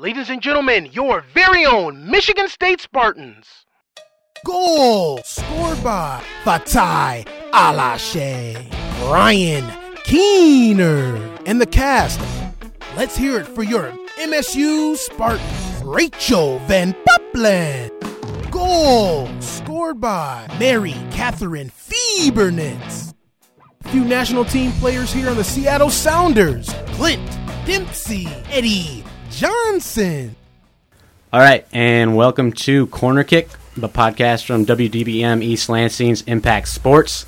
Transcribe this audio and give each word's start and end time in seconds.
ladies 0.00 0.30
and 0.30 0.40
gentlemen, 0.40 0.88
your 0.92 1.22
very 1.34 1.66
own 1.66 2.10
Michigan 2.10 2.48
State 2.48 2.80
Spartans. 2.80 3.66
Goal 4.46 5.20
scored 5.24 5.84
by 5.84 6.22
Fatai 6.42 7.26
Alashe, 7.52 8.72
Ryan 9.10 9.70
Keener, 10.04 11.16
and 11.44 11.60
the 11.60 11.66
cast. 11.66 12.18
Let's 12.96 13.14
hear 13.14 13.40
it 13.40 13.46
for 13.46 13.62
your 13.62 13.92
MSU 14.18 14.96
Spartans, 14.96 15.82
Rachel 15.84 16.60
Van 16.60 16.94
Pupplen. 17.06 17.90
Goal 18.50 19.28
scored 19.42 20.00
by 20.00 20.48
Mary 20.58 20.96
Catherine 21.10 21.70
Fiebernitz. 21.70 23.12
Few 23.84 24.04
national 24.06 24.46
team 24.46 24.72
players 24.72 25.12
here 25.12 25.28
on 25.28 25.36
the 25.36 25.44
Seattle 25.44 25.90
Sounders, 25.90 26.72
Clint 26.86 27.28
Dempsey, 27.66 28.26
Eddie 28.50 29.04
Johnson. 29.30 30.34
All 31.32 31.40
right, 31.40 31.64
and 31.72 32.16
welcome 32.16 32.52
to 32.52 32.88
Corner 32.88 33.22
Kick, 33.22 33.48
the 33.76 33.88
podcast 33.88 34.44
from 34.44 34.66
WDBM 34.66 35.42
East 35.42 35.68
Lansing's 35.68 36.22
Impact 36.22 36.66
Sports. 36.68 37.26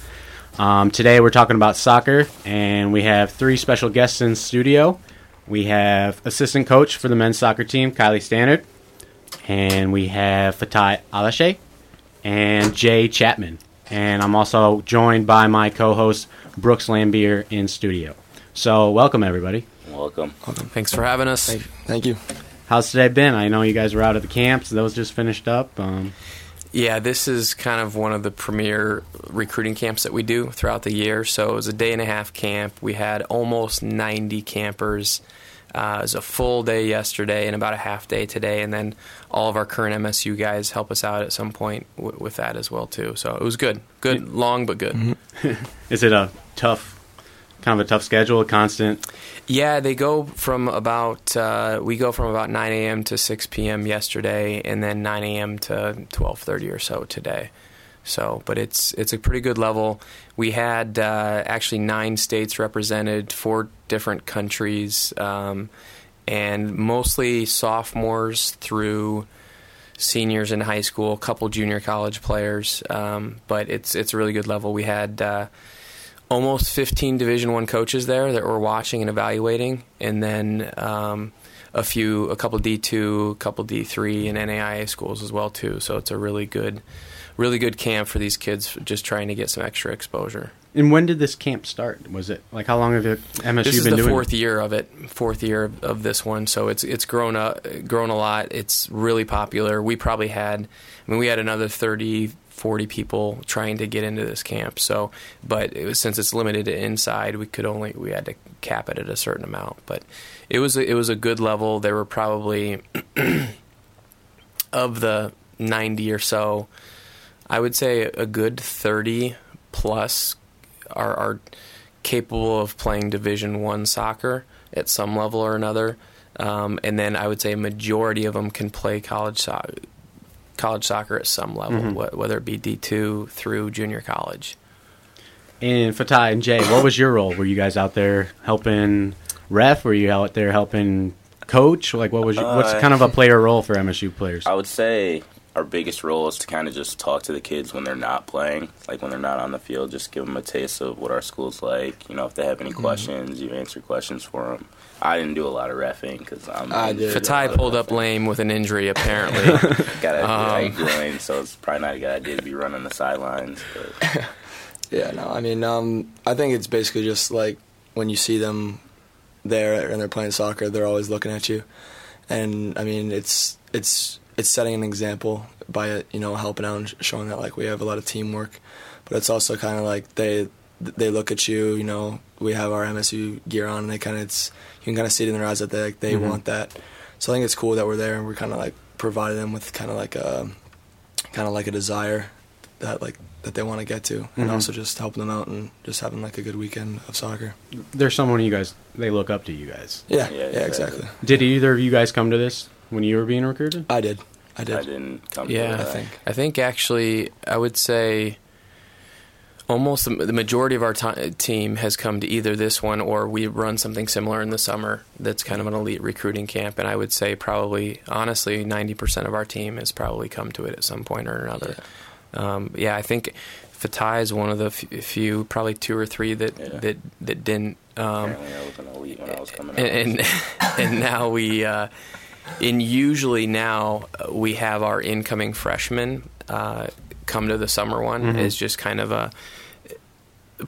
Um, 0.58 0.90
today 0.90 1.20
we're 1.20 1.30
talking 1.30 1.56
about 1.56 1.76
soccer, 1.76 2.26
and 2.44 2.92
we 2.92 3.02
have 3.02 3.30
three 3.30 3.56
special 3.56 3.88
guests 3.88 4.20
in 4.20 4.34
studio. 4.34 4.98
We 5.46 5.64
have 5.66 6.20
assistant 6.26 6.66
coach 6.66 6.96
for 6.96 7.08
the 7.08 7.16
men's 7.16 7.38
soccer 7.38 7.64
team, 7.64 7.92
Kylie 7.92 8.20
Stannard, 8.20 8.64
and 9.46 9.92
we 9.92 10.08
have 10.08 10.56
Fatai 10.58 11.00
Alashe 11.12 11.56
and 12.24 12.74
Jay 12.74 13.06
Chapman. 13.08 13.58
And 13.90 14.22
I'm 14.22 14.34
also 14.34 14.80
joined 14.82 15.26
by 15.26 15.46
my 15.46 15.70
co-host 15.70 16.26
Brooks 16.56 16.88
Lambier 16.88 17.44
in 17.50 17.68
studio. 17.68 18.16
So 18.54 18.90
welcome 18.90 19.22
everybody. 19.22 19.66
Welcome. 19.92 20.30
Thanks 20.30 20.92
for 20.94 21.02
having 21.04 21.28
us. 21.28 21.52
Thank 21.86 22.06
you. 22.06 22.16
How's 22.66 22.90
today 22.90 23.08
been? 23.08 23.34
I 23.34 23.48
know 23.48 23.62
you 23.62 23.72
guys 23.74 23.94
were 23.94 24.02
out 24.02 24.16
at 24.16 24.22
the 24.22 24.28
camps; 24.28 24.70
those 24.70 24.94
just 24.94 25.12
finished 25.12 25.46
up. 25.48 25.78
Um, 25.78 26.12
Yeah, 26.72 27.00
this 27.00 27.28
is 27.28 27.52
kind 27.52 27.80
of 27.82 27.96
one 27.96 28.12
of 28.14 28.22
the 28.22 28.30
premier 28.30 29.02
recruiting 29.28 29.74
camps 29.74 30.04
that 30.04 30.12
we 30.12 30.22
do 30.22 30.50
throughout 30.50 30.82
the 30.84 30.92
year. 30.92 31.22
So 31.24 31.50
it 31.50 31.54
was 31.54 31.68
a 31.68 31.72
day 31.74 31.92
and 31.92 32.00
a 32.00 32.06
half 32.06 32.32
camp. 32.32 32.74
We 32.80 32.94
had 32.94 33.20
almost 33.24 33.82
90 33.82 34.40
campers. 34.42 35.20
Uh, 35.74 35.96
it 35.98 36.02
was 36.02 36.14
a 36.14 36.22
full 36.22 36.62
day 36.62 36.86
yesterday 36.86 37.46
and 37.46 37.54
about 37.54 37.74
a 37.74 37.78
half 37.78 38.08
day 38.08 38.24
today, 38.26 38.62
and 38.62 38.72
then 38.72 38.94
all 39.30 39.48
of 39.50 39.56
our 39.56 39.64
current 39.66 39.94
MSU 40.02 40.36
guys 40.36 40.70
help 40.70 40.90
us 40.90 41.04
out 41.04 41.22
at 41.22 41.32
some 41.32 41.52
point 41.52 41.86
w- 41.96 42.16
with 42.20 42.36
that 42.36 42.56
as 42.56 42.70
well 42.70 42.86
too. 42.86 43.14
So 43.16 43.34
it 43.34 43.42
was 43.42 43.56
good, 43.56 43.80
good, 44.00 44.28
long 44.30 44.64
but 44.66 44.78
good. 44.78 45.16
is 45.90 46.02
it 46.02 46.12
a 46.12 46.30
tough, 46.56 46.91
kind 47.62 47.80
of 47.80 47.86
a 47.86 47.88
tough 47.88 48.02
schedule, 48.02 48.40
a 48.40 48.44
constant? 48.44 49.06
Yeah, 49.46 49.80
they 49.80 49.94
go 49.94 50.24
from 50.24 50.68
about 50.68 51.36
uh, 51.36 51.80
we 51.82 51.96
go 51.96 52.12
from 52.12 52.26
about 52.26 52.50
9 52.50 52.72
a.m. 52.72 53.04
to 53.04 53.16
6 53.16 53.46
p.m. 53.46 53.86
yesterday, 53.86 54.60
and 54.62 54.82
then 54.82 55.02
9 55.02 55.24
a.m. 55.24 55.58
to 55.60 56.06
12:30 56.10 56.72
or 56.72 56.78
so 56.78 57.04
today. 57.04 57.50
So, 58.04 58.42
but 58.44 58.58
it's 58.58 58.92
it's 58.94 59.12
a 59.12 59.18
pretty 59.18 59.40
good 59.40 59.58
level. 59.58 60.00
We 60.36 60.50
had 60.50 60.98
uh, 60.98 61.44
actually 61.46 61.78
nine 61.78 62.16
states 62.16 62.58
represented, 62.58 63.32
four 63.32 63.68
different 63.88 64.26
countries, 64.26 65.12
um, 65.16 65.70
and 66.26 66.74
mostly 66.74 67.46
sophomores 67.46 68.52
through 68.52 69.26
seniors 69.98 70.50
in 70.50 70.60
high 70.60 70.80
school, 70.80 71.12
a 71.12 71.18
couple 71.18 71.48
junior 71.48 71.78
college 71.78 72.22
players. 72.22 72.82
Um, 72.90 73.36
but 73.46 73.68
it's 73.70 73.94
it's 73.94 74.12
a 74.14 74.16
really 74.16 74.32
good 74.32 74.46
level. 74.46 74.72
We 74.72 74.82
had. 74.84 75.22
Uh, 75.22 75.46
almost 76.32 76.70
15 76.70 77.18
division 77.18 77.52
one 77.52 77.66
coaches 77.66 78.06
there 78.06 78.32
that 78.32 78.42
were 78.42 78.58
watching 78.58 79.02
and 79.02 79.10
evaluating 79.10 79.84
and 80.00 80.22
then 80.22 80.72
um, 80.78 81.32
a 81.74 81.82
few 81.82 82.30
a 82.30 82.36
couple 82.36 82.58
d2 82.58 83.32
a 83.32 83.34
couple 83.34 83.64
d3 83.64 84.28
and 84.28 84.38
naia 84.38 84.88
schools 84.88 85.22
as 85.22 85.30
well 85.30 85.50
too. 85.50 85.78
So 85.80 85.98
it's 85.98 86.10
a 86.10 86.16
really 86.16 86.46
good 86.46 86.82
really 87.36 87.58
good 87.58 87.76
camp 87.76 88.08
for 88.08 88.18
these 88.18 88.36
kids 88.36 88.76
just 88.84 89.04
trying 89.04 89.28
to 89.28 89.34
get 89.34 89.50
some 89.50 89.64
extra 89.64 89.92
exposure. 89.92 90.52
And 90.74 90.90
when 90.90 91.04
did 91.04 91.18
this 91.18 91.34
camp 91.34 91.66
start? 91.66 92.10
Was 92.10 92.30
it 92.30 92.42
like 92.50 92.66
how 92.66 92.78
long 92.78 92.94
have 92.94 93.04
it, 93.04 93.22
MSU 93.34 93.64
this 93.64 93.76
is 93.76 93.84
been 93.84 93.90
the 93.90 93.96
doing? 93.98 94.08
fourth 94.08 94.32
year 94.32 94.58
of 94.58 94.72
it 94.72 94.88
fourth 95.10 95.42
year 95.42 95.64
of, 95.64 95.84
of 95.84 96.02
this 96.02 96.24
one. 96.24 96.46
So 96.46 96.68
it's 96.68 96.82
it's 96.82 97.04
grown 97.04 97.36
up 97.36 97.66
grown 97.86 98.08
a 98.08 98.16
lot. 98.16 98.48
It's 98.50 98.88
really 98.90 99.26
popular. 99.26 99.82
We 99.82 99.96
probably 99.96 100.28
had 100.28 100.66
i 101.06 101.10
mean 101.10 101.18
we 101.18 101.26
had 101.26 101.38
another 101.38 101.68
30 101.68 102.30
40 102.62 102.86
people 102.86 103.40
trying 103.44 103.78
to 103.78 103.88
get 103.88 104.04
into 104.04 104.24
this 104.24 104.42
camp. 104.42 104.78
So 104.78 105.10
but 105.42 105.76
it 105.76 105.84
was, 105.84 105.98
since 105.98 106.16
it's 106.16 106.32
limited 106.32 106.66
to 106.66 106.76
inside 106.76 107.36
we 107.36 107.46
could 107.46 107.66
only 107.66 107.92
we 107.96 108.12
had 108.12 108.26
to 108.26 108.34
cap 108.60 108.88
it 108.88 108.98
at 108.98 109.08
a 109.08 109.16
certain 109.16 109.44
amount. 109.44 109.78
But 109.86 110.04
it 110.48 110.60
was 110.60 110.76
a, 110.76 110.88
it 110.88 110.94
was 110.94 111.08
a 111.08 111.16
good 111.16 111.40
level. 111.40 111.80
There 111.80 111.96
were 111.96 112.04
probably 112.04 112.80
of 114.72 115.00
the 115.00 115.32
90 115.58 116.10
or 116.10 116.18
so 116.18 116.66
i 117.48 117.60
would 117.60 117.76
say 117.76 118.02
a 118.02 118.24
good 118.26 118.58
30 118.58 119.36
plus 119.70 120.34
are, 120.90 121.14
are 121.14 121.40
capable 122.02 122.60
of 122.60 122.76
playing 122.76 123.10
Division 123.10 123.60
One 123.60 123.86
soccer 123.86 124.44
at 124.72 124.88
some 124.88 125.16
level 125.16 125.40
or 125.40 125.54
another, 125.54 125.96
um, 126.38 126.80
and 126.82 126.98
then 126.98 127.16
I 127.16 127.28
would 127.28 127.40
say 127.40 127.52
a 127.52 127.56
majority 127.56 128.24
of 128.24 128.34
them 128.34 128.50
can 128.50 128.70
play 128.70 129.00
college 129.00 129.38
soccer, 129.38 129.74
college 130.56 130.84
soccer 130.84 131.16
at 131.16 131.26
some 131.26 131.54
level, 131.56 131.80
wh- 131.92 132.16
whether 132.16 132.36
it 132.38 132.44
be 132.44 132.56
D 132.56 132.76
two 132.76 133.26
through 133.30 133.70
junior 133.70 134.00
college. 134.00 134.56
And 135.60 135.94
Fatai 135.94 136.32
and 136.32 136.42
Jay, 136.42 136.60
what 136.70 136.82
was 136.82 136.98
your 136.98 137.12
role? 137.12 137.34
Were 137.34 137.44
you 137.44 137.54
guys 137.56 137.76
out 137.76 137.94
there 137.94 138.30
helping 138.42 139.14
ref? 139.48 139.84
Were 139.84 139.94
you 139.94 140.10
out 140.10 140.34
there 140.34 140.50
helping 140.50 141.14
coach? 141.46 141.94
Like, 141.94 142.10
what 142.12 142.24
was 142.24 142.36
your, 142.36 142.56
what's 142.56 142.72
Uh, 142.72 142.80
kind 142.80 142.92
of 142.92 143.00
a 143.00 143.08
player 143.08 143.40
role 143.40 143.62
for 143.62 143.74
MSU 143.76 144.14
players? 144.14 144.44
I 144.46 144.54
would 144.54 144.66
say 144.66 145.22
our 145.54 145.64
biggest 145.64 146.02
role 146.02 146.28
is 146.28 146.38
to 146.38 146.46
kind 146.46 146.66
of 146.66 146.74
just 146.74 146.98
talk 146.98 147.24
to 147.24 147.32
the 147.32 147.40
kids 147.40 147.74
when 147.74 147.84
they're 147.84 147.94
not 147.94 148.26
playing, 148.26 148.68
like 148.88 149.02
when 149.02 149.10
they're 149.10 149.20
not 149.20 149.38
on 149.38 149.52
the 149.52 149.58
field. 149.58 149.90
Just 149.90 150.10
give 150.12 150.24
them 150.24 150.36
a 150.36 150.42
taste 150.42 150.80
of 150.80 150.98
what 150.98 151.10
our 151.10 151.20
school's 151.20 151.60
like. 151.62 152.08
You 152.08 152.14
know, 152.14 152.24
if 152.26 152.34
they 152.34 152.46
have 152.46 152.60
any 152.60 152.70
Mm-hmm. 152.70 152.80
questions, 152.80 153.40
you 153.40 153.50
answer 153.50 153.80
questions 153.80 154.24
for 154.24 154.44
them. 154.56 154.66
I 155.02 155.18
didn't 155.18 155.34
do 155.34 155.46
a 155.46 155.50
lot 155.50 155.70
of 155.70 155.76
refing 155.76 156.18
because 156.18 156.48
I'm. 156.48 156.72
I 156.72 156.92
did. 156.92 157.14
Fatai 157.14 157.54
pulled 157.54 157.74
up 157.74 157.90
lame 157.90 158.24
with 158.24 158.38
an 158.38 158.50
injury 158.50 158.88
apparently. 158.88 159.44
Got 160.00 160.12
to 160.12 160.30
Um, 160.30 160.48
like 160.48 160.76
doing, 160.76 161.18
so 161.18 161.40
it's 161.40 161.56
probably 161.56 161.80
not 161.82 161.94
a 161.96 161.98
good 161.98 162.10
idea 162.22 162.36
to 162.36 162.42
be 162.42 162.54
running 162.54 162.84
the 162.84 162.94
sidelines. 162.94 163.60
But 163.74 164.24
Yeah, 164.90 165.10
no, 165.10 165.28
I 165.28 165.40
mean, 165.40 165.64
um, 165.64 166.12
I 166.26 166.34
think 166.34 166.54
it's 166.54 166.66
basically 166.66 167.02
just 167.04 167.30
like 167.30 167.58
when 167.94 168.08
you 168.10 168.16
see 168.16 168.38
them 168.38 168.78
there 169.44 169.90
and 169.90 170.00
they're 170.00 170.08
playing 170.08 170.30
soccer, 170.30 170.70
they're 170.70 170.86
always 170.86 171.10
looking 171.10 171.32
at 171.32 171.48
you, 171.48 171.64
and 172.28 172.78
I 172.78 172.84
mean, 172.84 173.10
it's 173.10 173.58
it's 173.72 174.20
it's 174.36 174.48
setting 174.48 174.74
an 174.74 174.82
example 174.82 175.46
by 175.68 176.04
you 176.12 176.20
know 176.20 176.34
helping 176.36 176.64
out 176.66 176.76
and 176.76 176.94
showing 177.00 177.28
that 177.28 177.38
like 177.38 177.56
we 177.56 177.66
have 177.66 177.80
a 177.80 177.84
lot 177.84 177.98
of 177.98 178.04
teamwork, 178.04 178.60
but 179.04 179.16
it's 179.16 179.30
also 179.30 179.56
kind 179.56 179.78
of 179.78 179.84
like 179.84 180.14
they 180.16 180.48
they 180.80 181.10
look 181.10 181.30
at 181.30 181.46
you, 181.46 181.74
you 181.76 181.84
know, 181.84 182.18
we 182.40 182.54
have 182.54 182.72
our 182.72 182.84
MSU 182.84 183.40
gear 183.48 183.66
on, 183.68 183.84
and 183.84 183.90
they 183.90 183.98
kind 183.98 184.16
of 184.16 184.22
it's 184.22 184.50
you 184.80 184.84
can 184.86 184.94
kind 184.96 185.06
of 185.06 185.12
see 185.12 185.24
it 185.24 185.28
in 185.28 185.34
their 185.38 185.46
eyes 185.46 185.60
that 185.60 185.70
they 185.70 185.82
like, 185.84 186.00
they 186.00 186.16
want 186.16 186.44
that. 186.46 186.76
So 187.18 187.32
I 187.32 187.36
think 187.36 187.44
it's 187.44 187.54
cool 187.54 187.76
that 187.76 187.86
we're 187.86 187.96
there 187.96 188.16
and 188.16 188.26
we're 188.26 188.34
kind 188.34 188.52
of 188.52 188.58
like 188.58 188.74
providing 188.98 189.36
them 189.38 189.52
with 189.52 189.72
kind 189.72 189.90
of 189.90 189.96
like 189.96 190.16
a 190.16 190.48
kind 191.32 191.46
of 191.46 191.54
like 191.54 191.66
a 191.68 191.70
desire 191.70 192.26
that 192.80 193.00
like 193.00 193.16
that 193.42 193.54
they 193.54 193.62
want 193.62 193.80
to 193.80 193.84
get 193.84 194.02
to, 194.04 194.28
and 194.36 194.48
Mhm. 194.48 194.52
also 194.52 194.72
just 194.72 194.98
helping 194.98 195.20
them 195.20 195.30
out 195.30 195.46
and 195.48 195.70
just 195.84 196.00
having 196.00 196.20
like 196.22 196.38
a 196.38 196.42
good 196.42 196.56
weekend 196.56 197.00
of 197.08 197.16
soccer. 197.16 197.54
There's 197.92 198.14
someone 198.14 198.40
you 198.40 198.50
guys 198.50 198.74
they 198.96 199.10
look 199.10 199.30
up 199.30 199.44
to 199.44 199.52
you 199.52 199.66
guys. 199.66 200.02
Yeah, 200.08 200.28
Yeah, 200.30 200.36
yeah, 200.36 200.44
exactly. 200.66 200.98
exactly. 200.98 201.08
Did 201.24 201.42
either 201.42 201.72
of 201.74 201.80
you 201.80 201.90
guys 201.90 202.10
come 202.12 202.30
to 202.30 202.38
this 202.38 202.68
when 202.92 203.02
you 203.04 203.16
were 203.16 203.24
being 203.24 203.44
recruited? 203.44 203.86
I 203.90 204.00
did, 204.00 204.20
I 204.56 204.64
did. 204.64 204.76
I 204.76 204.82
didn't 204.82 205.30
come. 205.30 205.50
Yeah, 205.50 205.76
I 205.80 205.84
think. 205.84 206.08
I 206.26 206.32
think 206.32 206.58
actually, 206.58 207.30
I 207.46 207.56
would 207.56 207.76
say 207.76 208.38
almost 209.68 210.04
the, 210.04 210.14
the 210.16 210.32
majority 210.32 210.74
of 210.76 210.82
our 210.82 210.92
ti 210.92 211.30
team 211.32 211.76
has 211.76 211.96
come 211.96 212.20
to 212.20 212.26
either 212.26 212.54
this 212.56 212.82
one 212.82 213.00
or 213.00 213.28
we 213.28 213.46
run 213.46 213.78
something 213.78 214.06
similar 214.08 214.42
in 214.42 214.50
the 214.50 214.58
summer 214.58 215.04
that's 215.18 215.42
kind 215.42 215.60
of 215.60 215.66
an 215.66 215.72
elite 215.74 216.02
recruiting 216.02 216.46
camp. 216.46 216.78
And 216.78 216.86
I 216.86 216.96
would 216.96 217.12
say 217.12 217.34
probably, 217.34 218.00
honestly, 218.08 218.64
90% 218.64 219.26
of 219.26 219.34
our 219.34 219.44
team 219.44 219.76
has 219.78 219.92
probably 219.92 220.28
come 220.28 220.52
to 220.52 220.64
it 220.66 220.74
at 220.74 220.84
some 220.84 221.04
point 221.04 221.28
or 221.28 221.36
another. 221.44 221.76
Yeah, 222.34 222.54
um, 222.54 222.74
yeah 222.76 222.96
I 222.96 223.02
think 223.02 223.32
Fatai 223.72 224.20
is 224.20 224.32
one 224.32 224.50
of 224.50 224.58
the 224.58 224.66
f- 224.66 225.04
few, 225.04 225.44
probably 225.44 225.74
two 225.74 225.96
or 225.96 226.06
three 226.06 226.34
that, 226.34 226.58
Yeah. 226.58 226.68
that, 226.80 226.96
that 227.22 227.44
didn't. 227.44 227.76
Um, 227.96 228.30
Apparently, 228.32 228.54
I 228.54 228.64
was 228.66 228.78
an 228.78 228.86
elite 228.88 229.20
when 229.20 229.30
I 229.30 229.40
was 229.40 229.50
coming. 229.50 229.76
and 229.76 230.20
out. 230.20 230.26
and, 230.78 230.80
and 230.90 231.00
now 231.00 231.28
we 231.30 231.64
uh, 231.64 231.88
and 232.60 232.82
usually 232.82 233.46
now 233.46 234.08
uh, 234.18 234.32
we 234.32 234.54
have 234.54 234.82
our 234.82 235.00
incoming 235.00 235.52
freshmen 235.52 236.28
uh, 236.48 236.86
come 237.26 237.48
to 237.48 237.56
the 237.58 237.68
summer 237.68 238.02
one 238.02 238.22
Mhm. 238.34 238.38
is 238.38 238.56
just 238.56 238.78
kind 238.78 239.00
of 239.00 239.12
a 239.12 239.30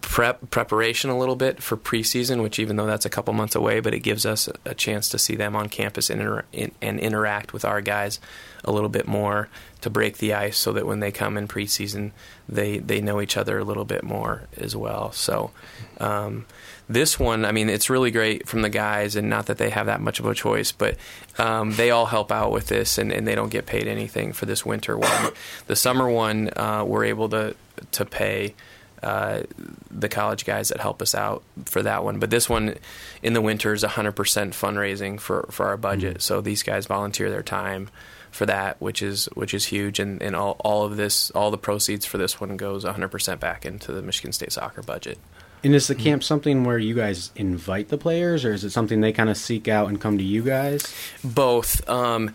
prep 0.00 0.50
preparation 0.50 1.08
a 1.08 1.16
little 1.16 1.36
bit 1.36 1.62
for 1.62 1.76
preseason 1.76 2.42
which 2.42 2.58
even 2.58 2.74
though 2.74 2.86
that's 2.86 3.04
a 3.06 3.10
couple 3.10 3.32
months 3.32 3.54
away 3.54 3.78
but 3.78 3.94
it 3.94 4.00
gives 4.00 4.26
us 4.26 4.48
a, 4.48 4.70
a 4.70 4.74
chance 4.74 5.08
to 5.08 5.18
see 5.18 5.36
them 5.36 5.54
on 5.54 5.68
campus 5.68 6.10
and, 6.10 6.20
inter- 6.20 6.44
and 6.82 6.98
interact 6.98 7.52
with 7.52 7.64
our 7.64 7.80
guys 7.80 8.18
a 8.64 8.72
little 8.72 8.88
bit 8.88 9.06
more 9.06 9.48
to 9.82 9.90
break 9.90 10.18
the 10.18 10.34
ice 10.34 10.58
so 10.58 10.72
that 10.72 10.84
when 10.84 10.98
they 10.98 11.12
come 11.12 11.36
in 11.36 11.46
preseason 11.46 12.10
they 12.48 12.78
they 12.78 13.00
know 13.00 13.20
each 13.20 13.36
other 13.36 13.58
a 13.58 13.64
little 13.64 13.84
bit 13.84 14.02
more 14.02 14.42
as 14.56 14.74
well 14.74 15.12
so 15.12 15.52
um, 15.98 16.44
this 16.88 17.19
one, 17.19 17.44
I 17.44 17.52
mean, 17.52 17.69
it's 17.69 17.88
really 17.88 18.10
great 18.10 18.46
from 18.46 18.62
the 18.62 18.69
guys, 18.69 19.16
and 19.16 19.31
not 19.31 19.46
that 19.46 19.58
they 19.58 19.70
have 19.70 19.86
that 19.86 20.00
much 20.00 20.20
of 20.20 20.26
a 20.26 20.34
choice, 20.34 20.70
but 20.72 20.96
um, 21.38 21.72
they 21.72 21.90
all 21.90 22.06
help 22.06 22.31
out 22.31 22.52
with 22.52 22.66
this, 22.66 22.98
and, 22.98 23.10
and, 23.10 23.26
they 23.26 23.34
don't 23.34 23.48
get 23.48 23.66
paid 23.66 23.86
anything 23.86 24.32
for 24.32 24.44
this 24.46 24.66
winter 24.66 24.98
one. 24.98 25.32
the 25.66 25.76
summer 25.76 26.08
one, 26.08 26.50
uh, 26.56 26.84
we're 26.86 27.04
able 27.04 27.28
to 27.31 27.56
to 27.92 28.04
pay. 28.04 28.54
Uh, 29.02 29.42
the 29.90 30.08
college 30.08 30.46
guys 30.46 30.70
that 30.70 30.81
help 30.81 31.02
us 31.02 31.14
out 31.14 31.42
for 31.66 31.82
that 31.82 32.02
one. 32.02 32.19
But 32.19 32.31
this 32.31 32.48
one 32.48 32.76
in 33.22 33.34
the 33.34 33.42
winter 33.42 33.75
is 33.75 33.84
100% 33.84 34.14
fundraising 34.14 35.20
for, 35.20 35.46
for 35.50 35.66
our 35.66 35.76
budget. 35.76 36.12
Mm-hmm. 36.12 36.20
So 36.20 36.40
these 36.40 36.62
guys 36.62 36.86
volunteer 36.86 37.28
their 37.28 37.42
time 37.42 37.90
for 38.31 38.46
that, 38.46 38.81
which 38.81 39.02
is 39.02 39.26
which 39.34 39.52
is 39.52 39.66
huge. 39.66 40.00
And, 40.00 40.22
and 40.22 40.34
all, 40.34 40.56
all 40.60 40.84
of 40.84 40.96
this, 40.96 41.31
all 41.32 41.50
the 41.50 41.58
proceeds 41.58 42.06
for 42.06 42.16
this 42.16 42.40
one 42.40 42.56
goes 42.56 42.82
100% 42.82 43.38
back 43.38 43.66
into 43.66 43.92
the 43.92 44.00
Michigan 44.00 44.32
State 44.32 44.52
soccer 44.52 44.82
budget. 44.82 45.19
And 45.64 45.75
is 45.75 45.87
the 45.87 45.94
camp 45.94 46.22
something 46.22 46.64
where 46.64 46.78
you 46.78 46.94
guys 46.94 47.31
invite 47.34 47.88
the 47.88 47.96
players, 47.96 48.44
or 48.44 48.52
is 48.52 48.64
it 48.64 48.70
something 48.70 49.00
they 49.00 49.12
kind 49.12 49.31
of 49.31 49.37
seek 49.38 49.66
out 49.66 49.88
and 49.88 49.99
come 49.99 50.19
to 50.19 50.25
you 50.25 50.43
guys? 50.43 50.94
Both, 51.25 51.88
um, 51.88 52.34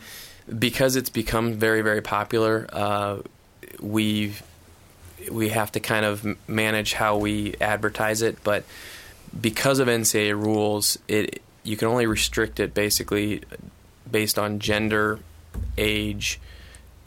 because 0.58 0.96
it's 0.96 1.12
become 1.12 1.54
very, 1.54 1.84
very 1.84 2.02
popular. 2.02 2.68
Uh, 2.74 3.20
we 3.80 4.34
we 5.32 5.50
have 5.50 5.72
to 5.74 5.80
kind 5.80 6.06
of 6.06 6.26
manage 6.48 6.94
how 6.94 7.18
we 7.18 7.54
advertise 7.62 8.24
it, 8.24 8.44
but 8.44 8.64
because 9.40 9.78
of 9.78 9.88
NCAA 9.88 10.34
rules, 10.34 10.98
it 11.08 11.44
you 11.62 11.78
can 11.78 11.88
only 11.88 12.08
restrict 12.08 12.60
it 12.60 12.74
basically 12.74 13.44
based 14.10 14.40
on 14.40 14.58
gender, 14.58 15.20
age, 15.78 16.40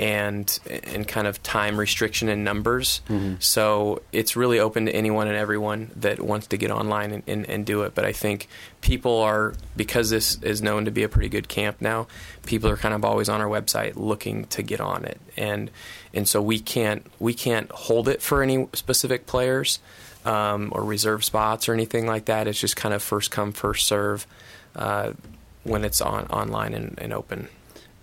and 0.02 0.58
and 0.84 1.06
kind 1.06 1.28
of 1.28 1.40
time 1.44 1.78
restriction 1.78 2.28
in 2.28 2.42
numbers. 2.42 3.02
Mm-hmm. 3.08 3.34
So 3.38 4.02
it's 4.10 4.34
really 4.34 4.58
open 4.58 4.86
to 4.86 4.92
anyone 4.92 5.28
and 5.28 5.36
everyone 5.36 5.92
that 5.94 6.20
wants 6.20 6.48
to 6.48 6.56
get 6.56 6.72
online 6.72 7.12
and, 7.12 7.22
and, 7.28 7.48
and, 7.48 7.64
do 7.64 7.82
it. 7.82 7.94
But 7.94 8.04
I 8.04 8.10
think 8.10 8.48
people 8.80 9.20
are 9.20 9.54
because 9.76 10.10
this 10.10 10.42
is 10.42 10.60
known 10.60 10.86
to 10.86 10.90
be 10.90 11.04
a 11.04 11.08
pretty 11.08 11.28
good 11.28 11.46
camp 11.48 11.76
now. 11.80 12.08
People 12.44 12.68
are 12.68 12.76
kind 12.76 12.94
of 12.94 13.04
always 13.04 13.28
on 13.28 13.40
our 13.40 13.46
website 13.46 13.92
looking 13.94 14.46
to 14.46 14.62
get 14.64 14.80
on 14.80 15.04
it, 15.04 15.20
and 15.36 15.70
and 16.12 16.26
so 16.26 16.42
we 16.42 16.58
can't 16.58 17.06
we 17.20 17.32
can't 17.32 17.70
hold 17.70 18.08
it 18.08 18.20
for 18.20 18.42
any 18.42 18.66
specific 18.72 19.26
players 19.26 19.78
um, 20.24 20.72
or 20.74 20.82
reserve 20.82 21.22
spots 21.22 21.68
or 21.68 21.74
anything 21.74 22.08
like 22.08 22.24
that. 22.24 22.48
It's 22.48 22.60
just 22.60 22.74
kind 22.74 22.92
of 22.92 23.04
first 23.04 23.30
come 23.30 23.52
first 23.52 23.86
serve 23.86 24.26
uh, 24.74 25.12
when 25.62 25.84
it's 25.84 26.00
on 26.00 26.26
online 26.26 26.74
and, 26.74 26.98
and 26.98 27.12
open 27.12 27.46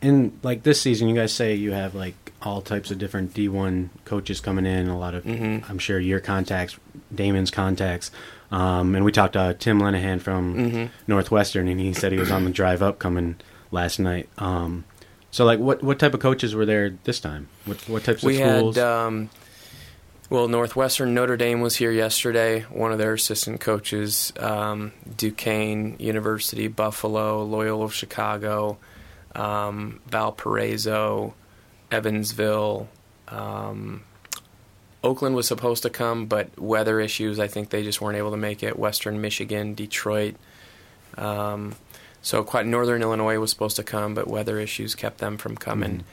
and 0.01 0.37
like 0.43 0.63
this 0.63 0.81
season, 0.81 1.09
you 1.09 1.15
guys 1.15 1.33
say 1.33 1.55
you 1.55 1.71
have 1.71 1.95
like 1.95 2.15
all 2.41 2.61
types 2.61 2.91
of 2.91 2.97
different 2.97 3.33
D1 3.33 3.89
coaches 4.05 4.39
coming 4.39 4.65
in. 4.65 4.87
A 4.87 4.97
lot 4.97 5.13
of, 5.13 5.23
mm-hmm. 5.23 5.69
I'm 5.69 5.79
sure 5.79 5.99
your 5.99 6.19
contacts, 6.19 6.77
Damon's 7.13 7.51
contacts, 7.51 8.11
um, 8.51 8.95
and 8.95 9.03
we 9.03 9.11
talked 9.11 9.33
to 9.33 9.55
Tim 9.59 9.79
Lenahan 9.79 10.21
from 10.21 10.55
mm-hmm. 10.55 10.85
Northwestern, 11.07 11.67
and 11.67 11.79
he 11.79 11.93
said 11.93 12.11
he 12.11 12.19
was 12.19 12.31
on 12.31 12.45
the 12.45 12.51
drive 12.51 12.81
up 12.81 12.99
coming 12.99 13.35
last 13.71 13.99
night. 13.99 14.29
Um, 14.37 14.85
so, 15.31 15.45
like, 15.45 15.59
what 15.59 15.83
what 15.83 15.99
type 15.99 16.13
of 16.13 16.19
coaches 16.19 16.55
were 16.55 16.65
there 16.65 16.91
this 17.03 17.19
time? 17.19 17.47
What 17.65 17.77
what 17.87 18.03
types 18.03 18.23
we 18.23 18.41
of 18.41 18.49
schools? 18.49 18.75
Had, 18.77 18.85
um, 18.85 19.29
well, 20.29 20.47
Northwestern 20.47 21.13
Notre 21.13 21.37
Dame 21.37 21.61
was 21.61 21.75
here 21.75 21.91
yesterday. 21.91 22.61
One 22.61 22.91
of 22.91 22.97
their 22.97 23.13
assistant 23.13 23.59
coaches, 23.61 24.31
um, 24.39 24.93
Duquesne 25.17 25.97
University, 25.99 26.67
Buffalo, 26.67 27.43
Loyola 27.43 27.85
of 27.85 27.93
Chicago 27.93 28.77
um, 29.35 29.99
Valparaiso, 30.07 31.33
Evansville. 31.91 32.87
Um, 33.27 34.03
Oakland 35.03 35.35
was 35.35 35.47
supposed 35.47 35.83
to 35.83 35.89
come, 35.89 36.25
but 36.25 36.59
weather 36.59 36.99
issues, 36.99 37.39
I 37.39 37.47
think 37.47 37.69
they 37.69 37.83
just 37.83 38.01
weren't 38.01 38.17
able 38.17 38.31
to 38.31 38.37
make 38.37 38.63
it. 38.63 38.77
Western 38.77 39.21
Michigan, 39.21 39.73
Detroit. 39.73 40.35
Um, 41.17 41.75
so 42.21 42.43
quite 42.43 42.65
Northern 42.65 43.01
Illinois 43.01 43.39
was 43.39 43.49
supposed 43.49 43.77
to 43.77 43.83
come, 43.83 44.13
but 44.13 44.27
weather 44.27 44.59
issues 44.59 44.95
kept 44.95 45.19
them 45.19 45.37
from 45.37 45.55
coming. 45.55 46.03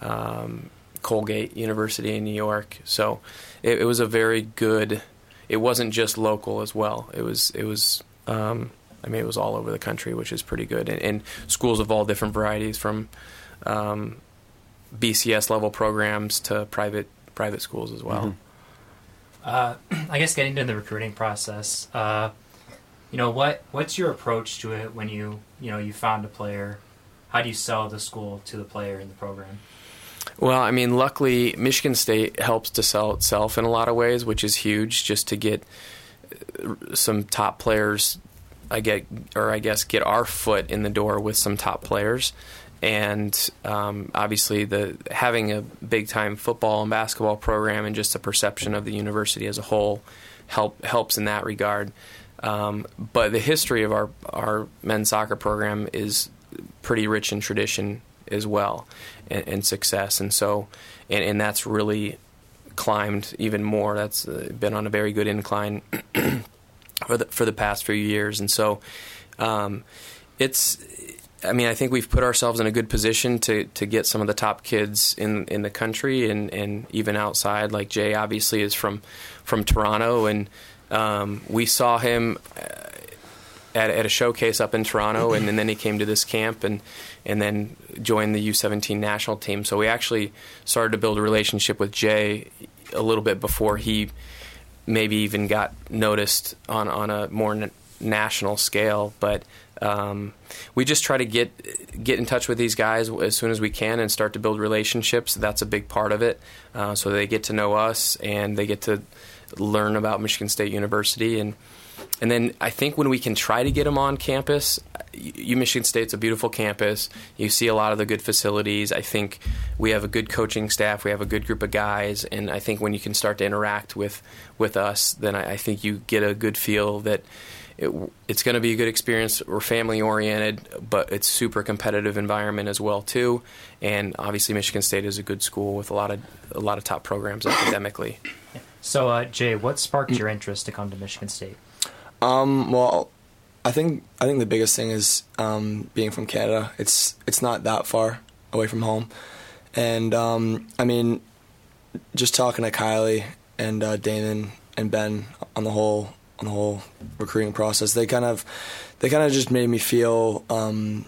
Mm-hmm. 0.00 0.66
Colgate 1.06 1.56
University 1.56 2.16
in 2.16 2.24
New 2.24 2.34
York. 2.34 2.78
So 2.82 3.20
it, 3.62 3.80
it, 3.80 3.84
was 3.84 4.00
a 4.00 4.06
very 4.06 4.42
good. 4.42 5.02
It 5.48 5.58
wasn't 5.58 5.92
just 5.94 6.18
local 6.18 6.62
as 6.62 6.74
well. 6.74 7.08
It 7.14 7.22
was 7.22 7.50
it 7.50 7.62
was 7.62 8.02
um, 8.26 8.70
I 9.06 9.08
mean, 9.08 9.20
it 9.20 9.26
was 9.26 9.36
all 9.36 9.54
over 9.54 9.70
the 9.70 9.78
country, 9.78 10.12
which 10.12 10.32
is 10.32 10.42
pretty 10.42 10.66
good. 10.66 10.88
And, 10.88 11.00
and 11.00 11.22
schools 11.46 11.80
of 11.80 11.90
all 11.90 12.04
different 12.04 12.34
varieties, 12.34 12.76
from 12.76 13.08
um, 13.64 14.16
BCS 14.94 15.48
level 15.50 15.70
programs 15.70 16.40
to 16.40 16.66
private 16.66 17.08
private 17.34 17.62
schools 17.62 17.92
as 17.92 18.02
well. 18.02 18.34
Mm-hmm. 19.44 19.44
Uh, 19.44 19.74
I 20.10 20.18
guess 20.18 20.34
getting 20.34 20.56
to 20.56 20.64
the 20.64 20.74
recruiting 20.74 21.12
process, 21.12 21.88
uh, 21.94 22.30
you 23.10 23.18
know, 23.18 23.30
what 23.30 23.62
what's 23.70 23.96
your 23.96 24.10
approach 24.10 24.60
to 24.60 24.72
it 24.72 24.94
when 24.94 25.08
you 25.08 25.40
you 25.60 25.70
know 25.70 25.78
you 25.78 25.92
found 25.92 26.24
a 26.24 26.28
player? 26.28 26.78
How 27.28 27.42
do 27.42 27.48
you 27.48 27.54
sell 27.54 27.88
the 27.88 28.00
school 28.00 28.40
to 28.46 28.56
the 28.56 28.64
player 28.64 28.98
in 28.98 29.08
the 29.08 29.14
program? 29.14 29.58
Well, 30.38 30.60
I 30.60 30.70
mean, 30.70 30.96
luckily 30.96 31.54
Michigan 31.56 31.94
State 31.94 32.40
helps 32.40 32.70
to 32.70 32.82
sell 32.82 33.12
itself 33.14 33.58
in 33.58 33.64
a 33.64 33.70
lot 33.70 33.88
of 33.88 33.94
ways, 33.94 34.24
which 34.24 34.42
is 34.42 34.56
huge. 34.56 35.04
Just 35.04 35.28
to 35.28 35.36
get 35.36 35.62
uh, 36.62 36.74
some 36.94 37.24
top 37.24 37.58
players 37.58 38.18
I 38.70 38.80
get, 38.80 39.06
or 39.34 39.50
I 39.50 39.58
guess, 39.58 39.84
get 39.84 40.04
our 40.04 40.24
foot 40.24 40.70
in 40.70 40.82
the 40.82 40.90
door 40.90 41.20
with 41.20 41.36
some 41.36 41.56
top 41.56 41.82
players. 41.82 42.32
And 42.82 43.50
um, 43.64 44.10
obviously, 44.14 44.64
the 44.64 44.98
having 45.10 45.50
a 45.52 45.62
big 45.62 46.08
time 46.08 46.36
football 46.36 46.82
and 46.82 46.90
basketball 46.90 47.36
program 47.36 47.84
and 47.84 47.96
just 47.96 48.12
the 48.12 48.18
perception 48.18 48.74
of 48.74 48.84
the 48.84 48.92
university 48.92 49.46
as 49.46 49.58
a 49.58 49.62
whole 49.62 50.02
help 50.46 50.84
helps 50.84 51.16
in 51.16 51.24
that 51.24 51.44
regard. 51.44 51.92
Um, 52.42 52.86
but 52.98 53.32
the 53.32 53.38
history 53.38 53.82
of 53.82 53.92
our 53.92 54.10
our 54.28 54.68
men's 54.82 55.08
soccer 55.08 55.36
program 55.36 55.88
is 55.92 56.28
pretty 56.82 57.08
rich 57.08 57.32
in 57.32 57.40
tradition 57.40 58.02
as 58.28 58.46
well 58.46 58.86
and, 59.30 59.48
and 59.48 59.64
success, 59.64 60.20
and 60.20 60.32
so 60.32 60.68
and, 61.08 61.24
and 61.24 61.40
that's 61.40 61.66
really 61.66 62.18
climbed 62.76 63.34
even 63.38 63.64
more. 63.64 63.96
That's 63.96 64.28
uh, 64.28 64.52
been 64.58 64.74
on 64.74 64.86
a 64.86 64.90
very 64.90 65.12
good 65.12 65.26
incline 65.26 65.80
for 67.04 67.16
the 67.16 67.26
for 67.26 67.44
the 67.44 67.52
past 67.52 67.84
few 67.84 67.94
years, 67.94 68.40
and 68.40 68.50
so 68.50 68.80
um, 69.38 69.84
it's. 70.38 70.78
I 71.44 71.52
mean, 71.52 71.68
I 71.68 71.74
think 71.74 71.92
we've 71.92 72.08
put 72.08 72.24
ourselves 72.24 72.60
in 72.60 72.66
a 72.66 72.72
good 72.72 72.88
position 72.88 73.38
to, 73.40 73.64
to 73.74 73.86
get 73.86 74.06
some 74.06 74.20
of 74.20 74.26
the 74.26 74.34
top 74.34 74.64
kids 74.64 75.14
in 75.18 75.44
in 75.46 75.62
the 75.62 75.70
country 75.70 76.30
and, 76.30 76.52
and 76.52 76.86
even 76.90 77.14
outside. 77.14 77.72
Like 77.72 77.88
Jay, 77.88 78.14
obviously, 78.14 78.62
is 78.62 78.74
from 78.74 79.02
from 79.44 79.62
Toronto, 79.62 80.26
and 80.26 80.48
um, 80.90 81.42
we 81.48 81.66
saw 81.66 81.98
him 81.98 82.38
uh, 82.56 82.86
at, 83.76 83.90
at 83.90 84.06
a 84.06 84.08
showcase 84.08 84.60
up 84.60 84.74
in 84.74 84.82
Toronto, 84.82 85.34
and, 85.34 85.48
and, 85.48 85.58
then 85.58 85.68
he 85.68 85.74
came 85.74 85.98
to 85.98 86.06
this 86.06 86.24
camp 86.24 86.64
and 86.64 86.80
and 87.26 87.40
then 87.40 87.76
joined 88.00 88.34
the 88.34 88.48
U17 88.48 88.98
national 88.98 89.36
team. 89.36 89.64
So 89.64 89.76
we 89.76 89.86
actually 89.86 90.32
started 90.64 90.92
to 90.92 90.98
build 90.98 91.18
a 91.18 91.22
relationship 91.22 91.78
with 91.78 91.92
Jay 91.92 92.48
a 92.92 93.02
little 93.02 93.22
bit 93.22 93.40
before 93.40 93.76
he 93.76 94.10
maybe 94.86 95.16
even 95.16 95.46
got 95.46 95.72
noticed 95.90 96.54
on 96.68 96.88
on 96.88 97.10
a 97.10 97.28
more 97.28 97.52
n- 97.52 97.70
national 98.00 98.56
scale. 98.56 99.12
But 99.20 99.44
um, 99.82 100.32
we 100.74 100.84
just 100.84 101.04
try 101.04 101.18
to 101.18 101.24
get 101.24 102.02
get 102.02 102.18
in 102.18 102.26
touch 102.26 102.48
with 102.48 102.58
these 102.58 102.74
guys 102.74 103.10
as 103.10 103.36
soon 103.36 103.50
as 103.50 103.60
we 103.60 103.70
can 103.70 104.00
and 104.00 104.10
start 104.10 104.32
to 104.34 104.38
build 104.38 104.58
relationships. 104.58 105.34
That's 105.34 105.62
a 105.62 105.66
big 105.66 105.88
part 105.88 106.12
of 106.12 106.22
it. 106.22 106.40
Uh, 106.74 106.94
so 106.94 107.10
they 107.10 107.26
get 107.26 107.44
to 107.44 107.52
know 107.52 107.74
us 107.74 108.16
and 108.16 108.56
they 108.56 108.66
get 108.66 108.82
to 108.82 109.02
learn 109.58 109.96
about 109.96 110.20
Michigan 110.20 110.48
State 110.48 110.72
University 110.72 111.38
and 111.40 111.54
and 112.20 112.30
then 112.30 112.54
I 112.60 112.70
think 112.70 112.98
when 112.98 113.08
we 113.08 113.18
can 113.18 113.34
try 113.34 113.62
to 113.62 113.70
get 113.70 113.84
them 113.84 113.98
on 113.98 114.16
campus, 114.16 114.80
U 115.16 115.56
Michigan 115.56 115.84
State's 115.84 116.14
a 116.14 116.18
beautiful 116.18 116.48
campus. 116.48 117.08
You 117.36 117.48
see 117.48 117.66
a 117.66 117.74
lot 117.74 117.92
of 117.92 117.98
the 117.98 118.06
good 118.06 118.22
facilities. 118.22 118.92
I 118.92 119.00
think 119.00 119.38
we 119.78 119.90
have 119.90 120.04
a 120.04 120.08
good 120.08 120.28
coaching 120.28 120.70
staff. 120.70 121.04
We 121.04 121.10
have 121.10 121.20
a 121.20 121.26
good 121.26 121.46
group 121.46 121.62
of 121.62 121.70
guys, 121.70 122.24
and 122.24 122.50
I 122.50 122.58
think 122.58 122.80
when 122.80 122.94
you 122.94 123.00
can 123.00 123.14
start 123.14 123.38
to 123.38 123.44
interact 123.44 123.96
with 123.96 124.22
with 124.58 124.76
us, 124.76 125.12
then 125.14 125.34
I, 125.34 125.52
I 125.52 125.56
think 125.56 125.84
you 125.84 126.02
get 126.06 126.22
a 126.22 126.34
good 126.34 126.56
feel 126.56 127.00
that. 127.00 127.22
It, 127.78 127.90
it's 128.26 128.42
going 128.42 128.54
to 128.54 128.60
be 128.60 128.72
a 128.72 128.76
good 128.76 128.88
experience. 128.88 129.42
We're 129.46 129.60
family 129.60 130.00
oriented, 130.00 130.66
but 130.88 131.12
it's 131.12 131.26
super 131.26 131.62
competitive 131.62 132.16
environment 132.16 132.70
as 132.70 132.80
well 132.80 133.02
too. 133.02 133.42
And 133.82 134.16
obviously, 134.18 134.54
Michigan 134.54 134.80
State 134.80 135.04
is 135.04 135.18
a 135.18 135.22
good 135.22 135.42
school 135.42 135.74
with 135.74 135.90
a 135.90 135.94
lot 135.94 136.10
of 136.10 136.20
a 136.52 136.60
lot 136.60 136.78
of 136.78 136.84
top 136.84 137.02
programs 137.02 137.44
academically. 137.44 138.18
So, 138.80 139.10
uh, 139.10 139.24
Jay, 139.26 139.56
what 139.56 139.78
sparked 139.78 140.12
your 140.12 140.28
interest 140.28 140.64
to 140.66 140.72
come 140.72 140.90
to 140.90 140.96
Michigan 140.96 141.28
State? 141.28 141.56
Um, 142.22 142.72
well, 142.72 143.10
I 143.66 143.72
think 143.72 144.04
I 144.20 144.26
think 144.26 144.38
the 144.38 144.46
biggest 144.46 144.76
thing 144.76 144.90
is 144.90 145.24
um, 145.38 145.90
being 145.92 146.12
from 146.12 146.26
Canada. 146.26 146.70
It's 146.78 147.16
it's 147.26 147.42
not 147.42 147.64
that 147.64 147.84
far 147.84 148.20
away 148.52 148.68
from 148.68 148.82
home, 148.82 149.08
and 149.74 150.14
um, 150.14 150.68
I 150.78 150.84
mean, 150.84 151.20
just 152.14 152.32
talking 152.36 152.64
to 152.64 152.70
Kylie 152.70 153.24
and 153.58 153.82
uh, 153.82 153.96
Damon 153.96 154.52
and 154.76 154.88
Ben 154.88 155.24
on 155.56 155.64
the 155.64 155.72
whole 155.72 156.14
on 156.38 156.44
the 156.44 156.52
whole 156.52 156.80
recruiting 157.18 157.52
process, 157.52 157.92
they 157.92 158.06
kind 158.06 158.24
of 158.24 158.44
they 159.00 159.08
kind 159.08 159.24
of 159.24 159.32
just 159.32 159.50
made 159.50 159.68
me 159.68 159.78
feel 159.78 160.44
um, 160.48 161.04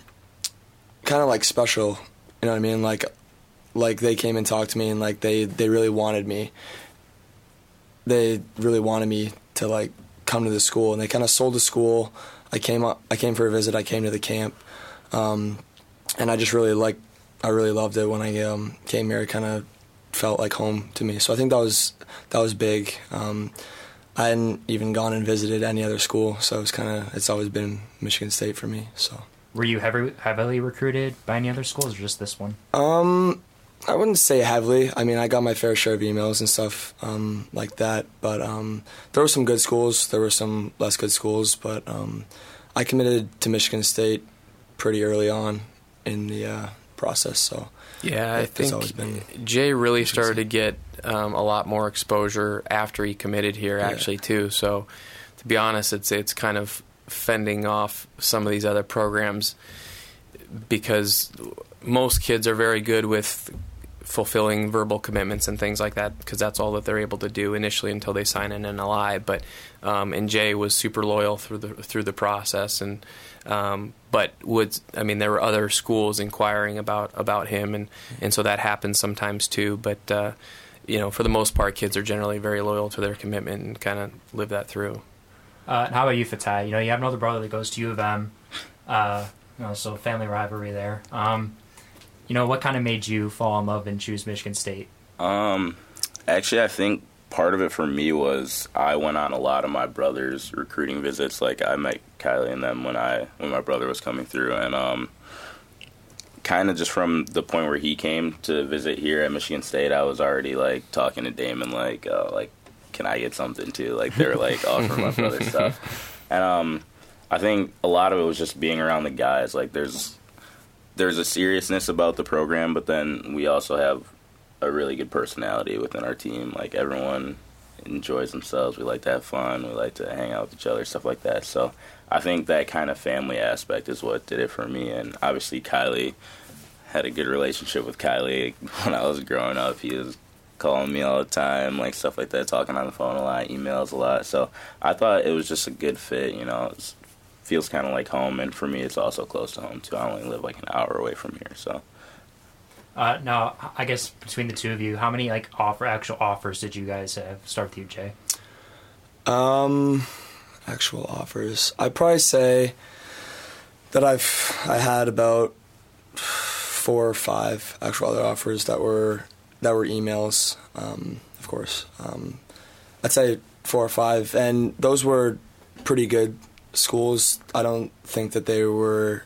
kind 1.04 1.22
of 1.22 1.28
like 1.28 1.44
special. 1.44 1.90
You 2.42 2.46
know 2.46 2.50
what 2.50 2.56
I 2.56 2.58
mean? 2.58 2.82
Like 2.82 3.04
like 3.74 4.00
they 4.00 4.16
came 4.16 4.36
and 4.36 4.44
talked 4.44 4.70
to 4.70 4.78
me 4.78 4.88
and 4.88 4.98
like 4.98 5.20
they 5.20 5.44
they 5.44 5.68
really 5.68 5.90
wanted 5.90 6.26
me. 6.26 6.50
They 8.04 8.42
really 8.56 8.80
wanted 8.80 9.06
me 9.06 9.30
to 9.54 9.68
like 9.68 9.92
come 10.26 10.44
to 10.44 10.50
the 10.50 10.60
school, 10.60 10.92
and 10.92 11.00
they 11.00 11.06
kind 11.06 11.22
of 11.22 11.30
sold 11.30 11.54
the 11.54 11.60
school. 11.60 12.12
I 12.52 12.58
came 12.58 12.84
up, 12.84 13.02
I 13.10 13.16
came 13.16 13.34
for 13.34 13.46
a 13.46 13.50
visit. 13.50 13.74
I 13.74 13.82
came 13.82 14.04
to 14.04 14.10
the 14.10 14.18
camp, 14.18 14.54
um, 15.12 15.58
and 16.18 16.30
I 16.30 16.36
just 16.36 16.52
really 16.52 16.72
like, 16.74 16.96
I 17.42 17.48
really 17.48 17.72
loved 17.72 17.96
it 17.96 18.06
when 18.06 18.22
I 18.22 18.40
um, 18.42 18.76
came 18.86 19.08
here. 19.10 19.20
It 19.20 19.28
kind 19.28 19.44
of 19.44 19.64
felt 20.12 20.40
like 20.40 20.54
home 20.54 20.88
to 20.94 21.04
me. 21.04 21.18
So 21.18 21.32
I 21.32 21.36
think 21.36 21.50
that 21.50 21.58
was 21.58 21.92
that 22.30 22.38
was 22.40 22.54
big. 22.54 22.94
Um, 23.10 23.52
I 24.16 24.28
hadn't 24.28 24.60
even 24.66 24.92
gone 24.92 25.12
and 25.12 25.24
visited 25.24 25.62
any 25.62 25.84
other 25.84 25.98
school, 25.98 26.36
so 26.40 26.60
it's 26.60 26.72
kind 26.72 26.88
of 26.88 27.14
it's 27.14 27.30
always 27.30 27.48
been 27.48 27.80
Michigan 28.00 28.30
State 28.30 28.56
for 28.56 28.66
me. 28.66 28.88
So 28.96 29.22
Were 29.54 29.64
you 29.64 29.78
heavily, 29.78 30.12
heavily 30.20 30.58
recruited 30.58 31.14
by 31.26 31.36
any 31.36 31.48
other 31.50 31.62
schools 31.64 31.94
or 31.94 31.98
just 31.98 32.18
this 32.18 32.38
one? 32.40 32.56
um, 32.74 33.42
I 33.86 33.94
wouldn't 33.94 34.18
say 34.18 34.40
heavily. 34.40 34.90
I 34.96 35.04
mean, 35.04 35.16
I 35.18 35.28
got 35.28 35.42
my 35.42 35.54
fair 35.54 35.74
share 35.76 35.94
of 35.94 36.00
emails 36.00 36.40
and 36.40 36.48
stuff 36.48 36.92
um, 37.02 37.48
like 37.52 37.76
that, 37.76 38.06
but 38.20 38.42
um, 38.42 38.82
there 39.12 39.22
were 39.22 39.28
some 39.28 39.44
good 39.44 39.60
schools. 39.60 40.08
There 40.08 40.20
were 40.20 40.30
some 40.30 40.72
less 40.78 40.96
good 40.96 41.12
schools, 41.12 41.54
but 41.54 41.88
um, 41.88 42.24
I 42.76 42.84
committed 42.84 43.40
to 43.42 43.48
Michigan 43.48 43.82
State 43.82 44.26
pretty 44.76 45.02
early 45.04 45.30
on 45.30 45.60
in 46.04 46.26
the 46.26 46.46
uh, 46.46 46.66
process. 46.96 47.38
So 47.38 47.68
Yeah, 48.02 48.34
I 48.34 48.38
It's 48.40 48.72
always 48.72 48.90
think 48.92 49.28
been- 49.32 49.44
Jay 49.46 49.72
really 49.72 50.04
started 50.04 50.36
to 50.36 50.44
get 50.44 50.78
um, 51.04 51.34
a 51.34 51.42
lot 51.42 51.66
more 51.66 51.86
exposure 51.88 52.62
after 52.70 53.04
he 53.04 53.14
committed 53.14 53.56
here, 53.56 53.78
Yeah. 53.78 53.88
actually, 53.88 54.18
too. 54.18 54.50
So, 54.50 54.86
to 55.38 55.46
be 55.46 55.56
honest, 55.56 55.92
it's 55.92 56.10
it's 56.12 56.34
kind 56.34 56.58
of 56.58 56.82
fending 57.06 57.64
off 57.64 58.06
some 58.18 58.44
of 58.46 58.50
these 58.50 58.64
other 58.66 58.82
programs 58.82 59.54
because 60.68 61.30
most 61.82 62.22
kids 62.22 62.46
are 62.46 62.54
very 62.54 62.80
good 62.80 63.04
with 63.06 63.50
fulfilling 64.08 64.70
verbal 64.70 64.98
commitments 64.98 65.48
and 65.48 65.58
things 65.58 65.78
like 65.78 65.94
that 65.94 66.18
because 66.18 66.38
that's 66.38 66.58
all 66.58 66.72
that 66.72 66.86
they're 66.86 66.98
able 66.98 67.18
to 67.18 67.28
do 67.28 67.52
initially 67.52 67.92
until 67.92 68.14
they 68.14 68.24
sign 68.24 68.52
an 68.52 68.62
NLI. 68.62 69.22
But 69.24 69.42
um, 69.82 70.14
and 70.14 70.30
Jay 70.30 70.54
was 70.54 70.74
super 70.74 71.04
loyal 71.04 71.36
through 71.36 71.58
the 71.58 71.74
through 71.74 72.04
the 72.04 72.12
process 72.12 72.80
and. 72.80 73.04
Um, 73.46 73.94
but 74.10 74.32
would 74.44 74.78
I 74.94 75.04
mean 75.04 75.18
there 75.18 75.30
were 75.30 75.40
other 75.40 75.70
schools 75.70 76.20
inquiring 76.20 76.76
about 76.76 77.12
about 77.14 77.48
him 77.48 77.74
and 77.74 77.88
and 78.20 78.34
so 78.34 78.42
that 78.42 78.58
happens 78.58 78.98
sometimes 78.98 79.48
too. 79.48 79.78
But 79.78 80.10
uh, 80.10 80.32
you 80.86 80.98
know 80.98 81.10
for 81.10 81.22
the 81.22 81.30
most 81.30 81.54
part, 81.54 81.74
kids 81.74 81.96
are 81.96 82.02
generally 82.02 82.38
very 82.38 82.60
loyal 82.60 82.90
to 82.90 83.00
their 83.00 83.14
commitment 83.14 83.62
and 83.62 83.80
kind 83.80 83.98
of 83.98 84.10
live 84.34 84.50
that 84.50 84.68
through. 84.68 85.00
Uh, 85.66 85.84
and 85.86 85.94
how 85.94 86.02
about 86.02 86.16
you, 86.16 86.26
Fatai? 86.26 86.66
You 86.66 86.72
know, 86.72 86.78
you 86.78 86.90
have 86.90 87.00
another 87.00 87.16
brother 87.16 87.40
that 87.40 87.48
goes 87.48 87.70
to 87.70 87.80
U 87.82 87.90
of 87.90 87.98
M, 87.98 88.32
uh, 88.86 89.26
you 89.58 89.64
know, 89.64 89.74
so 89.74 89.96
family 89.96 90.26
rivalry 90.26 90.72
there. 90.72 91.02
Um, 91.12 91.56
you 92.28 92.34
know, 92.34 92.46
what 92.46 92.60
kind 92.60 92.76
of 92.76 92.82
made 92.82 93.08
you 93.08 93.30
fall 93.30 93.58
in 93.58 93.66
love 93.66 93.86
and 93.86 94.00
choose 94.00 94.26
Michigan 94.26 94.54
State? 94.54 94.88
Um, 95.18 95.76
actually, 96.26 96.62
I 96.62 96.68
think 96.68 97.02
part 97.30 97.54
of 97.54 97.60
it 97.60 97.72
for 97.72 97.86
me 97.86 98.12
was 98.12 98.68
I 98.74 98.96
went 98.96 99.16
on 99.16 99.32
a 99.32 99.38
lot 99.38 99.64
of 99.64 99.70
my 99.70 99.86
brother's 99.86 100.52
recruiting 100.54 101.02
visits. 101.02 101.40
Like 101.40 101.62
I 101.66 101.76
met 101.76 102.00
Kylie 102.18 102.52
and 102.52 102.62
them 102.62 102.84
when 102.84 102.96
I 102.96 103.26
when 103.38 103.50
my 103.50 103.60
brother 103.60 103.86
was 103.86 104.00
coming 104.00 104.26
through, 104.26 104.54
and 104.54 104.74
um, 104.74 105.08
kind 106.42 106.70
of 106.70 106.76
just 106.76 106.90
from 106.90 107.24
the 107.26 107.42
point 107.42 107.66
where 107.66 107.78
he 107.78 107.96
came 107.96 108.34
to 108.42 108.64
visit 108.64 108.98
here 108.98 109.22
at 109.22 109.32
Michigan 109.32 109.62
State, 109.62 109.90
I 109.90 110.02
was 110.02 110.20
already 110.20 110.54
like 110.54 110.90
talking 110.92 111.24
to 111.24 111.30
Damon 111.30 111.70
like 111.70 112.06
uh, 112.06 112.30
like 112.32 112.50
can 112.92 113.06
I 113.06 113.18
get 113.18 113.34
something 113.34 113.72
too? 113.72 113.94
Like 113.94 114.14
they're 114.14 114.36
like 114.36 114.64
offering 114.68 115.00
my 115.00 115.10
brother 115.12 115.42
stuff, 115.42 116.26
and 116.30 116.42
um, 116.42 116.82
I 117.30 117.38
think 117.38 117.72
a 117.82 117.88
lot 117.88 118.12
of 118.12 118.18
it 118.18 118.24
was 118.24 118.36
just 118.38 118.60
being 118.60 118.80
around 118.80 119.04
the 119.04 119.10
guys. 119.10 119.54
Like 119.54 119.72
there's 119.72 120.17
there's 120.98 121.16
a 121.16 121.24
seriousness 121.24 121.88
about 121.88 122.16
the 122.16 122.24
program, 122.24 122.74
but 122.74 122.86
then 122.86 123.32
we 123.32 123.46
also 123.46 123.76
have 123.76 124.02
a 124.60 124.70
really 124.70 124.96
good 124.96 125.10
personality 125.10 125.78
within 125.78 126.04
our 126.04 126.14
team. 126.14 126.52
Like 126.56 126.74
everyone 126.74 127.36
enjoys 127.86 128.32
themselves. 128.32 128.76
We 128.76 128.84
like 128.84 129.02
to 129.02 129.10
have 129.12 129.24
fun. 129.24 129.62
We 129.62 129.72
like 129.72 129.94
to 129.94 130.12
hang 130.12 130.32
out 130.32 130.50
with 130.50 130.54
each 130.54 130.66
other, 130.66 130.84
stuff 130.84 131.04
like 131.04 131.22
that. 131.22 131.44
So 131.44 131.72
I 132.10 132.20
think 132.20 132.46
that 132.46 132.66
kind 132.66 132.90
of 132.90 132.98
family 132.98 133.38
aspect 133.38 133.88
is 133.88 134.02
what 134.02 134.26
did 134.26 134.40
it 134.40 134.50
for 134.50 134.66
me. 134.66 134.90
And 134.90 135.16
obviously 135.22 135.60
Kylie 135.60 136.14
had 136.88 137.06
a 137.06 137.10
good 137.10 137.28
relationship 137.28 137.86
with 137.86 137.98
Kylie 137.98 138.54
when 138.84 138.94
I 138.94 139.06
was 139.06 139.20
growing 139.20 139.56
up. 139.56 139.78
He 139.78 139.94
was 139.94 140.18
calling 140.58 140.92
me 140.92 141.02
all 141.02 141.20
the 141.20 141.30
time, 141.30 141.78
like 141.78 141.94
stuff 141.94 142.18
like 142.18 142.30
that, 142.30 142.48
talking 142.48 142.76
on 142.76 142.86
the 142.86 142.92
phone 142.92 143.16
a 143.16 143.22
lot, 143.22 143.46
emails 143.46 143.92
a 143.92 143.96
lot. 143.96 144.26
So 144.26 144.50
I 144.82 144.94
thought 144.94 145.24
it 145.24 145.30
was 145.30 145.48
just 145.48 145.68
a 145.68 145.70
good 145.70 145.96
fit. 145.96 146.34
You 146.34 146.44
know, 146.44 146.72
it 146.72 146.94
feels 147.48 147.68
kind 147.68 147.86
of 147.86 147.92
like 147.92 148.08
home, 148.08 148.40
and 148.40 148.54
for 148.54 148.68
me, 148.68 148.82
it's 148.82 148.98
also 148.98 149.24
close 149.24 149.52
to 149.52 149.62
home 149.62 149.80
too. 149.80 149.96
I 149.96 150.10
only 150.10 150.28
live 150.28 150.44
like 150.44 150.58
an 150.58 150.66
hour 150.70 150.98
away 150.98 151.14
from 151.14 151.32
here, 151.32 151.54
so. 151.54 151.82
Uh, 152.94 153.18
now, 153.22 153.56
I 153.76 153.84
guess 153.84 154.10
between 154.10 154.48
the 154.48 154.54
two 154.54 154.72
of 154.72 154.80
you, 154.80 154.96
how 154.96 155.10
many 155.10 155.30
like 155.30 155.48
offer 155.58 155.86
actual 155.86 156.18
offers 156.20 156.60
did 156.60 156.76
you 156.76 156.84
guys 156.84 157.14
have? 157.14 157.38
Start 157.46 157.70
with 157.70 157.78
you, 157.78 157.84
Jay. 157.84 158.12
Um, 159.24 160.02
actual 160.66 161.04
offers. 161.04 161.72
I'd 161.78 161.94
probably 161.94 162.18
say 162.18 162.74
that 163.92 164.04
I've 164.04 164.60
I 164.66 164.78
had 164.78 165.08
about 165.08 165.54
four 166.14 167.08
or 167.08 167.14
five 167.14 167.78
actual 167.80 168.08
other 168.08 168.22
offers 168.22 168.64
that 168.64 168.80
were 168.80 169.24
that 169.62 169.72
were 169.72 169.86
emails. 169.86 170.56
Um, 170.74 171.20
of 171.38 171.48
course, 171.48 171.86
um, 171.98 172.40
I'd 173.02 173.12
say 173.12 173.38
four 173.62 173.84
or 173.84 173.88
five, 173.88 174.34
and 174.34 174.74
those 174.78 175.04
were 175.04 175.38
pretty 175.84 176.06
good 176.06 176.36
schools. 176.72 177.40
I 177.54 177.62
don't 177.62 177.92
think 178.04 178.32
that 178.32 178.46
they 178.46 178.64
were. 178.64 179.24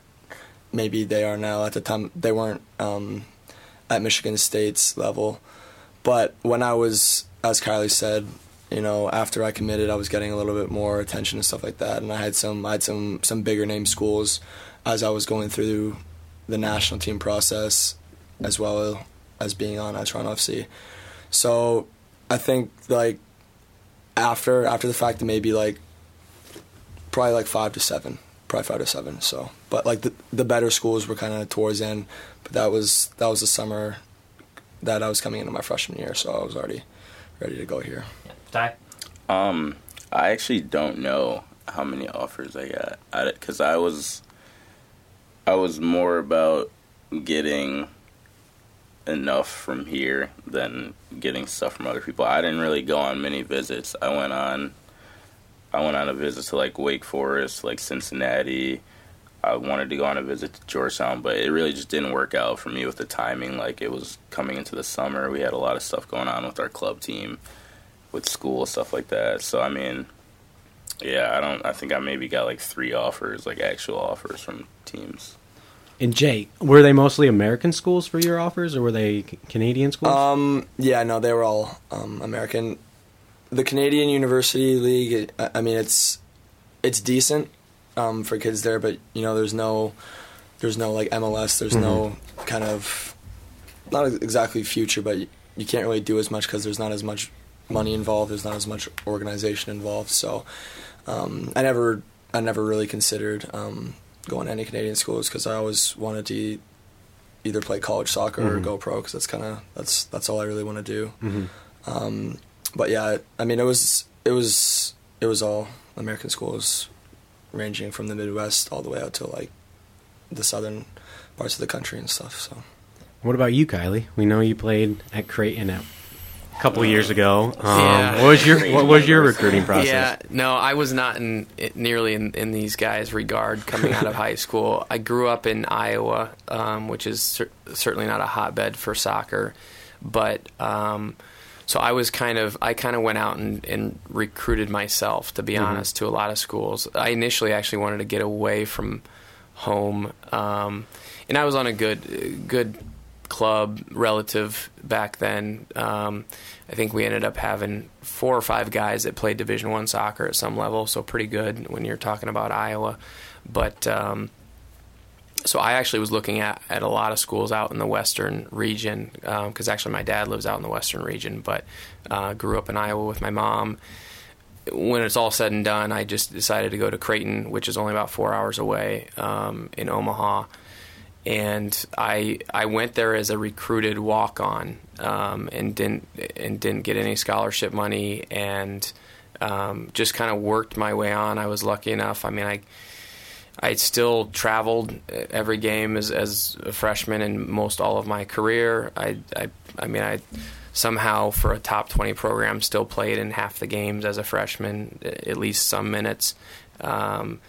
Maybe 0.73 1.05
they 1.05 1.25
are 1.25 1.37
now. 1.37 1.65
At 1.65 1.75
the 1.75 1.81
time, 1.81 2.11
they 2.17 2.33
weren't 2.33 2.63
um, 2.79 3.25
at 3.91 4.03
Michigan 4.03 4.39
State's 4.39 4.97
level. 4.97 5.41
But 6.03 6.35
when 6.43 6.63
I 6.63 6.75
was, 6.75 7.27
as 7.45 7.61
Kylie 7.61 7.91
said, 7.91 8.27
you 8.71 8.81
know, 8.81 9.11
after 9.11 9.45
I 9.45 9.53
committed, 9.53 9.91
I 9.91 9.97
was 9.97 10.09
getting 10.09 10.33
a 10.33 10.37
little 10.37 10.55
bit 10.55 10.71
more 10.71 11.01
attention 11.01 11.39
and 11.39 11.45
stuff 11.45 11.63
like 11.63 11.79
that, 11.79 12.03
and 12.03 12.13
I 12.13 12.17
had 12.17 12.35
some, 12.35 12.65
I 12.65 12.73
had 12.73 12.83
some, 12.83 13.21
some 13.23 13.43
bigger 13.43 13.67
name 13.67 13.85
schools 13.85 14.41
as 14.87 15.03
I 15.03 15.11
was 15.11 15.27
going 15.27 15.51
through 15.51 15.99
the 16.49 16.59
national 16.59 16.99
team 16.99 17.19
process, 17.19 17.97
as 18.41 18.59
well 18.59 19.07
as 19.39 19.55
being 19.55 19.79
on 19.79 19.95
at 19.95 20.07
Toronto 20.07 20.33
FC. 20.33 20.67
So, 21.31 21.87
I 22.31 22.39
think 22.39 22.71
like 22.89 23.19
after 24.17 24.65
after 24.65 24.89
the 24.89 24.95
fact, 24.95 25.19
that 25.19 25.27
maybe 25.27 25.53
like 25.53 25.79
probably 27.13 27.35
like 27.35 27.47
five 27.47 27.73
to 27.75 27.81
seven, 27.81 28.19
probably 28.49 28.65
five 28.65 28.79
to 28.79 28.87
seven. 28.87 29.21
So, 29.21 29.51
but 29.71 29.87
like 29.87 30.01
the 30.01 30.13
the 30.33 30.45
better 30.45 30.71
schools 30.71 31.07
were 31.07 31.15
kind 31.15 31.33
of 31.33 31.49
towards 31.49 31.79
the 31.79 31.87
end, 31.87 32.07
but 32.43 32.53
that 32.53 32.73
was 32.73 33.11
that 33.19 33.29
was 33.29 33.41
the 33.41 33.47
summer 33.47 33.99
that 34.83 35.03
I 35.03 35.09
was 35.09 35.21
coming 35.21 35.41
into 35.41 35.53
my 35.53 35.61
freshman 35.61 35.99
year, 35.99 36.15
so 36.15 36.33
I 36.33 36.45
was 36.45 36.57
already 36.57 36.83
ready 37.39 37.57
to 37.57 37.65
go 37.65 37.81
here. 37.81 38.05
Yeah. 38.27 38.33
Fatai? 39.29 39.33
Um, 39.33 39.77
I 40.11 40.31
actually 40.31 40.61
don't 40.61 40.99
know 40.99 41.45
how 41.69 41.85
many 41.85 42.09
offers 42.09 42.57
I 42.57 42.69
got 42.69 42.99
because 43.35 43.61
I, 43.61 43.77
was, 43.77 44.23
I 45.47 45.55
was 45.55 45.81
more 45.81 46.19
about 46.19 46.71
getting 47.25 47.89
enough 49.07 49.49
from 49.49 49.87
here 49.87 50.31
than 50.47 50.95
getting 51.19 51.47
stuff 51.47 51.75
from 51.75 51.87
other 51.87 52.01
people. 52.01 52.25
I 52.25 52.41
didn't 52.41 52.61
really 52.61 52.83
go 52.83 52.99
on 52.99 53.21
many 53.21 53.43
visits. 53.43 53.95
I 54.03 54.15
went 54.15 54.33
on, 54.33 54.75
I 55.73 55.81
went 55.83 55.97
on 55.97 56.09
a 56.09 56.15
visit 56.15 56.45
to 56.45 56.57
like 56.57 56.79
Wake 56.79 57.05
Forest, 57.05 57.65
like 57.65 57.79
Cincinnati. 57.81 58.81
I 59.45 59.57
wanted 59.57 59.91
to 59.91 59.97
go 59.97 60.05
on 60.05 60.19
a 60.19 60.23
visit 60.23 60.53
to 60.55 60.67
Georgetown, 60.67 61.21
but 61.21 61.37
it 61.37 61.51
really 61.51 61.73
just 61.73 61.89
didn't 61.89 62.13
work 62.13 62.35
out 62.35 62.61
for 62.61 62.69
me 62.69 62.87
with 62.87 62.97
the 62.97 63.05
timing. 63.05 63.57
Like 63.57 63.83
it 63.83 63.91
was 63.91 64.19
coming 64.31 64.57
into 64.57 64.77
the 64.77 64.85
summer, 64.85 65.31
we 65.31 65.41
had 65.41 65.53
a 65.53 65.59
lot 65.59 65.77
of 65.77 65.83
stuff 65.83 66.07
going 66.09 66.29
on 66.29 66.45
with 66.47 66.61
our 66.61 66.69
club 66.69 67.01
team 67.01 67.39
with 68.13 68.29
school 68.29 68.67
stuff 68.67 68.93
like 68.93 69.09
that. 69.09 69.43
So 69.43 69.61
I 69.61 69.69
mean, 69.69 70.07
yeah, 71.01 71.37
I 71.37 71.41
don't. 71.41 71.65
I 71.65 71.73
think 71.73 71.93
I 71.93 71.99
maybe 71.99 72.29
got 72.29 72.45
like 72.45 72.61
three 72.61 72.93
offers, 72.93 73.47
like 73.47 73.59
actual 73.61 73.99
offers 73.99 74.41
from 74.41 74.69
teams. 74.85 75.37
And 76.01 76.15
Jay, 76.15 76.49
were 76.61 76.83
they 76.83 76.93
mostly 76.93 77.29
American 77.29 77.73
schools 77.73 78.07
for 78.07 78.19
your 78.19 78.39
offers, 78.39 78.77
or 78.77 78.83
were 78.83 78.93
they 78.93 79.23
C- 79.23 79.39
Canadian 79.49 79.93
schools? 79.93 80.15
Um, 80.15 80.67
yeah, 80.79 81.03
no, 81.03 81.21
they 81.21 81.33
were 81.33 81.45
all 81.45 81.81
um, 81.91 82.21
American. 82.23 82.79
The 83.53 83.65
Canadian 83.65 84.09
University 84.09 84.77
League, 84.77 85.31
I 85.39 85.51
I 85.57 85.61
mean, 85.61 85.77
it's 85.77 86.19
it's 86.83 87.01
decent 87.01 87.49
um, 87.97 88.25
for 88.25 88.39
kids 88.39 88.63
there, 88.63 88.79
but 88.79 88.99
you 89.13 89.23
know, 89.23 89.35
there's 89.35 89.55
no 89.55 89.93
there's 90.61 90.79
no 90.79 90.93
like 90.93 91.11
MLS. 91.11 91.59
There's 91.59 91.77
no 91.77 92.17
kind 92.47 92.65
of 92.65 93.15
not 93.91 94.07
exactly 94.07 94.63
future, 94.63 95.03
but 95.03 95.19
you, 95.19 95.27
you 95.57 95.67
can't 95.67 95.85
really 95.85 96.01
do 96.01 96.19
as 96.19 96.31
much 96.31 96.47
because 96.47 96.65
there's 96.65 96.79
not 96.79 96.93
as 96.93 97.05
much 97.05 97.31
money 97.69 97.93
involved. 97.95 98.31
There's 98.31 98.45
not 98.45 98.55
as 98.55 98.67
much 98.67 98.89
organization 99.07 99.71
involved. 99.71 100.09
So 100.11 100.45
um, 101.07 101.53
I 101.55 101.63
never 101.63 102.03
I 102.33 102.41
never 102.41 102.65
really 102.65 102.87
considered 102.87 103.45
um, 103.53 103.95
going 104.29 104.47
to 104.47 104.53
any 104.53 104.65
Canadian 104.65 104.95
schools 104.97 105.29
because 105.29 105.47
I 105.47 105.55
always 105.57 105.95
wanted 105.97 106.25
to 106.27 106.59
either 107.45 107.61
play 107.61 107.81
college 107.81 108.09
soccer 108.11 108.57
or 108.57 108.61
go 108.61 108.79
pro 108.79 108.97
because 108.97 109.13
that's 109.13 109.27
kind 109.27 109.45
of 109.45 109.61
that's 109.75 110.05
that's 110.05 110.29
all 110.31 110.41
I 110.41 110.45
really 110.45 110.65
want 110.65 110.79
to 110.79 110.83
do. 110.85 111.13
Mhm. 111.23 111.49
But 112.75 112.91
yeah, 112.91 113.19
I 113.39 113.45
mean 113.45 113.59
it 113.61 113.65
was 113.65 114.05
it 114.25 114.33
was 114.33 114.95
it 115.21 115.27
was 115.27 115.43
all 115.43 115.69
American 115.97 116.31
schools, 116.31 116.89
ranging 117.53 117.91
from 117.91 118.09
the 118.09 118.15
Midwest 118.15 118.73
all 118.73 118.83
the 118.83 118.91
way 118.91 119.01
out 119.01 119.13
to 119.15 119.27
like 119.31 119.51
the 120.31 120.45
southern 120.45 120.85
parts 121.37 121.55
of 121.55 121.61
the 121.61 121.67
country 121.67 121.99
and 121.99 122.09
stuff. 122.09 122.41
So 122.41 122.63
what 123.23 123.35
about 123.35 123.53
you, 123.53 123.67
Kylie? 123.67 124.07
We 124.17 124.25
know 124.27 124.41
you 124.41 124.55
played 124.55 125.03
at 125.13 125.29
Creighton 125.29 125.69
at 125.71 125.83
a 126.59 126.61
couple 126.63 126.85
years 126.85 127.11
ago. 127.11 127.53
Um, 127.59 127.79
Yeah. 127.79 128.23
What 128.23 128.29
was 128.29 128.47
your 128.47 128.73
What 128.73 128.87
was 128.87 129.07
your 129.07 129.21
recruiting 129.23 129.65
process? 129.65 129.87
Yeah, 129.87 130.17
no, 130.31 130.55
I 130.57 130.75
was 130.75 130.93
not 130.93 131.17
in 131.17 131.47
it- 131.59 131.77
nearly 131.77 132.15
in, 132.15 132.33
in 132.33 132.53
these 132.53 132.77
guys' 132.77 133.13
regard 133.13 133.67
coming 133.67 133.93
out 133.93 134.07
of 134.07 134.15
high 134.27 134.35
school. 134.37 134.87
I 134.91 134.97
grew 134.99 135.29
up 135.29 135.47
in 135.47 135.67
Iowa, 135.67 136.31
um, 136.49 136.89
which 136.89 137.07
is 137.07 137.23
cer- 137.23 137.51
certainly 137.75 138.07
not 138.07 138.21
a 138.23 138.27
hotbed 138.27 138.77
for 138.77 138.95
soccer, 138.95 139.53
but 140.01 140.49
um, 140.59 141.17
so 141.73 141.81
I 141.81 141.93
was 141.93 142.11
kind 142.11 142.37
of 142.37 142.59
I 142.61 142.75
kind 142.75 142.95
of 142.95 143.01
went 143.01 143.17
out 143.17 143.39
and, 143.39 143.65
and 143.65 143.99
recruited 144.11 144.69
myself, 144.69 145.33
to 145.35 145.43
be 145.43 145.57
honest, 145.57 145.97
to 145.97 146.07
a 146.07 146.11
lot 146.11 146.31
of 146.31 146.37
schools. 146.37 146.87
I 146.95 147.09
initially 147.09 147.55
actually 147.55 147.79
wanted 147.79 147.99
to 147.99 148.05
get 148.05 148.21
away 148.21 148.67
from 148.67 149.01
home, 149.55 150.13
um, 150.33 150.87
and 151.31 151.39
I 151.39 151.47
was 151.47 151.55
on 151.55 151.67
a 151.67 151.73
good 151.73 152.47
good 152.47 152.77
club 153.31 153.81
relative 153.91 154.69
back 154.85 155.17
then. 155.17 155.65
Um, 155.75 156.27
I 156.69 156.75
think 156.75 156.93
we 156.93 157.07
ended 157.07 157.25
up 157.25 157.39
having 157.39 157.89
four 158.03 158.37
or 158.37 158.43
five 158.43 158.71
guys 158.71 159.05
that 159.05 159.15
played 159.15 159.39
Division 159.39 159.71
One 159.71 159.87
soccer 159.87 160.27
at 160.27 160.37
some 160.37 160.59
level, 160.59 160.87
so 160.87 161.03
pretty 161.03 161.27
good 161.27 161.69
when 161.69 161.87
you're 161.87 161.97
talking 161.97 162.29
about 162.29 162.53
Iowa. 162.53 162.99
But 163.51 163.87
um, 163.87 164.29
so 165.45 165.59
I 165.59 165.73
actually 165.73 166.01
was 166.01 166.13
looking 166.13 166.41
at, 166.41 166.63
at 166.71 166.83
a 166.83 166.89
lot 166.89 167.13
of 167.13 167.19
schools 167.19 167.53
out 167.53 167.73
in 167.73 167.79
the 167.79 167.87
western 167.87 168.49
region 168.51 169.11
because 169.15 169.69
actually 169.69 169.93
my 169.93 170.03
dad 170.03 170.29
lives 170.29 170.47
out 170.47 170.57
in 170.57 170.63
the 170.63 170.69
western 170.69 171.03
region, 171.03 171.41
but 171.41 171.65
uh, 172.11 172.35
grew 172.35 172.59
up 172.59 172.69
in 172.69 172.77
Iowa 172.77 173.05
with 173.05 173.21
my 173.21 173.31
mom. 173.31 173.79
When 174.71 175.03
it's 175.03 175.17
all 175.17 175.33
said 175.33 175.51
and 175.51 175.65
done, 175.65 175.91
I 175.91 176.05
just 176.05 176.33
decided 176.33 176.71
to 176.71 176.79
go 176.79 176.89
to 176.89 176.97
Creighton, 176.97 177.51
which 177.51 177.69
is 177.69 177.77
only 177.77 177.93
about 177.93 178.11
four 178.11 178.33
hours 178.33 178.59
away 178.59 179.09
um, 179.17 179.71
in 179.77 179.89
Omaha 179.89 180.45
and 181.25 181.85
I 181.97 182.41
I 182.53 182.67
went 182.67 182.95
there 182.95 183.15
as 183.15 183.31
a 183.31 183.39
recruited 183.39 183.99
walk 183.99 184.41
on 184.41 184.79
um, 184.99 185.49
and 185.53 185.75
didn't 185.75 186.09
and 186.37 186.59
didn't 186.59 186.83
get 186.83 186.97
any 186.97 187.17
scholarship 187.17 187.73
money 187.73 188.25
and 188.31 188.93
um, 189.41 189.91
just 189.95 190.15
kind 190.15 190.31
of 190.31 190.41
worked 190.41 190.77
my 190.77 190.95
way 190.95 191.13
on. 191.13 191.39
I 191.39 191.47
was 191.47 191.63
lucky 191.63 191.93
enough. 191.93 192.25
I 192.25 192.31
mean, 192.31 192.47
I 192.47 192.61
I 193.61 193.75
still 193.75 194.27
traveled 194.27 194.95
every 195.09 195.59
game 195.59 195.97
as 195.97 196.11
as 196.11 196.57
a 196.61 196.73
freshman 196.73 197.23
and 197.23 197.47
most 197.47 197.81
all 197.81 197.99
of 197.99 198.07
my 198.07 198.25
career. 198.25 198.93
I 198.97 199.19
I, 199.37 199.51
I 199.79 199.87
mean 199.87 200.03
I 200.03 200.21
somehow 200.75 201.31
for 201.31 201.53
a 201.53 201.59
top 201.59 201.91
20 201.91 202.15
program 202.15 202.63
still 202.63 202.87
played 202.87 203.19
in 203.19 203.31
half 203.31 203.59
the 203.59 203.67
games 203.67 204.07
as 204.07 204.17
a 204.17 204.25
freshman 204.25 204.99
at 205.03 205.37
least 205.37 205.67
some 205.67 205.91
minutes 205.91 206.35
um, 206.81 207.41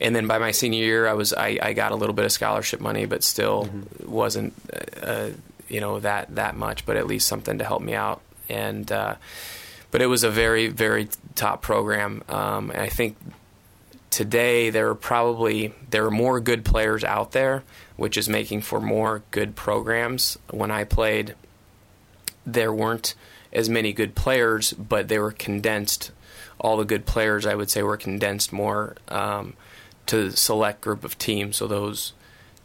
and 0.00 0.16
then 0.16 0.26
by 0.26 0.38
my 0.38 0.50
senior 0.50 0.82
year, 0.82 1.06
I 1.06 1.12
was 1.12 1.32
I, 1.32 1.58
I 1.60 1.72
got 1.74 1.92
a 1.92 1.94
little 1.94 2.14
bit 2.14 2.24
of 2.24 2.32
scholarship 2.32 2.80
money, 2.80 3.04
but 3.04 3.22
still 3.22 3.68
wasn't 4.04 4.54
uh, 5.02 5.28
you 5.68 5.80
know 5.80 6.00
that 6.00 6.34
that 6.36 6.56
much, 6.56 6.86
but 6.86 6.96
at 6.96 7.06
least 7.06 7.28
something 7.28 7.58
to 7.58 7.64
help 7.64 7.82
me 7.82 7.94
out. 7.94 8.22
And 8.48 8.90
uh, 8.90 9.16
but 9.90 10.00
it 10.00 10.06
was 10.06 10.24
a 10.24 10.30
very 10.30 10.68
very 10.68 11.08
top 11.34 11.60
program, 11.60 12.24
um, 12.28 12.70
and 12.70 12.80
I 12.80 12.88
think 12.88 13.16
today 14.10 14.70
there 14.70 14.88
are 14.88 14.94
probably 14.94 15.74
there 15.88 16.04
are 16.04 16.10
more 16.10 16.40
good 16.40 16.64
players 16.64 17.04
out 17.04 17.32
there, 17.32 17.62
which 17.96 18.16
is 18.16 18.28
making 18.28 18.62
for 18.62 18.80
more 18.80 19.22
good 19.30 19.56
programs. 19.56 20.38
When 20.50 20.70
I 20.70 20.84
played, 20.84 21.34
there 22.44 22.72
weren't 22.72 23.14
as 23.52 23.68
many 23.68 23.92
good 23.92 24.14
players, 24.14 24.72
but 24.72 25.08
they 25.08 25.18
were 25.18 25.32
condensed. 25.32 26.12
All 26.58 26.76
the 26.76 26.84
good 26.84 27.06
players, 27.06 27.46
I 27.46 27.54
would 27.54 27.70
say, 27.70 27.82
were 27.82 27.96
condensed 27.96 28.52
more. 28.52 28.96
Um, 29.08 29.54
to 30.10 30.32
select 30.32 30.80
group 30.80 31.04
of 31.04 31.16
teams. 31.18 31.56
So 31.56 31.68
those 31.68 32.14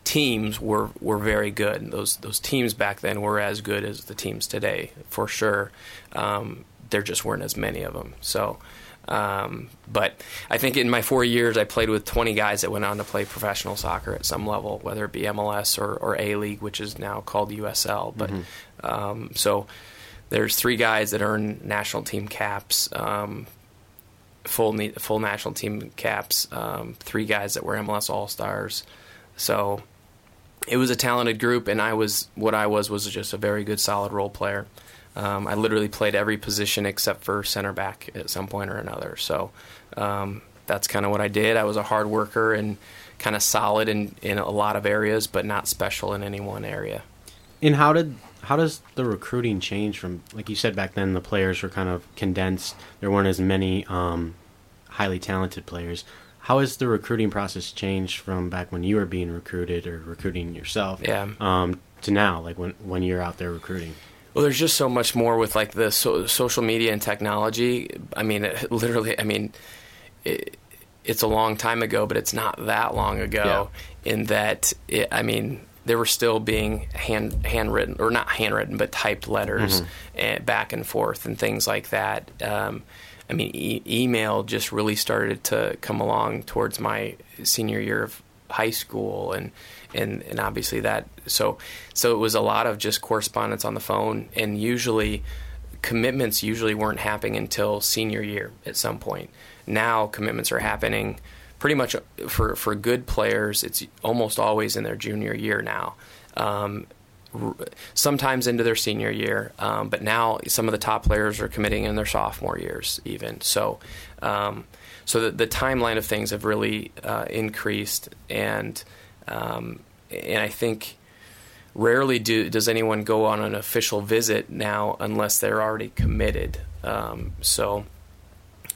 teams 0.03 0.59
were, 0.59 0.89
were 0.99 1.19
very 1.19 1.51
good. 1.51 1.91
Those 1.91 2.17
those 2.17 2.39
teams 2.39 2.73
back 2.73 3.01
then 3.01 3.21
were 3.21 3.39
as 3.39 3.61
good 3.61 3.83
as 3.83 4.05
the 4.05 4.15
teams 4.15 4.47
today, 4.47 4.91
for 5.09 5.27
sure. 5.27 5.71
Um, 6.13 6.65
there 6.89 7.01
just 7.01 7.25
weren't 7.25 7.43
as 7.43 7.57
many 7.57 7.83
of 7.83 7.93
them. 7.93 8.13
So, 8.21 8.59
um, 9.07 9.69
but 9.91 10.19
I 10.49 10.57
think 10.57 10.77
in 10.77 10.89
my 10.89 11.01
four 11.01 11.23
years, 11.23 11.57
I 11.57 11.63
played 11.63 11.89
with 11.89 12.05
20 12.05 12.33
guys 12.33 12.61
that 12.61 12.71
went 12.71 12.85
on 12.85 12.97
to 12.97 13.03
play 13.03 13.25
professional 13.25 13.75
soccer 13.75 14.13
at 14.13 14.25
some 14.25 14.47
level, 14.47 14.79
whether 14.79 15.05
it 15.05 15.11
be 15.11 15.21
MLS 15.23 15.77
or, 15.77 15.95
or 15.95 16.19
A 16.19 16.35
League, 16.35 16.61
which 16.61 16.81
is 16.81 16.97
now 16.97 17.21
called 17.21 17.51
USL. 17.51 18.13
But 18.15 18.31
um, 18.83 19.31
so 19.35 19.67
there's 20.29 20.55
three 20.55 20.75
guys 20.75 21.11
that 21.11 21.21
earn 21.21 21.61
national 21.63 22.03
team 22.03 22.27
caps. 22.27 22.89
Um, 22.93 23.47
full 24.43 24.73
ne- 24.73 24.89
full 24.91 25.19
national 25.19 25.53
team 25.53 25.91
caps. 25.95 26.47
Um, 26.51 26.95
three 26.99 27.25
guys 27.25 27.53
that 27.55 27.63
were 27.63 27.75
MLS 27.75 28.09
All 28.09 28.27
Stars. 28.27 28.83
So 29.37 29.81
it 30.67 30.77
was 30.77 30.89
a 30.89 30.95
talented 30.95 31.39
group, 31.39 31.67
and 31.67 31.81
I 31.81 31.93
was 31.93 32.27
what 32.35 32.55
I 32.55 32.67
was 32.67 32.89
was 32.89 33.05
just 33.07 33.33
a 33.33 33.37
very 33.37 33.63
good, 33.63 33.79
solid 33.79 34.11
role 34.11 34.29
player. 34.29 34.65
Um, 35.15 35.47
I 35.47 35.53
literally 35.55 35.87
played 35.87 36.13
every 36.15 36.37
position 36.37 36.85
except 36.85 37.23
for 37.23 37.43
center 37.43 37.71
back 37.73 38.09
at 38.15 38.29
some 38.29 38.47
point 38.47 38.69
or 38.69 38.77
another. 38.77 39.15
So 39.15 39.51
um, 39.95 40.41
that's 40.65 40.87
kind 40.87 41.05
of 41.05 41.11
what 41.11 41.21
I 41.21 41.27
did. 41.29 41.55
I 41.57 41.63
was 41.63 41.77
a 41.77 41.83
hard 41.83 42.07
worker 42.07 42.53
and 42.53 42.77
kind 43.17 43.35
of 43.35 43.41
solid 43.41 43.87
in, 43.87 44.15
in 44.21 44.37
a 44.37 44.49
lot 44.49 44.75
of 44.75 44.85
areas, 44.85 45.25
but 45.27 45.45
not 45.45 45.67
special 45.67 46.13
in 46.13 46.21
any 46.23 46.39
one 46.41 46.65
area. 46.65 47.03
And 47.61 47.75
how 47.75 47.93
did 47.93 48.15
how 48.41 48.57
does 48.57 48.81
the 48.93 49.05
recruiting 49.05 49.59
change 49.59 49.97
from 49.97 50.21
like 50.33 50.49
you 50.49 50.55
said 50.55 50.75
back 50.75 50.93
then 50.93 51.13
the 51.13 51.21
players 51.21 51.63
were 51.63 51.69
kind 51.69 51.89
of 51.89 52.03
condensed 52.15 52.75
there 52.99 53.09
weren't 53.09 53.27
as 53.27 53.39
many 53.39 53.83
um, 53.87 54.35
highly 54.89 55.17
talented 55.17 55.65
players 55.65 56.03
how 56.41 56.59
has 56.59 56.77
the 56.77 56.87
recruiting 56.87 57.31
process 57.31 57.71
changed 57.71 58.19
from 58.19 58.51
back 58.51 58.71
when 58.71 58.83
you 58.83 58.97
were 58.97 59.05
being 59.07 59.31
recruited 59.31 59.87
or 59.87 59.97
recruiting 60.05 60.53
yourself 60.53 61.01
Yeah. 61.01 61.27
um, 61.39 61.79
to 62.01 62.11
now 62.11 62.39
like 62.39 62.59
when 62.59 62.75
when 62.83 63.01
you're 63.01 63.21
out 63.21 63.39
there 63.39 63.51
recruiting 63.51 63.95
Well, 64.35 64.43
there's 64.43 64.59
just 64.59 64.75
so 64.75 64.89
much 64.89 65.15
more 65.15 65.37
with 65.37 65.55
like 65.55 65.71
the 65.71 65.91
so, 65.91 66.27
social 66.27 66.61
media 66.61 66.91
and 66.91 67.01
technology. 67.01 67.89
I 68.15 68.23
mean, 68.23 68.43
it, 68.43 68.69
literally, 68.71 69.17
I 69.17 69.23
mean, 69.23 69.53
it, 70.25 70.57
it's 71.05 71.21
a 71.21 71.27
long 71.27 71.55
time 71.55 71.81
ago, 71.81 72.05
but 72.05 72.17
it's 72.17 72.33
not 72.33 72.65
that 72.65 72.93
long 72.93 73.21
ago. 73.21 73.69
In 74.03 74.25
that, 74.25 74.73
it, 74.89 75.07
I 75.09 75.23
mean, 75.23 75.61
there 75.85 75.97
were 75.97 76.05
still 76.05 76.39
being 76.39 76.87
hand 76.93 77.45
handwritten 77.45 77.95
or 77.99 78.11
not 78.11 78.27
handwritten, 78.27 78.75
but 78.75 78.91
typed 78.91 79.27
letters 79.27 79.83
and 80.15 80.45
back 80.45 80.73
and 80.73 80.85
forth 80.85 81.25
and 81.25 81.39
things 81.39 81.65
like 81.65 81.89
that. 81.89 82.29
Um, 82.41 82.83
I 83.29 83.33
mean, 83.33 83.51
e- 83.55 83.83
email 83.87 84.43
just 84.43 84.71
really 84.71 84.95
started 84.95 85.43
to 85.45 85.77
come 85.81 86.01
along 86.01 86.43
towards 86.43 86.79
my 86.79 87.15
senior 87.43 87.79
year 87.79 88.03
of 88.03 88.21
high 88.49 88.71
school 88.71 89.31
and 89.33 89.51
and 89.95 90.21
and 90.23 90.39
obviously 90.39 90.79
that 90.79 91.07
so 91.25 91.57
so 91.93 92.13
it 92.13 92.17
was 92.17 92.35
a 92.35 92.41
lot 92.41 92.67
of 92.67 92.77
just 92.77 93.01
correspondence 93.01 93.65
on 93.65 93.73
the 93.73 93.79
phone 93.79 94.29
and 94.35 94.59
usually 94.61 95.23
commitments 95.81 96.43
usually 96.43 96.73
weren't 96.73 96.99
happening 96.99 97.35
until 97.35 97.81
senior 97.81 98.21
year 98.21 98.51
at 98.65 98.75
some 98.75 98.99
point 98.99 99.29
now 99.65 100.07
commitments 100.07 100.51
are 100.51 100.59
happening 100.59 101.19
pretty 101.59 101.75
much 101.75 101.95
for 102.27 102.55
for 102.55 102.75
good 102.75 103.05
players 103.05 103.63
it's 103.63 103.85
almost 104.03 104.37
always 104.39 104.75
in 104.75 104.83
their 104.83 104.95
junior 104.95 105.33
year 105.33 105.61
now 105.61 105.95
um, 106.37 106.85
sometimes 107.93 108.47
into 108.47 108.63
their 108.63 108.75
senior 108.75 109.09
year, 109.09 109.51
um, 109.59 109.89
but 109.89 110.01
now 110.01 110.39
some 110.47 110.67
of 110.67 110.71
the 110.71 110.77
top 110.77 111.03
players 111.03 111.39
are 111.39 111.47
committing 111.47 111.83
in 111.83 111.95
their 111.95 112.05
sophomore 112.05 112.57
years, 112.57 113.01
even. 113.05 113.41
So, 113.41 113.79
um, 114.21 114.65
so 115.05 115.21
the, 115.21 115.31
the 115.31 115.47
timeline 115.47 115.97
of 115.97 116.05
things 116.05 116.31
have 116.31 116.45
really 116.45 116.91
uh, 117.03 117.25
increased, 117.29 118.09
and 118.29 118.81
um, 119.27 119.79
and 120.11 120.41
I 120.41 120.47
think 120.47 120.97
rarely 121.73 122.19
do 122.19 122.49
does 122.49 122.69
anyone 122.69 123.03
go 123.03 123.25
on 123.25 123.41
an 123.41 123.55
official 123.55 124.01
visit 124.01 124.49
now 124.49 124.95
unless 124.99 125.39
they're 125.39 125.61
already 125.61 125.89
committed. 125.89 126.59
Um, 126.83 127.33
so, 127.41 127.85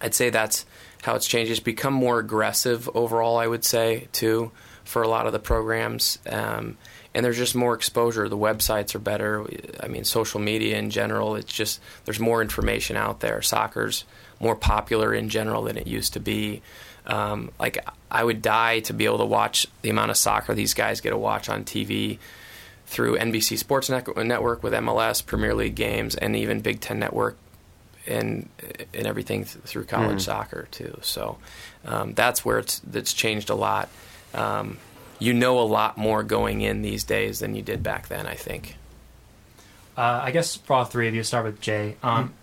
I'd 0.02 0.16
say 0.16 0.30
that's 0.30 0.66
how 1.04 1.16
it's 1.16 1.28
changed. 1.28 1.52
It's 1.52 1.60
become 1.60 1.94
more 1.94 2.20
aggressive 2.20 2.90
overall. 2.94 3.38
I 3.38 3.48
would 3.48 3.64
say 3.64 4.08
too 4.12 4.52
for 4.84 5.04
a 5.04 5.08
lot 5.08 5.28
of 5.28 5.34
the 5.34 5.40
programs. 5.40 6.18
Um, 6.28 6.78
and 7.14 7.24
there's 7.24 7.38
just 7.38 7.56
more 7.56 7.74
exposure. 7.74 8.28
The 8.28 8.38
websites 8.38 8.96
are 8.96 9.00
better. 9.00 9.46
I 9.80 9.88
mean, 9.88 10.04
social 10.04 10.40
media 10.40 10.78
in 10.78 10.90
general, 10.90 11.36
it's 11.36 11.52
just 11.52 11.80
there's 12.06 12.20
more 12.20 12.42
information 12.42 12.98
out 12.98 13.20
there. 13.20 13.42
Soccer's 13.42 14.06
more 14.40 14.56
popular 14.56 15.14
in 15.14 15.30
general 15.30 15.64
than 15.64 15.78
it 15.78 15.88
used 15.88 16.14
to 16.14 16.20
be. 16.20 16.62
Um, 17.06 17.52
like 17.60 17.78
I 18.12 18.24
would 18.24 18.42
die 18.42 18.80
to 18.82 18.94
be 18.94 19.06
able 19.06 19.20
to 19.20 19.26
watch 19.26 19.68
the 19.82 19.90
amount 19.90 20.12
of 20.12 20.18
soccer 20.18 20.54
these 20.54 20.74
guys 20.74 21.02
get 21.02 21.12
to 21.12 21.18
watch 21.18 21.50
on 21.50 21.64
TV 21.64 22.18
through 22.88 23.18
NBC 23.18 23.58
Sports 23.58 23.90
Network 23.90 24.64
with 24.64 24.74
MLS, 24.74 25.24
Premier 25.24 25.54
League 25.54 25.76
games, 25.76 26.16
and 26.16 26.36
even 26.36 26.62
Big 26.62 26.82
Ten 26.82 27.00
Network 27.00 27.38
and 28.08 28.50
and 28.94 29.06
everything 29.06 29.44
th- 29.46 29.64
through 29.64 29.86
college 29.86 30.22
soccer 30.24 30.68
too. 30.72 30.98
So 31.02 31.38
um, 31.86 32.14
that's 32.14 32.44
where 32.44 32.60
it's 32.60 32.80
that's 32.80 33.14
changed 33.14 33.50
a 33.50 33.56
lot. 33.56 33.90
Um, 34.34 34.78
you 35.20 35.34
know 35.34 35.60
a 35.60 35.62
lot 35.62 35.98
more 35.98 36.24
going 36.24 36.62
in 36.62 36.82
these 36.82 37.04
days 37.04 37.40
than 37.40 37.56
you 37.56 37.62
did 37.62 37.84
back 37.84 38.08
then. 38.08 38.26
I 38.26 38.36
think. 38.36 38.76
Uh, 39.96 40.22
I 40.24 40.32
guess 40.32 40.56
for 40.56 40.74
all 40.74 40.86
three 40.86 41.08
of 41.10 41.14
you, 41.14 41.24
start 41.24 41.46
with 41.46 41.60
Jay. 41.60 41.98
Um, 42.02 42.34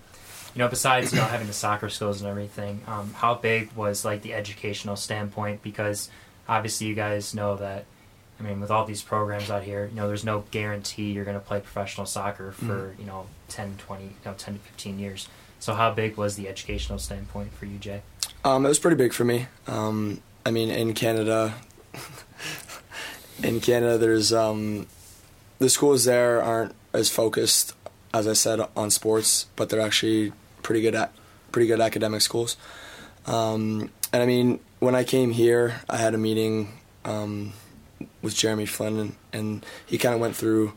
you 0.55 0.59
know, 0.59 0.67
besides 0.67 1.11
you 1.13 1.19
know 1.19 1.25
having 1.25 1.47
the 1.47 1.53
soccer 1.53 1.89
skills 1.89 2.21
and 2.21 2.29
everything, 2.29 2.81
um, 2.87 3.13
how 3.13 3.35
big 3.35 3.71
was 3.73 4.03
like 4.05 4.21
the 4.21 4.33
educational 4.33 4.95
standpoint? 4.95 5.61
Because 5.61 6.09
obviously, 6.49 6.87
you 6.87 6.95
guys 6.95 7.33
know 7.35 7.55
that 7.57 7.85
I 8.39 8.43
mean, 8.43 8.59
with 8.61 8.69
all 8.69 8.85
these 8.85 9.01
programs 9.01 9.49
out 9.49 9.63
here, 9.63 9.87
you 9.87 9.95
know, 9.95 10.07
there's 10.07 10.23
no 10.23 10.43
guarantee 10.51 11.11
you're 11.11 11.25
going 11.25 11.39
to 11.39 11.43
play 11.45 11.59
professional 11.59 12.05
soccer 12.05 12.51
for 12.51 12.93
Mhm. 12.95 12.99
you 12.99 13.05
know 13.05 13.25
10, 13.49 13.75
20, 13.77 14.03
you 14.03 14.09
know, 14.25 14.33
10 14.37 14.53
to 14.55 14.59
15 14.59 14.99
years. 14.99 15.27
So, 15.59 15.73
how 15.73 15.91
big 15.91 16.17
was 16.17 16.35
the 16.35 16.47
educational 16.47 16.99
standpoint 16.99 17.53
for 17.53 17.65
you, 17.65 17.79
Jay? 17.79 18.01
Um, 18.43 18.63
it 18.65 18.69
was 18.69 18.77
pretty 18.79 18.97
big 18.97 19.11
for 19.13 19.23
me. 19.25 19.47
Um, 19.67 20.21
I 20.45 20.51
mean, 20.51 20.69
in 20.69 20.93
Canada, 20.93 21.55
in 23.43 23.59
Canada, 23.59 23.97
there's 23.97 24.31
um, 24.33 24.87
the 25.59 25.69
schools 25.69 26.05
there 26.05 26.41
aren't 26.41 26.73
as 26.93 27.09
focused, 27.09 27.73
as 28.13 28.27
I 28.27 28.33
said, 28.33 28.59
on 28.75 28.89
sports, 28.89 29.47
but 29.55 29.69
they're 29.69 29.81
actually 29.81 30.33
pretty 30.63 30.81
good 30.81 30.95
at 30.95 31.13
pretty 31.51 31.67
good 31.67 31.81
academic 31.81 32.21
schools. 32.21 32.57
Um, 33.25 33.89
and 34.13 34.23
I 34.23 34.25
mean, 34.25 34.59
when 34.79 34.95
I 34.95 35.03
came 35.03 35.31
here, 35.31 35.81
I 35.89 35.97
had 35.97 36.13
a 36.13 36.17
meeting 36.17 36.73
um, 37.03 37.53
with 38.21 38.35
Jeremy 38.35 38.65
Flynn, 38.65 38.99
and, 38.99 39.15
and 39.33 39.65
he 39.85 39.97
kind 39.97 40.15
of 40.15 40.21
went 40.21 40.35
through 40.35 40.73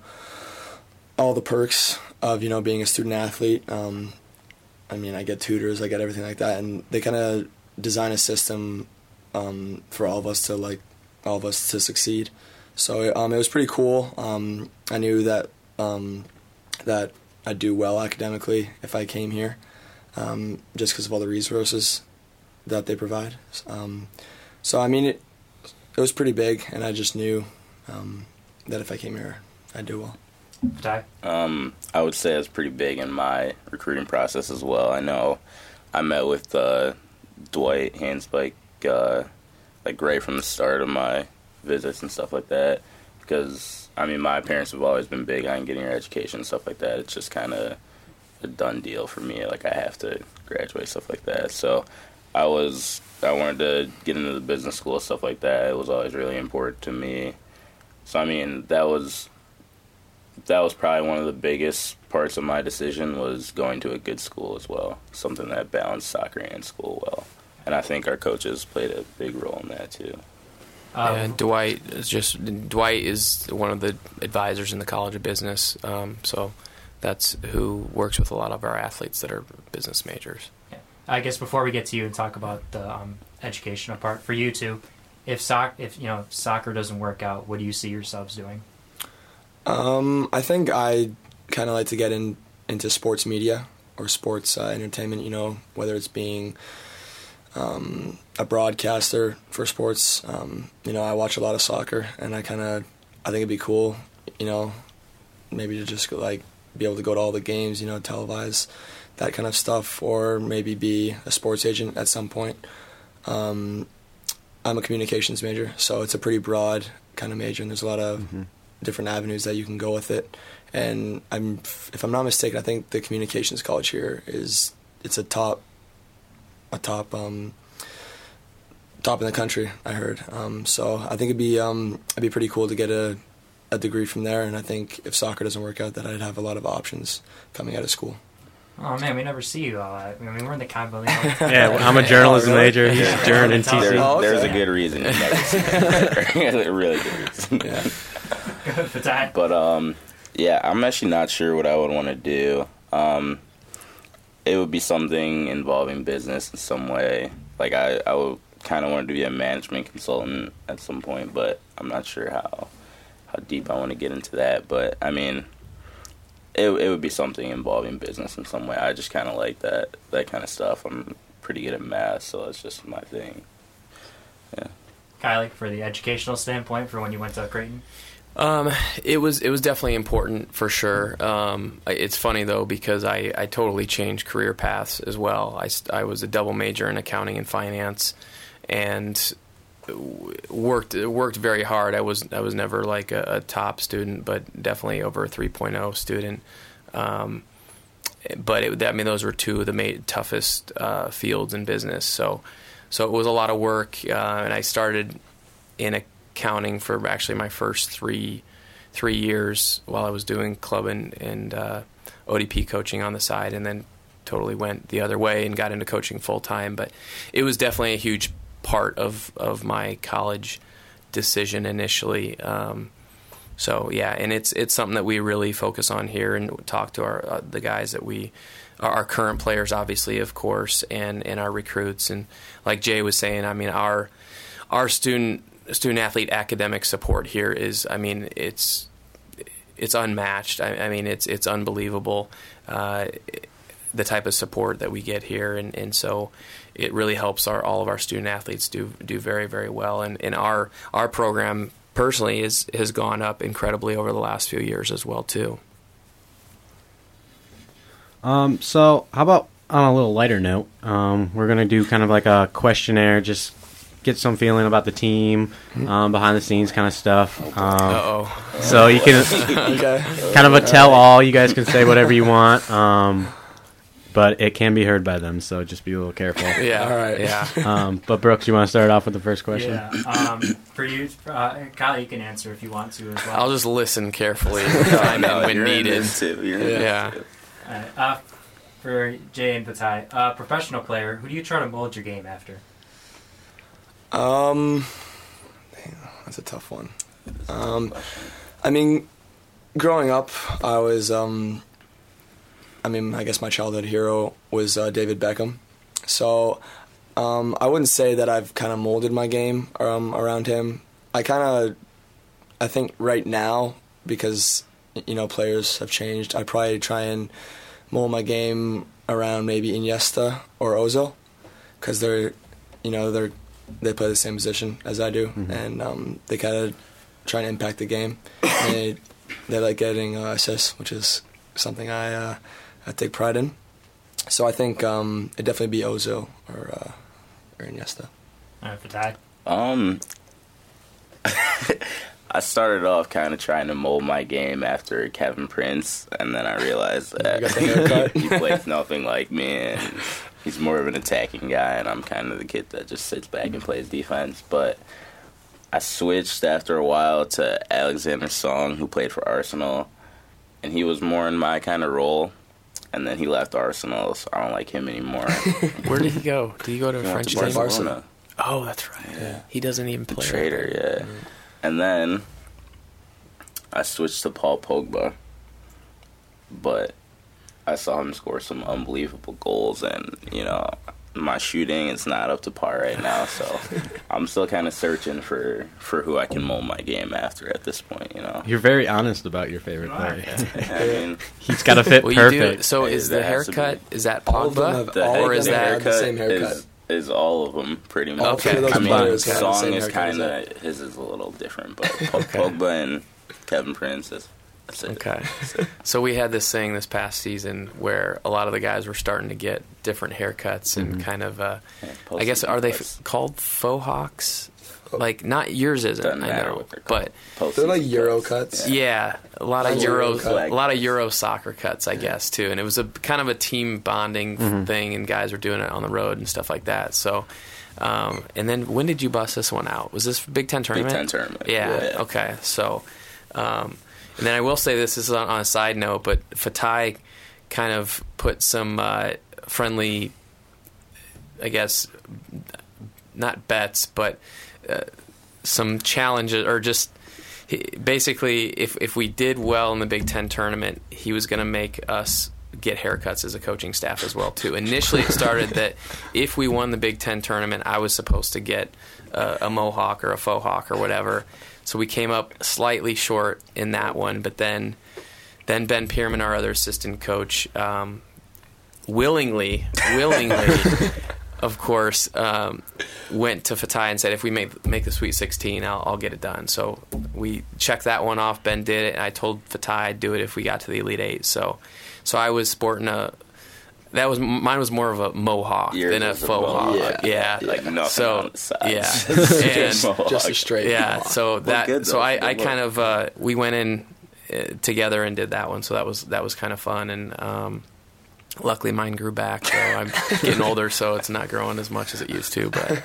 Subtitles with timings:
[1.19, 3.69] all the perks of you know being a student athlete.
[3.71, 4.13] Um,
[4.91, 7.49] I mean, I get tutors, I get everything like that, and they kind of
[7.81, 8.89] design a system
[9.35, 10.81] um, for all of us to like
[11.25, 12.31] all of us to succeed.
[12.75, 14.15] So um, it was pretty cool.
[14.17, 15.51] Um, I knew that
[16.85, 17.13] that
[17.47, 19.57] I'd do well academically if I came here,
[20.17, 22.03] um, just because of all the resources
[22.67, 23.37] that they provide.
[23.67, 24.09] Um,
[24.63, 25.23] so I mean, it
[25.97, 27.45] it was pretty big, and I just knew
[27.89, 28.27] um,
[28.67, 29.39] that if I came here,
[29.75, 30.17] I'd do well.
[30.83, 31.05] Ty?
[31.23, 34.91] Um, I would say it's pretty big in my recruiting process as well.
[34.91, 35.39] I know
[35.95, 36.93] I met with uh,
[37.51, 38.53] Dwight Handspike
[38.89, 39.25] uh,
[39.85, 41.27] like right from the start of my
[41.65, 42.83] visits and stuff like that
[43.21, 46.67] because I mean my parents have always been big on getting your education and stuff
[46.67, 46.99] like that.
[46.99, 47.77] It's just kind of
[48.43, 49.45] a done deal for me.
[49.47, 51.51] Like I have to graduate stuff like that.
[51.51, 51.85] So
[52.35, 55.71] I was I wanted to get into the business school stuff like that.
[55.71, 57.35] It was always really important to me.
[58.05, 59.29] So I mean that was
[60.47, 63.99] that was probably one of the biggest parts of my decision was going to a
[63.99, 67.27] good school as well, something that balanced soccer and school well.
[67.67, 70.19] And I think our coaches played a big role in that too.
[70.95, 75.23] Um, and Dwight is just Dwight is one of the advisors in the College of
[75.23, 75.77] Business.
[75.85, 76.53] Um, so
[77.01, 80.51] that's who works with a lot of our athletes that are business majors.
[81.09, 84.33] I guess before we get to you and talk about the um, educational part for
[84.33, 84.81] you two,
[85.27, 88.63] if soc if you know soccer doesn't work out, what do you see yourselves doing?
[89.67, 91.11] Um, I think I
[91.51, 92.37] kind of like to get in
[92.69, 95.23] into sports media or sports uh, entertainment.
[95.23, 96.57] You know, whether it's being
[97.55, 100.23] um, a broadcaster for sports.
[100.25, 102.85] Um, you know, I watch a lot of soccer, and I kind of
[103.25, 103.97] I think it'd be cool.
[104.39, 104.73] You know,
[105.51, 106.43] maybe to just go, like
[106.77, 107.81] be able to go to all the games.
[107.81, 108.67] You know, televise
[109.17, 112.67] that kind of stuff, or maybe be a sports agent at some point.
[113.27, 113.87] Um,
[114.65, 116.87] I'm a communications major, so it's a pretty broad
[117.17, 118.47] kind of major, and there's a lot of
[118.83, 120.37] different avenues that you can go with it.
[120.73, 121.59] And I'm,
[121.93, 125.63] if I'm not mistaken, I think the communications college here is it's a top,
[126.73, 127.55] a top, um,
[129.03, 129.71] top in the country.
[129.85, 130.23] I heard.
[130.31, 133.17] Um, so I think it'd be um, it'd be pretty cool to get a,
[133.71, 134.43] a degree from there.
[134.43, 137.23] And I think if soccer doesn't work out, that I'd have a lot of options
[137.55, 138.17] coming out of school.
[138.83, 140.17] Oh man, we never see you all that.
[140.21, 141.03] I mean, we're in the combo.
[141.07, 142.89] Yeah, I'm a journalism major.
[142.91, 143.21] He's Yeah.
[143.23, 144.03] a journal and There- There, TC.
[144.03, 145.03] Oh, There's a good reason.
[145.03, 145.37] never
[146.25, 147.61] see a really good reason.
[147.63, 147.87] Yeah.
[148.93, 149.97] but Ty, But um,
[150.35, 152.67] yeah, I'm actually not sure what I would want to do.
[152.91, 153.41] Um,
[154.45, 157.31] it would be something involving business in some way.
[157.59, 161.35] Like I, I would kind of want to be a management consultant at some point,
[161.35, 162.69] but I'm not sure how
[163.27, 164.69] how deep I want to get into that.
[164.69, 165.45] But I mean,
[166.55, 168.77] it it would be something involving business in some way.
[168.77, 170.85] I just kind of like that that kind of stuff.
[170.85, 173.43] I'm pretty good at math, so it's just my thing.
[174.57, 174.69] Yeah.
[175.23, 177.83] Kylie, for the educational standpoint, for when you went to Creighton.
[178.37, 178.71] Um,
[179.05, 181.17] it was it was definitely important for sure.
[181.23, 185.59] Um, it's funny though because I, I totally changed career paths as well.
[185.61, 188.15] I, I was a double major in accounting and finance,
[188.69, 189.35] and
[190.49, 191.95] worked worked very hard.
[191.95, 195.97] I was I was never like a, a top student, but definitely over a 3.0
[195.97, 196.43] student.
[196.95, 197.43] Um,
[198.37, 202.05] but it, I mean those were two of the ma- toughest uh, fields in business.
[202.05, 202.43] So
[202.91, 204.13] so it was a lot of work, uh,
[204.45, 205.19] and I started
[205.79, 205.95] in
[206.33, 208.43] accounting for actually my first three
[208.93, 211.83] three years while I was doing club and, and uh,
[212.27, 213.85] ODP coaching on the side, and then
[214.25, 216.77] totally went the other way and got into coaching full time.
[216.77, 216.91] But
[217.33, 220.61] it was definitely a huge part of of my college
[221.13, 222.39] decision initially.
[222.41, 222.91] Um,
[223.57, 227.05] so yeah, and it's it's something that we really focus on here and talk to
[227.05, 228.33] our uh, the guys that we
[228.79, 232.11] our current players, obviously, of course, and and our recruits.
[232.11, 232.27] And
[232.65, 234.09] like Jay was saying, I mean our
[234.71, 238.89] our student student athlete academic support here is, I mean, it's
[239.77, 240.61] it's unmatched.
[240.61, 242.31] I, I mean, it's it's unbelievable.
[242.69, 243.07] Uh,
[243.93, 246.31] the type of support that we get here, and, and so
[246.75, 250.03] it really helps our all of our student athletes do do very very well.
[250.03, 254.61] And, and our our program personally is has gone up incredibly over the last few
[254.61, 255.59] years as well too.
[258.23, 262.11] Um, so how about on a little lighter note, um, we're gonna do kind of
[262.11, 263.53] like a questionnaire, just
[264.03, 265.53] get some feeling about the team,
[265.87, 267.41] um, behind the scenes kind of stuff.
[267.57, 268.59] Um, Uh oh.
[268.61, 269.25] so you can
[269.77, 270.03] Okay.
[270.35, 271.23] kind of a tell all.
[271.23, 273.29] You guys can say whatever you want, um,
[274.13, 275.41] but it can be heard by them.
[275.41, 276.49] So just be a little careful.
[276.65, 276.83] Yeah.
[276.85, 277.21] All right.
[277.21, 277.47] Yeah.
[277.65, 279.73] Um, but Brooks, you want to start off with the first question?
[279.73, 279.91] Yeah.
[280.11, 280.41] Um,
[280.75, 283.41] for you, uh, Kyle, you can answer if you want to as well.
[283.41, 286.03] I'll just listen carefully time No, when you're needed.
[286.03, 286.23] this.
[286.23, 287.11] You're Yeah.
[287.11, 287.25] too.
[287.97, 288.17] Uh,
[288.83, 292.25] for Jay and Fatai, uh, professional player, who do you try to mold your game
[292.27, 292.59] after?
[294.13, 294.85] Um,
[296.25, 296.89] that's a tough one.
[297.49, 297.95] Um,
[298.63, 299.09] I mean,
[299.77, 300.31] growing up,
[300.65, 301.63] I was, um,
[302.85, 305.57] I mean, I guess my childhood hero was uh, David Beckham.
[306.07, 306.61] So,
[307.17, 310.83] um, I wouldn't say that I've kind of molded my game um, around him.
[311.15, 311.77] I kind of,
[312.61, 313.75] I think right now
[314.07, 314.65] because
[315.07, 317.31] you know players have changed, I probably try and
[317.91, 321.15] mold my game around maybe Iniesta or Ozil
[321.81, 322.33] because they're,
[322.85, 323.33] you know, they're
[323.81, 326.77] they play the same position as I do, and um, they kind of
[327.27, 328.19] try to impact the game.
[328.43, 328.97] And they
[329.49, 331.23] they like getting uh, assists, which is
[331.55, 332.35] something I uh,
[332.87, 333.55] I take pride in.
[334.29, 336.93] So I think um, it'd definitely be Ozil or uh,
[337.59, 338.09] or Iniesta.
[338.63, 339.17] Uh, Fatai?
[339.47, 340.01] Um,
[342.31, 346.47] I started off kind of trying to mold my game after Kevin Prince, and then
[346.47, 348.13] I realized that You got the haircut?
[348.17, 349.81] he plays nothing like me, and
[350.45, 353.27] he's more of an attacking guy, and I'm kind of the kid that just sits
[353.27, 354.43] back and plays defense.
[354.49, 354.79] But
[355.73, 359.89] I switched after a while to Alexandre Song, who played for Arsenal,
[360.63, 362.33] and he was more in my kind of role.
[362.93, 365.31] And then he left Arsenal, so I don't like him anymore.
[365.87, 366.55] Where did he go?
[366.59, 367.55] Did he go to a French to team?
[367.55, 368.03] Barcelona.
[368.37, 369.43] Oh, that's right.
[369.49, 370.27] He doesn't even play.
[370.27, 371.05] Trader, yeah.
[371.05, 371.29] Mm.
[371.63, 372.23] And then
[373.73, 375.13] I switched to Paul Pogba,
[376.51, 376.95] but
[377.71, 380.69] I saw him score some unbelievable goals, and you know
[381.15, 383.59] my shooting is not up to par right now, so
[384.11, 387.65] I'm still kind of searching for for who I can mold my game after at
[387.65, 388.13] this point.
[388.15, 390.25] You know, You're very honest about your favorite player.
[390.71, 392.41] I mean, He's got to fit Well, you do.
[392.41, 392.65] perfect.
[392.65, 393.81] So Hey, is the that has haircut?
[393.91, 394.93] Is that All of them Pogba?
[394.93, 396.53] the or is that have the same haircut.
[396.53, 398.27] Is, is all of them pretty much.
[398.35, 398.51] Okay.
[398.51, 401.31] three of those I mean, players have Song is kind of his is a little
[401.33, 403.03] different, but Po- Pogba and
[403.47, 404.29] Kevin Prince is.
[404.71, 404.91] That's it.
[404.93, 405.23] Okay.
[405.85, 408.95] So we had this thing this past season where a lot of the guys were
[408.95, 411.41] starting to get different haircuts and kind of.
[411.41, 414.51] Uh, Yeah, I guess are they f- called faux hawks?
[414.93, 416.03] Like not yours isn't.
[416.03, 417.05] Doesn't I matter know, what they're called.
[417.05, 417.57] but cuts.
[417.57, 418.61] They're like Euro cuts.
[418.63, 418.69] cuts.
[418.69, 422.51] yeah, a lot of Euro, Euro a lot of Euro soccer cuts, I guess too.
[422.51, 425.71] And it was a kind of a team bonding thing, and guys were doing it
[425.71, 426.95] on the road and stuff like that.
[426.95, 427.25] So.
[427.79, 429.93] Um, and then when did you bust this one out?
[429.93, 430.93] Was this Big Ten tournament?
[430.93, 430.99] Big?
[430.99, 431.49] Ten tournament.
[431.49, 431.95] Yeah.
[432.01, 432.35] Okay.
[432.43, 432.83] So,
[433.35, 433.79] um,
[434.19, 436.97] and then I will say this, this is on, on a side note, but Fatai
[437.49, 440.13] kind of put some uh, friendly,
[441.43, 441.87] I guess,
[443.15, 444.19] not bets, but
[444.69, 444.83] uh,
[445.43, 446.91] some challenges or just
[447.83, 451.45] basically if if we did well in the Big Ten tournament, he was going to
[451.45, 454.55] make us get haircuts as a coaching staff as well too.
[454.55, 455.75] Initially, it started that
[456.15, 458.73] if we won the Big Ten tournament, I was supposed to get
[459.13, 461.25] uh, a mohawk or a faux hawk or whatever.
[461.71, 464.75] So we came up slightly short in that one, but then
[465.47, 468.03] then Ben Pirmann, our other assistant coach, um,
[468.89, 470.49] willingly, willingly,
[471.39, 472.65] of course, um,
[473.09, 476.13] went to Fatai and said, "If we make make the Sweet 16, I'll, I'll get
[476.13, 476.83] it done." So
[477.15, 478.43] we checked that one off.
[478.43, 480.81] Ben did it, and I told Fatai I'd do it if we got to the
[480.81, 481.25] Elite Eight.
[481.25, 481.61] So,
[482.03, 483.13] so I was sporting a.
[483.93, 486.75] That was mine was more of a mohawk Yours than a was faux hawk.
[486.77, 487.01] mohawk.
[487.05, 488.71] Yeah, Like nothing so on the sides.
[488.73, 488.83] yeah,
[489.17, 490.69] Just and Just a straight.
[490.71, 490.97] yeah.
[490.99, 491.09] mohawk.
[491.09, 492.03] So that good, so though.
[492.03, 492.39] I, Good I look.
[492.47, 493.87] kind of uh, we went in
[494.33, 495.63] uh, together and did that one.
[495.65, 497.21] So that was that was kind of fun and.
[497.21, 497.63] Um,
[498.45, 499.45] Luckily, mine grew back.
[499.45, 499.89] So I'm
[500.23, 502.49] getting older, so it's not growing as much as it used to.
[502.49, 502.83] But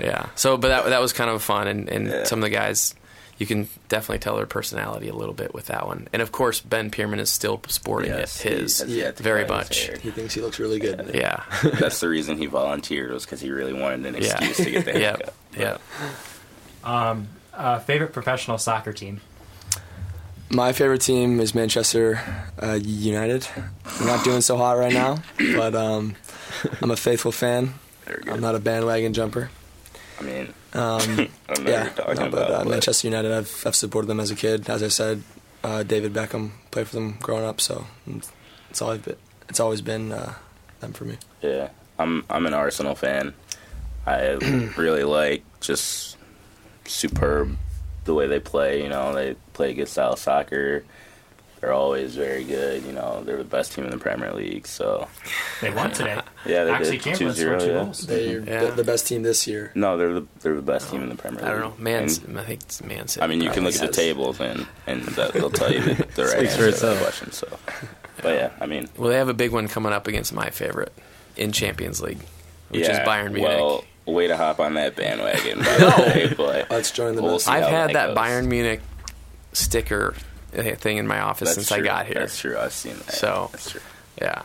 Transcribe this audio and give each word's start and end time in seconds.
yeah, 0.00 0.30
so 0.34 0.56
but 0.56 0.68
that 0.68 0.86
that 0.86 1.00
was 1.02 1.12
kind 1.12 1.28
of 1.30 1.42
fun, 1.42 1.68
and, 1.68 1.88
and 1.88 2.06
Yeah. 2.08 2.24
some 2.24 2.38
of 2.38 2.42
the 2.44 2.48
guys, 2.50 2.94
you 3.40 3.46
can 3.46 3.68
definitely 3.88 4.18
tell 4.20 4.36
their 4.36 4.46
personality 4.46 5.08
a 5.08 5.14
little 5.14 5.34
bit 5.34 5.52
with 5.52 5.66
that 5.66 5.86
one. 5.86 6.06
And 6.12 6.20
of 6.22 6.30
course, 6.30 6.60
Ben 6.60 6.90
Pirmann 6.90 7.18
is 7.18 7.30
still 7.30 7.60
sporting 7.68 8.10
Yes, 8.10 8.44
it 8.44 8.52
his 8.60 8.82
he 8.82 8.98
has 9.00 9.18
very 9.18 9.44
much. 9.46 9.86
hair. 9.86 9.96
He 9.96 10.10
thinks 10.12 10.34
he 10.34 10.40
looks 10.42 10.58
really 10.60 10.78
good. 10.78 11.00
in. 11.00 11.14
Yeah, 11.16 11.42
That's 11.80 11.98
the 12.00 12.08
reason 12.08 12.36
he 12.38 12.46
volunteered 12.46 13.10
was 13.10 13.24
because 13.24 13.40
he 13.40 13.50
really 13.50 13.72
wanted 13.72 14.06
an 14.14 14.22
yeah, 14.22 14.36
excuse 14.44 14.56
to 14.58 14.70
get 14.70 14.84
the 14.84 14.92
haircut. 15.00 15.34
yeah. 15.58 15.78
Um, 16.84 17.28
uh, 17.54 17.78
favorite 17.80 18.12
professional 18.12 18.58
soccer 18.58 18.92
team? 18.92 19.20
My 20.50 20.72
favorite 20.72 21.00
team 21.00 21.38
is 21.40 21.54
Manchester 21.54 22.20
uh, 22.62 22.78
United. 22.82 23.46
We're 24.00 24.06
not 24.06 24.24
doing 24.24 24.40
so 24.40 24.56
hot 24.56 24.78
right 24.78 24.92
now, 24.92 25.22
but 25.38 25.74
um, 25.74 26.16
I'm 26.82 26.90
a 26.90 26.96
faithful 26.96 27.32
fan. 27.32 27.74
I'm 28.28 28.40
not 28.40 28.54
a 28.54 28.58
bandwagon 28.58 29.12
jumper. 29.14 29.50
I 30.18 30.22
mean, 30.24 30.52
Um, 30.72 31.28
I 31.48 31.60
yeah, 31.64 31.90
no, 31.98 32.04
but 32.04 32.18
about. 32.22 32.50
uh, 32.50 32.64
Manchester 32.64 33.08
United, 33.08 33.32
I've, 33.32 33.62
I've 33.66 33.74
supported 33.74 34.06
them 34.06 34.20
as 34.20 34.30
a 34.30 34.36
kid. 34.36 34.68
As 34.70 34.82
I 34.82 34.88
said, 34.88 35.22
uh, 35.64 35.82
David 35.82 36.12
Beckham 36.12 36.52
played 36.70 36.88
for 36.88 36.94
them 36.94 37.16
growing 37.20 37.44
up, 37.44 37.60
so 37.60 37.86
it's 38.70 38.80
always 38.80 39.00
been, 39.00 39.16
it's 39.48 39.60
always 39.60 39.80
been 39.80 40.12
uh, 40.12 40.34
them 40.80 40.92
for 40.92 41.04
me. 41.04 41.16
Yeah, 41.42 41.70
I'm 41.98 42.24
I'm 42.30 42.46
an 42.46 42.54
Arsenal 42.54 42.94
fan. 42.94 43.34
I 44.06 44.32
really 44.76 45.04
like 45.04 45.42
just 45.60 46.16
superb 46.86 47.56
the 48.04 48.14
way 48.14 48.26
they 48.26 48.40
play. 48.40 48.82
You 48.82 48.88
know, 48.88 49.14
they 49.14 49.34
play 49.52 49.74
good 49.74 49.88
style 49.88 50.16
soccer. 50.16 50.84
They're 51.60 51.72
always 51.72 52.16
very 52.16 52.44
good. 52.44 52.84
You 52.84 52.92
know, 52.92 53.22
they're 53.24 53.36
the 53.36 53.44
best 53.44 53.72
team 53.72 53.84
in 53.84 53.90
the 53.90 53.98
Premier 53.98 54.32
League. 54.32 54.66
So 54.66 55.08
They 55.60 55.70
won 55.70 55.90
today. 55.92 56.20
yeah, 56.46 56.64
they 56.64 56.70
Actually, 56.70 56.98
did 56.98 57.16
Chamberlain 57.16 57.34
2-0, 57.34 57.36
scored 57.36 57.60
two 57.60 57.66
yeah. 57.66 57.72
goals. 57.84 58.00
They're 58.06 58.40
Yeah. 58.40 58.64
the, 58.66 58.72
the 58.76 58.84
best 58.84 59.06
team 59.06 59.22
this 59.22 59.46
year. 59.46 59.70
No, 59.74 59.96
they're 59.96 60.14
the 60.14 60.26
they're 60.40 60.54
the 60.56 60.62
best 60.62 60.90
team 60.90 61.02
in 61.02 61.08
the 61.10 61.14
Premier 61.16 61.40
League. 61.40 61.48
I 61.50 61.52
don't 61.52 61.60
know. 61.60 61.74
Man, 61.82 62.04
And, 62.04 62.38
I 62.38 62.44
think 62.44 62.62
it's 62.62 62.82
Man 62.82 63.08
City. 63.08 63.22
I 63.22 63.26
mean, 63.26 63.40
you 63.42 63.50
can 63.50 63.64
look 63.64 63.74
at 63.74 63.80
the 63.80 63.86
Yes. 63.86 63.96
tables 63.96 64.40
and 64.40 64.66
and 64.86 65.02
that, 65.02 65.32
they'll 65.34 65.50
tell 65.50 65.72
you 65.72 65.80
the, 65.80 65.94
the 66.14 66.24
right 66.24 66.30
Speaks 66.38 66.56
for 66.56 66.64
answer 66.66 66.72
to 66.72 66.86
that 66.86 67.02
question. 67.02 67.32
So, 67.32 67.46
but 68.22 68.34
yeah, 68.34 68.50
I 68.60 68.66
mean, 68.66 68.88
Well, 68.96 69.10
they 69.10 69.16
have 69.16 69.28
a 69.28 69.34
big 69.34 69.50
one 69.52 69.68
coming 69.68 69.92
up 69.92 70.06
against 70.06 70.32
my 70.32 70.50
favorite 70.50 70.92
in 71.36 71.52
Champions 71.52 72.00
League, 72.00 72.20
which 72.70 72.82
yeah, 72.82 73.02
is 73.02 73.08
Bayern 73.08 73.32
Munich. 73.32 73.42
Well, 73.58 73.84
way 74.06 74.26
to 74.26 74.36
hop 74.36 74.60
on 74.60 74.74
that 74.74 74.96
bandwagon. 74.96 75.58
By 75.58 75.64
the 75.78 76.12
way, 76.14 76.34
but 76.36 76.70
Let's 76.70 76.90
join 76.90 77.14
the 77.16 77.22
We'll 77.22 77.38
I've 77.46 77.64
had 77.64 77.92
that 77.92 78.08
goes. 78.08 78.16
Bayern 78.16 78.46
Munich 78.46 78.80
sticker 79.52 80.14
thing 80.50 80.98
in 80.98 81.06
my 81.06 81.20
office 81.20 81.54
That's 81.54 81.66
since 81.66 81.68
true. 81.68 81.78
I 81.78 81.80
got 81.82 82.06
here. 82.06 82.14
That's 82.20 82.38
true. 82.38 82.58
I've 82.58 82.72
seen 82.72 82.94
that. 82.96 83.12
So- 83.12 83.48
that's 83.52 83.70
true. 83.70 83.80
Yeah, 84.20 84.42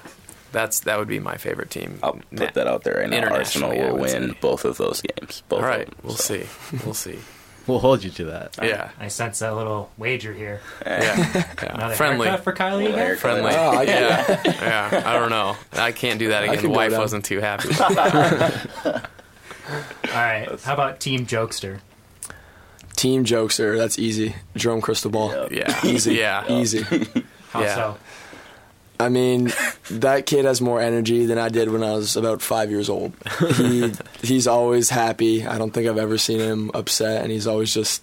that's 0.51 0.79
that 0.81 0.97
would 0.99 1.07
be 1.09 1.19
my 1.19 1.35
favorite 1.37 1.69
team. 1.69 1.99
I'll 2.01 2.13
put 2.13 2.31
Na- 2.31 2.51
that 2.53 2.67
out 2.67 2.83
there 2.83 2.95
right 3.01 3.09
now. 3.09 3.27
Arsenal 3.33 3.71
will 3.71 3.93
would 3.93 4.01
win 4.01 4.29
say. 4.31 4.37
both 4.41 4.63
of 4.65 4.77
those 4.77 5.01
games. 5.01 5.43
Both 5.49 5.59
All 5.59 5.65
of 5.65 5.69
right, 5.69 5.85
them, 5.85 5.95
we'll 6.03 6.15
so. 6.15 6.39
see. 6.41 6.77
We'll 6.85 6.93
see. 6.93 7.19
We'll 7.67 7.79
hold 7.79 8.03
you 8.03 8.11
to 8.11 8.25
that. 8.25 8.55
Yeah, 8.61 8.91
I 8.99 9.07
sense 9.07 9.41
a 9.41 9.51
little 9.51 9.89
wager 9.97 10.31
here. 10.31 10.61
yeah, 10.85 11.01
yeah. 11.63 11.93
Friendly. 11.95 12.27
for 12.37 12.53
Kylie 12.53 12.83
Little 12.83 12.93
again? 12.93 13.17
Friendly. 13.17 13.51
Oh, 13.55 13.71
I 13.71 13.81
yeah, 13.81 14.41
yeah. 14.45 15.03
I 15.03 15.13
don't 15.13 15.31
know. 15.31 15.55
I 15.73 15.91
can't 15.91 16.19
do 16.19 16.27
that 16.27 16.43
again. 16.43 16.61
The 16.61 16.69
wife 16.69 16.91
wasn't 16.95 17.25
too 17.25 17.39
happy. 17.39 17.69
All 18.85 19.01
right. 20.13 20.47
How 20.61 20.75
about 20.75 20.99
Team 20.99 21.25
Jokester? 21.25 21.79
Team 22.95 23.25
jokester. 23.25 23.77
That's 23.77 23.99
easy. 23.99 24.35
Jerome 24.55 24.81
Cristobal. 24.81 25.29
Yep. 25.31 25.51
Yeah, 25.51 25.79
Easy. 25.85 26.15
Yeah, 26.19 26.47
Easy. 26.51 26.81
How 27.49 27.61
Yeah. 27.61 27.75
so? 27.75 27.97
I 28.97 29.09
mean, 29.09 29.51
that 29.91 30.25
kid 30.25 30.45
has 30.45 30.61
more 30.61 30.79
energy 30.79 31.25
than 31.25 31.37
I 31.37 31.49
did 31.49 31.69
when 31.69 31.83
I 31.83 31.91
was 31.93 32.15
about 32.15 32.41
five 32.41 32.71
years 32.71 32.89
old. 32.89 33.11
He 33.57 33.91
he's 34.21 34.47
always 34.47 34.89
happy. 34.89 35.45
I 35.45 35.57
don't 35.57 35.71
think 35.71 35.87
I've 35.87 35.97
ever 35.97 36.17
seen 36.17 36.39
him 36.39 36.71
upset, 36.73 37.21
and 37.21 37.29
he's 37.31 37.45
always 37.45 37.73
just 37.73 38.01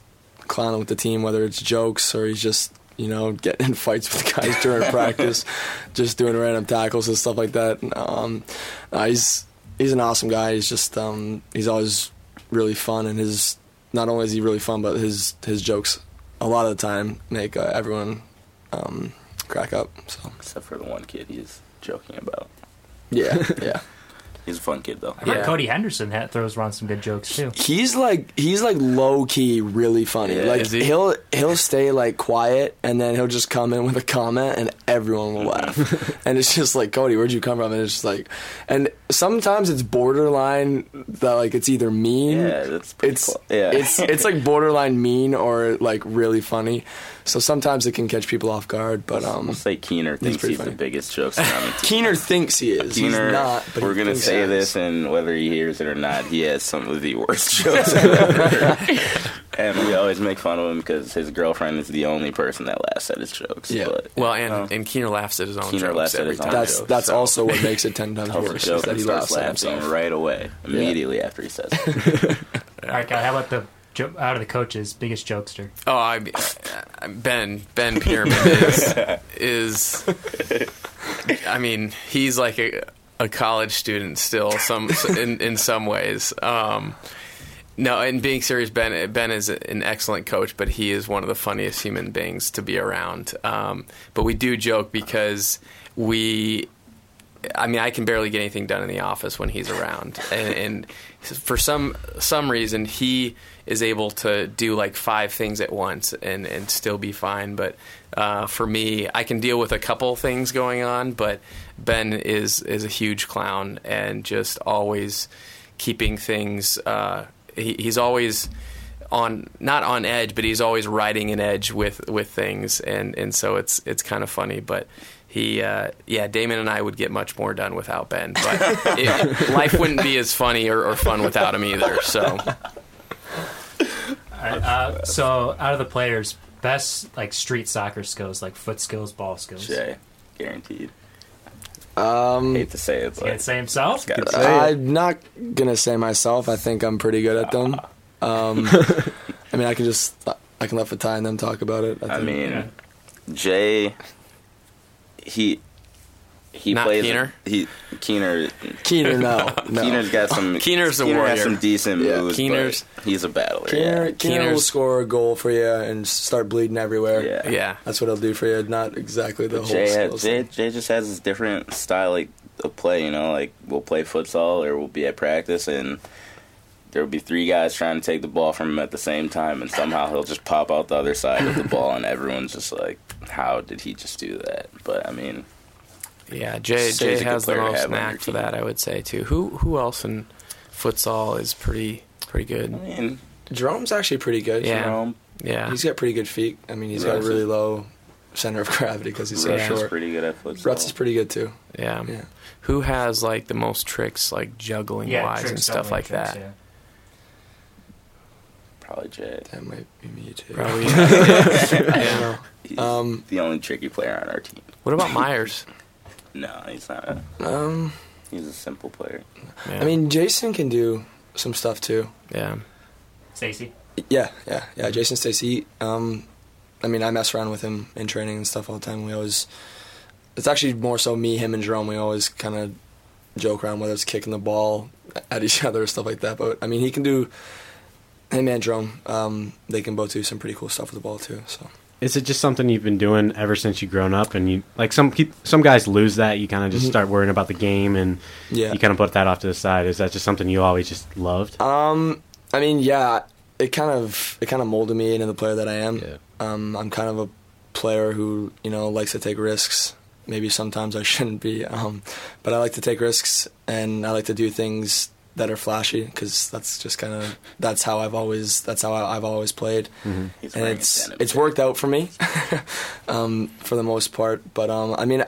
clowning 0.49 0.81
with 0.81 0.89
the 0.89 0.95
team, 0.95 1.23
whether 1.23 1.45
it's 1.45 1.63
jokes 1.63 2.15
or 2.15 2.27
he's 2.27 2.43
just 2.43 2.75
you 2.99 3.09
know 3.09 3.33
getting 3.33 3.69
in 3.69 3.75
fights 3.75 4.13
with 4.13 4.35
guys 4.37 4.55
during 4.63 4.83
practice, 4.91 5.47
just 5.95 6.19
doing 6.19 6.37
random 6.37 6.67
tackles 6.67 7.09
and 7.09 7.17
stuff 7.17 7.39
like 7.39 7.53
that. 7.53 7.79
Um, 7.97 8.45
uh, 8.93 9.07
he's 9.07 9.47
he's 9.79 9.93
an 9.93 10.01
awesome 10.01 10.29
guy. 10.29 10.53
He's 10.57 10.69
just 10.69 10.99
um, 10.99 11.41
he's 11.55 11.69
always 11.69 12.11
really 12.51 12.75
fun, 12.75 13.07
and 13.07 13.19
his 13.19 13.57
not 13.93 14.09
only 14.09 14.25
is 14.25 14.33
he 14.33 14.41
really 14.41 14.59
fun, 14.59 14.83
but 14.83 14.97
his 14.97 15.35
his 15.45 15.63
jokes 15.63 16.01
a 16.41 16.47
lot 16.49 16.67
of 16.67 16.77
the 16.77 16.81
time 16.83 17.21
make 17.31 17.57
uh, 17.57 17.71
everyone 17.75 18.23
um, 18.73 19.13
crack 19.49 19.73
up. 19.73 19.91
So 20.09 20.33
Except 20.39 20.65
for 20.67 20.79
the 20.79 20.85
one 20.85 21.05
kid 21.05 21.27
he's 21.29 21.61
joking 21.81 22.17
about. 22.19 22.49
yeah, 23.11 23.37
yeah. 23.63 23.81
He's 24.45 24.59
a 24.59 24.61
fun 24.61 24.83
kid 24.83 25.01
though. 25.01 25.15
I 25.19 25.25
heard 25.25 25.37
Yeah. 25.39 25.45
Cody 25.45 25.67
Henderson 25.67 26.11
that 26.11 26.33
throws 26.33 26.57
around 26.57 26.73
some 26.73 26.89
good 26.89 27.01
jokes 27.01 27.37
too. 27.37 27.53
He's 27.55 27.95
like 27.95 28.37
he's 28.37 28.61
like 28.61 28.77
low 28.81 29.25
key 29.25 29.61
really 29.61 30.05
funny. 30.05 30.35
Yeah. 30.35 30.45
like 30.45 30.63
Is 30.63 30.73
he? 30.73 30.83
he'll 30.83 31.15
he'll 31.33 31.57
stay 31.57 31.93
like 31.93 32.17
quiet 32.17 32.77
and 32.83 33.01
then 33.01 33.15
he'll 33.15 33.29
just 33.29 33.51
come 33.51 33.73
in 33.73 33.85
with 33.85 33.97
a 33.97 34.03
comment 34.03 34.59
and 34.59 34.71
everyone 34.89 35.35
will 35.35 35.53
mm-hmm. 35.53 35.81
laugh. 35.81 36.21
and 36.27 36.39
it's 36.39 36.55
just 36.55 36.75
like 36.75 36.91
Cody, 36.91 37.17
where'd 37.17 37.33
you 37.33 37.41
come 37.41 37.59
from? 37.59 37.73
And 37.73 37.83
it's 37.83 37.93
just 37.93 38.05
like 38.05 38.29
and 38.69 38.91
sometimes 39.11 39.71
it's 39.71 39.83
borderline 39.83 40.87
that 40.93 41.35
like 41.35 41.55
it's 41.55 41.69
either 41.69 41.91
mean 41.91 42.39
Yeah, 42.39 42.65
that's 42.65 42.95
pretty 42.95 43.13
it's 43.13 43.27
cool. 43.27 43.43
Yeah. 43.49 43.71
it's 43.73 44.01
it's 44.01 44.25
like 44.25 44.43
borderline 44.43 45.01
mean 45.01 45.35
or 45.35 45.77
like 45.81 46.03
really 46.05 46.41
funny. 46.41 46.85
So 47.25 47.39
sometimes 47.39 47.87
it 47.87 47.93
can 47.93 48.09
catch 48.09 48.27
people 48.27 48.51
off 48.51 48.67
guard, 48.69 49.07
but 49.07 49.25
um 49.25 49.47
We'll 49.47 49.55
say 49.55 49.77
Keener 49.77 50.17
thinks 50.17 50.39
pretty 50.39 50.55
he's 50.55 50.59
the 50.59 50.65
funny. 50.65 50.77
biggest 50.77 51.17
jokester 51.17 51.57
on 51.57 51.67
the 51.67 51.71
team. 51.73 51.81
Keener 51.83 52.15
thinks 52.17 52.59
he 52.59 52.73
is. 52.73 52.95
Keener, 52.95 53.25
he's 53.27 53.33
not, 53.33 53.65
but 53.75 53.83
we're 53.83 53.95
he 53.95 53.99
gonna 54.05 54.17
say 54.17 54.41
he 54.43 54.47
this, 54.47 54.75
and 54.77 55.11
whether 55.11 55.35
he 55.35 55.49
hears 55.49 55.81
it 55.81 55.87
or 55.87 55.95
not, 55.95 56.25
he 56.25 56.41
has 56.43 56.63
some 56.63 56.89
of 56.89 57.01
the 57.01 57.15
worst 57.15 57.55
jokes 57.63 57.95
I've 57.95 58.11
ever 58.13 58.49
heard. 58.49 59.01
And 59.59 59.79
we 59.87 59.95
always 59.95 60.19
make 60.19 60.39
fun 60.39 60.59
of 60.59 60.71
him 60.71 60.79
because 60.79 61.13
his 61.13 61.31
girlfriend 61.31 61.79
is 61.79 61.87
the 61.89 62.07
only 62.07 62.33
person 62.33 62.67
that 62.67 62.79
laughs 62.95 63.11
at 63.11 63.19
his 63.19 63.31
jokes. 63.31 63.71
Yeah. 63.71 63.85
But, 63.85 64.11
Well, 64.17 64.33
and 64.33 64.53
um, 64.53 64.69
and 64.71 64.87
Keener 64.87 65.11
laughs 65.11 65.41
at 65.41 65.47
his 65.49 65.59
own 65.59 65.71
Keener 65.71 65.89
jokes 65.89 65.97
laughs 65.97 66.15
at 66.15 66.21
every 66.23 66.33
his 66.33 66.41
own 66.41 66.47
time. 66.47 66.53
That's 66.55 66.77
jokes, 66.79 66.89
that's 66.89 67.07
so- 67.07 67.17
also 67.17 67.45
what 67.45 67.63
makes 67.63 67.85
it 67.85 67.95
ten 67.95 68.15
times 68.15 68.33
worse. 68.35 68.65
joke 68.65 68.77
Is 68.79 68.83
that 68.85 68.97
he 68.97 69.05
laughs 69.05 69.31
at 69.33 69.37
laughing 69.43 69.71
himself. 69.73 69.93
right 69.93 70.11
away, 70.13 70.51
immediately 70.65 71.21
after 71.21 71.43
he 71.43 71.49
says 71.51 71.69
it. 71.73 72.39
All 72.85 72.89
right, 72.91 73.07
Kylie, 73.07 73.23
how 73.23 73.37
about 73.37 73.51
the 73.51 73.65
jo- 73.95 74.15
out 74.19 74.35
of 74.37 74.41
the 74.41 74.47
coaches, 74.47 74.93
biggest 74.93 75.27
jokester? 75.27 75.71
Oh, 75.87 75.97
I, 75.97 76.21
I- 77.01 77.07
Ben 77.09 77.63
Ben 77.75 78.01
Pirmann 78.01 79.21
is 79.37 80.05
is. 80.07 81.47
I 81.47 81.59
mean, 81.59 81.93
he's 82.11 82.39
like 82.39 82.59
a, 82.59 82.83
a 83.21 83.29
college 83.29 83.73
student 83.73 84.19
still. 84.19 84.53
Some 84.53 84.91
in 85.17 85.41
in 85.41 85.57
some 85.57 85.87
ways. 85.87 86.33
Um, 86.43 86.95
no, 87.77 88.01
and 88.01 88.21
being 88.21 88.43
serious, 88.43 88.71
Ben 88.71 89.11
Ben 89.13 89.31
is 89.31 89.49
an 89.49 89.83
excellent 89.83 90.27
coach, 90.27 90.57
but 90.57 90.69
he 90.69 90.91
is 90.93 91.09
one 91.09 91.23
of 91.23 91.29
the 91.29 91.35
funniest 91.35 91.83
human 91.83 92.11
beings 92.11 92.51
to 92.53 92.63
be 92.63 92.79
around. 92.79 93.35
Um, 93.45 93.87
but 94.15 94.23
we 94.25 94.35
do 94.35 94.57
joke 94.57 94.93
because 94.93 95.59
we 95.97 96.69
I 97.57 97.67
mean, 97.67 97.81
I 97.81 97.91
can 97.91 98.05
barely 98.05 98.31
get 98.31 98.39
anything 98.41 98.67
done 98.67 98.83
in 98.83 98.89
the 98.89 99.01
office 99.01 99.39
when 99.39 99.49
he's 99.49 99.69
around, 99.71 100.21
and, 100.31 100.55
and 100.55 100.87
for 101.23 101.57
some 101.57 101.97
some 102.21 102.51
reason, 102.51 102.85
he 102.85 103.35
is 103.67 103.83
able 103.83 104.11
to 104.11 104.47
do 104.47 104.75
like 104.75 104.97
five 104.97 105.33
things 105.33 105.61
at 105.61 105.73
once 105.73 106.13
and 106.15 106.47
and 106.47 106.71
still 106.71 106.99
be 106.99 107.13
fine. 107.13 107.55
But 107.55 107.77
uh, 108.17 108.47
for 108.47 108.67
me, 108.67 109.09
I 109.15 109.25
can 109.25 109.41
deal 109.41 109.59
with 109.59 109.73
a 109.73 109.79
couple 109.79 110.15
things 110.17 110.53
going 110.53 110.83
on, 110.83 111.13
but 111.13 111.41
Ben 111.79 112.13
is 112.13 112.61
is 112.63 112.85
a 112.85 112.89
huge 112.89 113.29
clown 113.29 113.81
and 113.85 114.25
just 114.25 114.59
always 114.59 115.29
keeping 115.79 116.17
things. 116.17 116.79
Uh, 116.79 117.27
he, 117.55 117.77
he's 117.79 117.99
always 117.99 118.49
on 119.11 119.47
not 119.61 119.83
on 119.83 120.05
edge, 120.05 120.35
but 120.35 120.45
he's 120.45 120.61
always 120.61 120.87
riding 120.87 121.31
an 121.31 121.41
edge 121.41 121.71
with 121.71 122.09
with 122.09 122.31
things, 122.31 122.81
and 122.81 123.17
and 123.17 123.35
so 123.35 123.57
it's 123.57 123.81
it's 123.87 124.03
kind 124.03 124.23
of 124.23 124.31
funny, 124.31 124.61
but. 124.61 124.87
He, 125.29 125.63
uh, 125.63 125.93
yeah, 126.07 126.27
Damon 126.27 126.59
and 126.59 126.69
I 126.69 126.83
would 126.83 126.99
get 126.99 127.11
much 127.11 127.39
more 127.39 127.55
done 127.55 127.75
without 127.75 128.11
Ben, 128.11 128.35
but 128.35 128.45
it, 128.99 129.49
life 129.49 129.73
wouldn't 129.73 130.03
be 130.03 130.19
as 130.19 130.35
funny 130.35 130.69
or, 130.69 130.85
or 130.85 130.95
fun 130.95 131.23
without 131.23 131.55
him 131.55 131.65
either. 131.65 132.03
So, 132.03 132.37
right, 134.43 134.63
uh, 134.63 135.05
so 135.05 135.57
out 135.59 135.73
of 135.73 135.79
the 135.79 135.85
players, 135.85 136.37
best 136.61 137.15
like 137.17 137.33
street 137.33 137.69
soccer 137.69 138.03
skills, 138.03 138.43
like 138.43 138.57
foot 138.57 138.81
skills, 138.81 139.13
ball 139.13 139.37
skills. 139.37 139.67
Jay, 139.67 139.97
guaranteed. 140.39 140.91
Um, 141.97 142.55
Hate 142.55 142.71
to 142.71 142.79
say 142.79 143.03
it, 143.03 143.17
Can't 143.17 143.41
say 143.41 143.57
himself. 143.57 144.07
gotta 144.07 144.31
say 144.31 144.39
say 144.43 144.57
it. 144.57 144.61
I'm 144.73 144.93
not 144.93 145.19
gonna 145.55 145.77
say 145.77 145.97
myself. 145.97 146.49
I 146.49 146.57
think 146.57 146.83
I'm 146.83 146.99
pretty 146.99 147.21
good 147.23 147.37
at 147.37 147.51
them. 147.51 147.75
Um, 148.23 148.67
I 149.53 149.57
mean, 149.57 149.67
I 149.67 149.75
can 149.75 149.85
just 149.85 150.15
I 150.61 150.67
can 150.67 150.79
let 150.79 150.87
Fatai 150.87 151.19
and 151.19 151.27
them 151.27 151.37
talk 151.37 151.61
about 151.61 151.85
it. 151.85 152.03
I 152.03 152.17
think. 152.17 152.23
mean, 152.25 152.51
Yeah. 152.51 152.65
Jay, 153.35 153.95
he 155.25 155.61
he 156.53 156.75
Not 156.75 156.87
plays 156.87 157.03
Keener? 157.05 157.33
He 157.47 157.67
Keener. 158.01 158.49
Keener, 158.85 159.19
no, 159.19 159.49
no. 159.71 159.83
Keener's 159.83 160.11
got 160.11 160.29
some. 160.31 160.59
Keener's 160.61 161.01
a 161.01 161.05
Keener 161.05 161.27
has 161.27 161.39
warrior. 161.39 161.43
some 161.43 161.57
decent 161.57 162.03
Yeah. 162.03 162.21
moves. 162.21 162.37
Keener's- 162.37 162.85
but 162.95 163.05
he's 163.05 163.25
a 163.25 163.29
battler. 163.29 163.69
Keener, 163.69 164.07
yeah. 164.07 164.13
Keener 164.13 164.51
will 164.53 164.61
score 164.61 165.01
a 165.01 165.07
goal 165.07 165.35
for 165.37 165.51
you 165.51 165.67
and 165.67 166.07
start 166.07 166.49
bleeding 166.49 166.77
everywhere. 166.77 167.25
Yeah. 167.27 167.49
yeah. 167.49 167.77
That's 167.85 168.01
what 168.01 168.09
he'll 168.09 168.17
do 168.17 168.35
for 168.35 168.47
you. 168.47 168.63
Not 168.65 168.97
exactly 168.99 169.47
the 169.47 169.59
whole 169.59 169.67
Jay, 169.67 169.91
had, 169.91 170.17
Jay. 170.19 170.43
Jay 170.45 170.71
just 170.71 170.89
has 170.89 171.09
this 171.09 171.21
different 171.21 171.73
style 171.73 172.11
like 172.11 172.29
of 172.63 172.77
play. 172.77 173.05
You 173.05 173.11
know, 173.11 173.33
like 173.33 173.53
we'll 173.67 173.81
play 173.81 174.03
futsal 174.05 174.65
or 174.67 174.77
we'll 174.77 174.89
be 174.89 175.07
at 175.07 175.17
practice 175.17 175.69
and 175.69 175.99
there 176.91 177.01
will 177.03 177.09
be 177.11 177.19
three 177.21 177.47
guys 177.47 177.75
trying 177.75 177.99
to 177.99 178.05
take 178.05 178.21
the 178.21 178.29
ball 178.29 178.53
from 178.53 178.69
him 178.69 178.79
at 178.79 178.91
the 178.91 178.99
same 178.99 179.31
time, 179.31 179.63
and 179.63 179.71
somehow 179.71 180.11
he'll 180.11 180.25
just 180.25 180.45
pop 180.45 180.71
out 180.71 180.89
the 180.89 180.95
other 180.95 181.15
side 181.15 181.47
of 181.47 181.55
the 181.57 181.65
ball, 181.65 181.93
and 181.93 182.05
everyone's 182.05 182.53
just 182.53 182.71
like, 182.71 182.99
"How 183.31 183.63
did 183.63 183.81
he 183.81 183.95
just 183.95 184.21
do 184.21 184.37
that?" 184.37 184.67
But 184.85 185.09
I 185.09 185.13
mean, 185.13 185.47
Yeah, 186.35 186.59
Jay 186.59 186.93
Jay 186.93 187.23
has 187.23 187.45
the 187.45 187.53
player 187.53 187.65
to 187.67 187.71
most 187.73 187.81
have 187.83 187.93
on 187.93 187.99
your 187.99 188.01
knack 188.13 188.21
for 188.21 188.33
that, 188.33 188.55
I 188.55 188.63
would 188.63 188.79
say 188.79 189.01
too. 189.03 189.25
Who 189.25 189.51
who 189.59 189.79
else 189.79 190.05
in 190.05 190.27
futsal 190.71 191.39
is 191.41 191.55
pretty 191.55 192.05
pretty 192.27 192.55
I 192.55 192.59
good? 192.59 192.73
mean, 192.83 193.19
Jerome's 193.53 193.93
actually 193.93 194.19
pretty 194.19 194.41
good. 194.43 194.65
Yeah. 194.65 194.85
Jerome, 194.85 195.15
Yeah, 195.43 195.71
He's 195.71 195.85
got 195.85 195.97
pretty 195.97 196.15
good 196.15 196.29
feet. 196.29 196.59
I 196.69 196.75
mean, 196.75 196.91
he's 196.91 197.05
got 197.05 197.17
a 197.17 197.21
really 197.21 197.43
is- 197.43 197.47
low 197.49 197.87
center 198.35 198.63
of 198.63 198.69
gravity 198.79 199.11
because 199.11 199.29
he's 199.31 199.43
so 199.43 199.51
Russ 199.51 199.61
is 199.61 199.67
short. 199.79 199.91
pretty 199.91 200.11
good 200.13 200.25
at 200.25 200.43
futsal. 200.43 200.65
Ruts 200.65 200.87
is 200.87 200.93
pretty 200.93 201.15
good 201.15 201.29
too. 201.31 201.53
yeah. 201.79 202.03
Yeah. 202.09 202.25
Who 202.63 202.81
has 202.83 203.23
like 203.23 203.49
the 203.49 203.55
most 203.55 203.87
tricks, 203.87 204.31
like 204.33 204.57
juggling 204.57 205.09
Yeah, 205.09 205.25
wise 205.25 205.41
tricks, 205.41 205.51
and 205.51 205.63
stuff 205.63 205.91
like 205.91 206.07
tricks, 206.07 206.33
that? 206.33 206.41
yeah. 206.41 206.51
Probably 208.81 209.09
Jay. 209.09 209.43
That 209.53 209.65
might 209.65 209.87
be 210.01 210.09
me 210.09 210.33
too. 210.35 210.55
Probably. 210.55 210.87
I 210.89 210.91
don't 210.91 211.97
yeah. 211.97 212.37
He's 212.65 212.79
Um, 212.79 213.25
the 213.29 213.41
only 213.41 213.59
tricky 213.59 213.89
player 213.89 214.19
on 214.23 214.29
our 214.29 214.41
team. 214.41 214.61
What 214.83 214.93
about 214.93 215.13
Myers? 215.13 215.67
No, 216.35 216.63
he's 216.69 216.89
not. 216.89 217.19
Um, 217.41 217.93
He's 218.31 218.47
a 218.47 218.53
simple 218.53 218.89
player. 218.89 219.23
Yeah. 219.69 219.83
I 219.83 219.85
mean, 219.85 220.09
Jason 220.09 220.55
can 220.55 220.69
do 220.71 221.05
some 221.35 221.53
stuff 221.55 221.81
too. 221.81 222.09
yeah. 222.35 222.57
Stacy. 223.35 223.73
Yeah, 224.09 224.31
yeah, 224.47 224.65
yeah. 224.77 224.91
Jason 224.91 225.17
Stacy. 225.17 225.67
Um, 225.81 226.25
I 226.83 226.89
mean, 226.89 227.03
I 227.03 227.11
mess 227.11 227.35
around 227.35 227.51
with 227.51 227.61
him 227.63 227.89
in 227.95 228.07
training 228.07 228.37
and 228.39 228.47
stuff 228.47 228.71
all 228.71 228.79
the 228.79 228.85
time. 228.85 229.05
We 229.05 229.13
always, 229.13 229.47
it's 230.37 230.47
actually 230.47 230.75
more 230.75 230.99
so 230.99 231.15
me, 231.17 231.37
him, 231.37 231.53
and 231.55 231.63
Jerome. 231.63 231.87
We 231.87 231.97
always 231.97 232.29
kind 232.31 232.55
of 232.55 232.75
joke 233.37 233.65
around 233.65 233.81
whether 233.81 233.93
it's 233.93 234.05
kicking 234.05 234.31
the 234.31 234.39
ball 234.39 234.91
at 235.31 235.43
each 235.45 235.63
other 235.65 235.83
or 235.83 235.87
stuff 235.87 236.07
like 236.07 236.21
that. 236.21 236.39
But 236.39 236.59
I 236.63 236.67
mean, 236.67 236.81
he 236.81 236.91
can 236.91 237.03
do. 237.03 237.29
Him 238.31 238.49
and 238.49 238.63
Jerome, 238.63 239.01
um, 239.05 239.53
they 239.69 239.83
can 239.83 239.95
both 239.95 240.13
do 240.13 240.23
some 240.23 240.39
pretty 240.39 240.55
cool 240.55 240.71
stuff 240.71 240.91
with 240.91 241.03
the 241.03 241.07
ball 241.07 241.19
too. 241.19 241.43
So 241.47 241.69
Is 242.03 242.17
it 242.17 242.23
just 242.25 242.41
something 242.41 242.69
you've 242.69 242.83
been 242.83 242.99
doing 242.99 243.33
ever 243.37 243.55
since 243.55 243.81
you 243.81 243.87
grown 243.87 244.13
up? 244.13 244.35
And 244.35 244.51
you 244.51 244.63
like 244.77 244.93
some 244.93 245.15
some 245.45 245.63
guys 245.63 245.87
lose 245.87 246.17
that. 246.17 246.39
You 246.41 246.49
kind 246.49 246.65
of 246.65 246.73
just 246.73 246.85
Mhm. 246.87 246.91
start 246.91 247.09
worrying 247.09 247.31
about 247.31 247.47
the 247.49 247.55
game, 247.55 247.95
and 247.97 248.19
yeah, 248.51 248.73
you 248.73 248.79
kind 248.81 248.91
of 248.91 248.97
put 248.97 249.13
that 249.13 249.27
off 249.29 249.39
to 249.41 249.47
the 249.47 249.55
side. 249.55 249.87
Is 249.87 249.99
that 249.99 250.11
just 250.13 250.25
something 250.25 250.49
you 250.49 250.63
always 250.63 250.89
just 250.89 251.07
loved? 251.17 251.63
Um, 251.63 252.21
I 252.53 252.59
mean, 252.61 252.81
yeah, 252.81 253.21
it 253.61 253.69
kind 253.69 253.91
of 253.91 254.37
it 254.41 254.47
kind 254.47 254.61
of 254.61 254.67
molded 254.67 254.97
me 254.97 255.15
into 255.15 255.27
the 255.27 255.35
player 255.35 255.55
that 255.55 255.69
I 255.69 255.75
am. 255.75 255.99
Yeah. 255.99 256.17
Um, 256.41 256.77
I'm 256.77 256.91
kind 256.91 257.09
of 257.09 257.19
a 257.21 257.29
player 257.73 258.13
who 258.13 258.51
you 258.65 258.71
know 258.71 258.89
likes 258.89 259.13
to 259.13 259.21
take 259.21 259.39
risks. 259.39 259.95
Maybe 260.27 260.49
sometimes 260.49 260.97
I 260.97 261.03
shouldn't 261.13 261.41
be, 261.41 261.65
um, 261.65 262.03
but 262.43 262.53
I 262.53 262.59
like 262.59 262.73
to 262.73 262.81
take 262.81 263.01
risks 263.01 263.47
and 263.69 264.05
I 264.05 264.11
like 264.11 264.25
to 264.27 264.35
do 264.35 264.51
things 264.51 265.09
that 265.37 265.51
are 265.51 265.57
flashy 265.57 266.05
because 266.05 266.51
that's 266.51 266.79
just 266.79 266.99
kind 266.99 267.15
of 267.15 267.39
that's 267.59 267.83
how 267.83 267.99
I've 268.01 268.15
always 268.15 268.61
that's 268.63 268.83
how 268.83 268.93
I, 268.93 269.17
I've 269.17 269.25
always 269.25 269.53
played, 269.53 269.89
He's 270.41 270.55
and 270.55 270.67
it's 270.69 271.09
it's 271.21 271.33
too. 271.33 271.39
worked 271.39 271.59
out 271.59 271.77
for 271.77 271.87
me 271.87 272.11
um, 273.09 273.49
for 273.59 273.77
the 273.77 273.83
most 273.83 274.13
part. 274.13 274.43
But 274.55 274.71
um, 274.71 274.95
I 274.99 275.05
mean, 275.05 275.25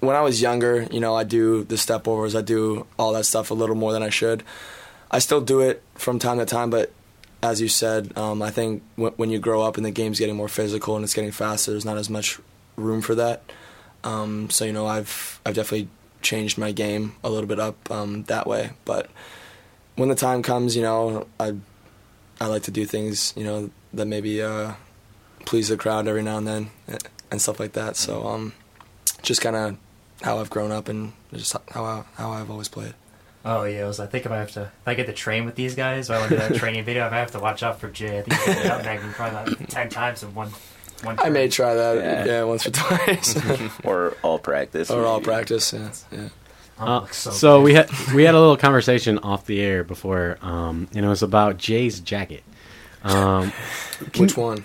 when 0.00 0.16
I 0.16 0.20
was 0.22 0.40
younger, 0.40 0.86
you 0.90 1.00
know, 1.00 1.14
I 1.14 1.24
do 1.24 1.64
the 1.64 1.76
step 1.78 2.06
overs, 2.08 2.34
I 2.34 2.40
do 2.42 2.86
all 2.98 3.12
that 3.12 3.24
stuff 3.24 3.50
a 3.50 3.54
little 3.54 3.76
more 3.76 3.92
than 3.92 4.02
I 4.02 4.10
should. 4.10 4.42
I 5.10 5.18
still 5.20 5.40
do 5.40 5.60
it 5.60 5.82
from 5.94 6.18
time 6.18 6.38
to 6.38 6.44
time, 6.46 6.70
but 6.70 6.92
as 7.42 7.60
you 7.60 7.68
said, 7.68 8.16
um, 8.18 8.42
I 8.42 8.50
think 8.50 8.82
w- 8.96 9.14
when 9.16 9.30
you 9.30 9.38
grow 9.38 9.62
up 9.62 9.76
and 9.76 9.86
the 9.86 9.90
game's 9.90 10.18
getting 10.18 10.36
more 10.36 10.48
physical 10.48 10.96
and 10.96 11.04
it's 11.04 11.14
getting 11.14 11.30
faster, 11.30 11.70
there's 11.70 11.84
not 11.84 11.96
as 11.96 12.10
much 12.10 12.38
room 12.76 13.00
for 13.00 13.14
that. 13.14 13.42
Um, 14.04 14.50
so 14.50 14.64
you 14.64 14.72
know, 14.72 14.86
I've 14.86 15.40
I've 15.46 15.54
definitely 15.54 15.88
changed 16.22 16.58
my 16.58 16.72
game 16.72 17.14
a 17.22 17.30
little 17.30 17.46
bit 17.46 17.60
up 17.60 17.90
um, 17.90 18.24
that 18.24 18.46
way. 18.46 18.70
But 18.84 19.10
when 19.96 20.08
the 20.08 20.14
time 20.14 20.42
comes, 20.42 20.76
you 20.76 20.82
know, 20.82 21.26
I 21.38 21.54
I 22.40 22.46
like 22.46 22.62
to 22.64 22.70
do 22.70 22.84
things, 22.84 23.32
you 23.36 23.44
know, 23.44 23.70
that 23.92 24.06
maybe 24.06 24.42
uh, 24.42 24.74
please 25.44 25.68
the 25.68 25.76
crowd 25.76 26.06
every 26.06 26.22
now 26.22 26.38
and 26.38 26.46
then 26.46 26.70
eh, 26.88 26.98
and 27.30 27.42
stuff 27.42 27.58
like 27.58 27.72
that. 27.72 27.96
So 27.96 28.26
um, 28.26 28.52
just 29.22 29.40
kind 29.40 29.56
of 29.56 29.76
how 30.22 30.38
I've 30.38 30.50
grown 30.50 30.72
up 30.72 30.88
and 30.88 31.12
just 31.32 31.56
how 31.70 31.84
I, 31.84 32.04
how 32.14 32.30
I've 32.30 32.50
always 32.50 32.68
played. 32.68 32.94
Oh 33.44 33.64
yeah, 33.64 33.84
I 33.84 33.86
was. 33.86 34.00
I 34.00 34.06
think 34.06 34.26
if 34.26 34.32
I 34.32 34.38
have 34.38 34.50
to, 34.52 34.62
if 34.62 34.86
I 34.86 34.94
get 34.94 35.06
to 35.06 35.12
train 35.12 35.44
with 35.44 35.54
these 35.54 35.74
guys, 35.74 36.10
or 36.10 36.14
I 36.14 36.18
want 36.18 36.30
to 36.30 36.36
do 36.36 36.48
that 36.48 36.54
training 36.58 36.84
video, 36.84 37.06
I 37.06 37.10
might 37.10 37.18
have 37.18 37.30
to 37.32 37.40
watch 37.40 37.62
out 37.62 37.80
for 37.80 37.88
Jay. 37.88 38.18
I 38.18 38.22
think 38.22 38.40
he's 38.42 38.56
me 38.56 39.12
probably 39.12 39.52
about 39.52 39.70
ten 39.70 39.88
times 39.88 40.22
in 40.22 40.34
one. 40.34 40.50
One 41.02 41.18
I 41.20 41.28
may 41.30 41.48
try 41.48 41.74
that, 41.74 41.96
Yeah. 41.96 42.24
yeah, 42.24 42.42
once 42.44 42.66
or 42.66 42.70
twice, 42.72 43.36
or 43.84 44.16
all 44.22 44.38
practice. 44.38 44.90
or 44.90 45.04
all 45.04 45.20
practice. 45.20 45.72
Yeah, 45.72 45.90
yeah. 46.12 46.28
Uh, 46.80 47.06
so 47.10 47.30
so, 47.32 47.60
we 47.60 47.74
had 47.74 47.90
we 48.14 48.22
had 48.22 48.34
a 48.36 48.38
little 48.40 48.56
conversation 48.56 49.18
off 49.18 49.46
the 49.46 49.60
air 49.60 49.82
before, 49.82 50.38
um, 50.42 50.86
and 50.94 51.04
it 51.04 51.08
was 51.08 51.22
about 51.22 51.56
Jay's 51.58 51.98
jacket. 52.00 52.44
Um, 53.02 53.52
Which 54.16 54.36
one? 54.36 54.62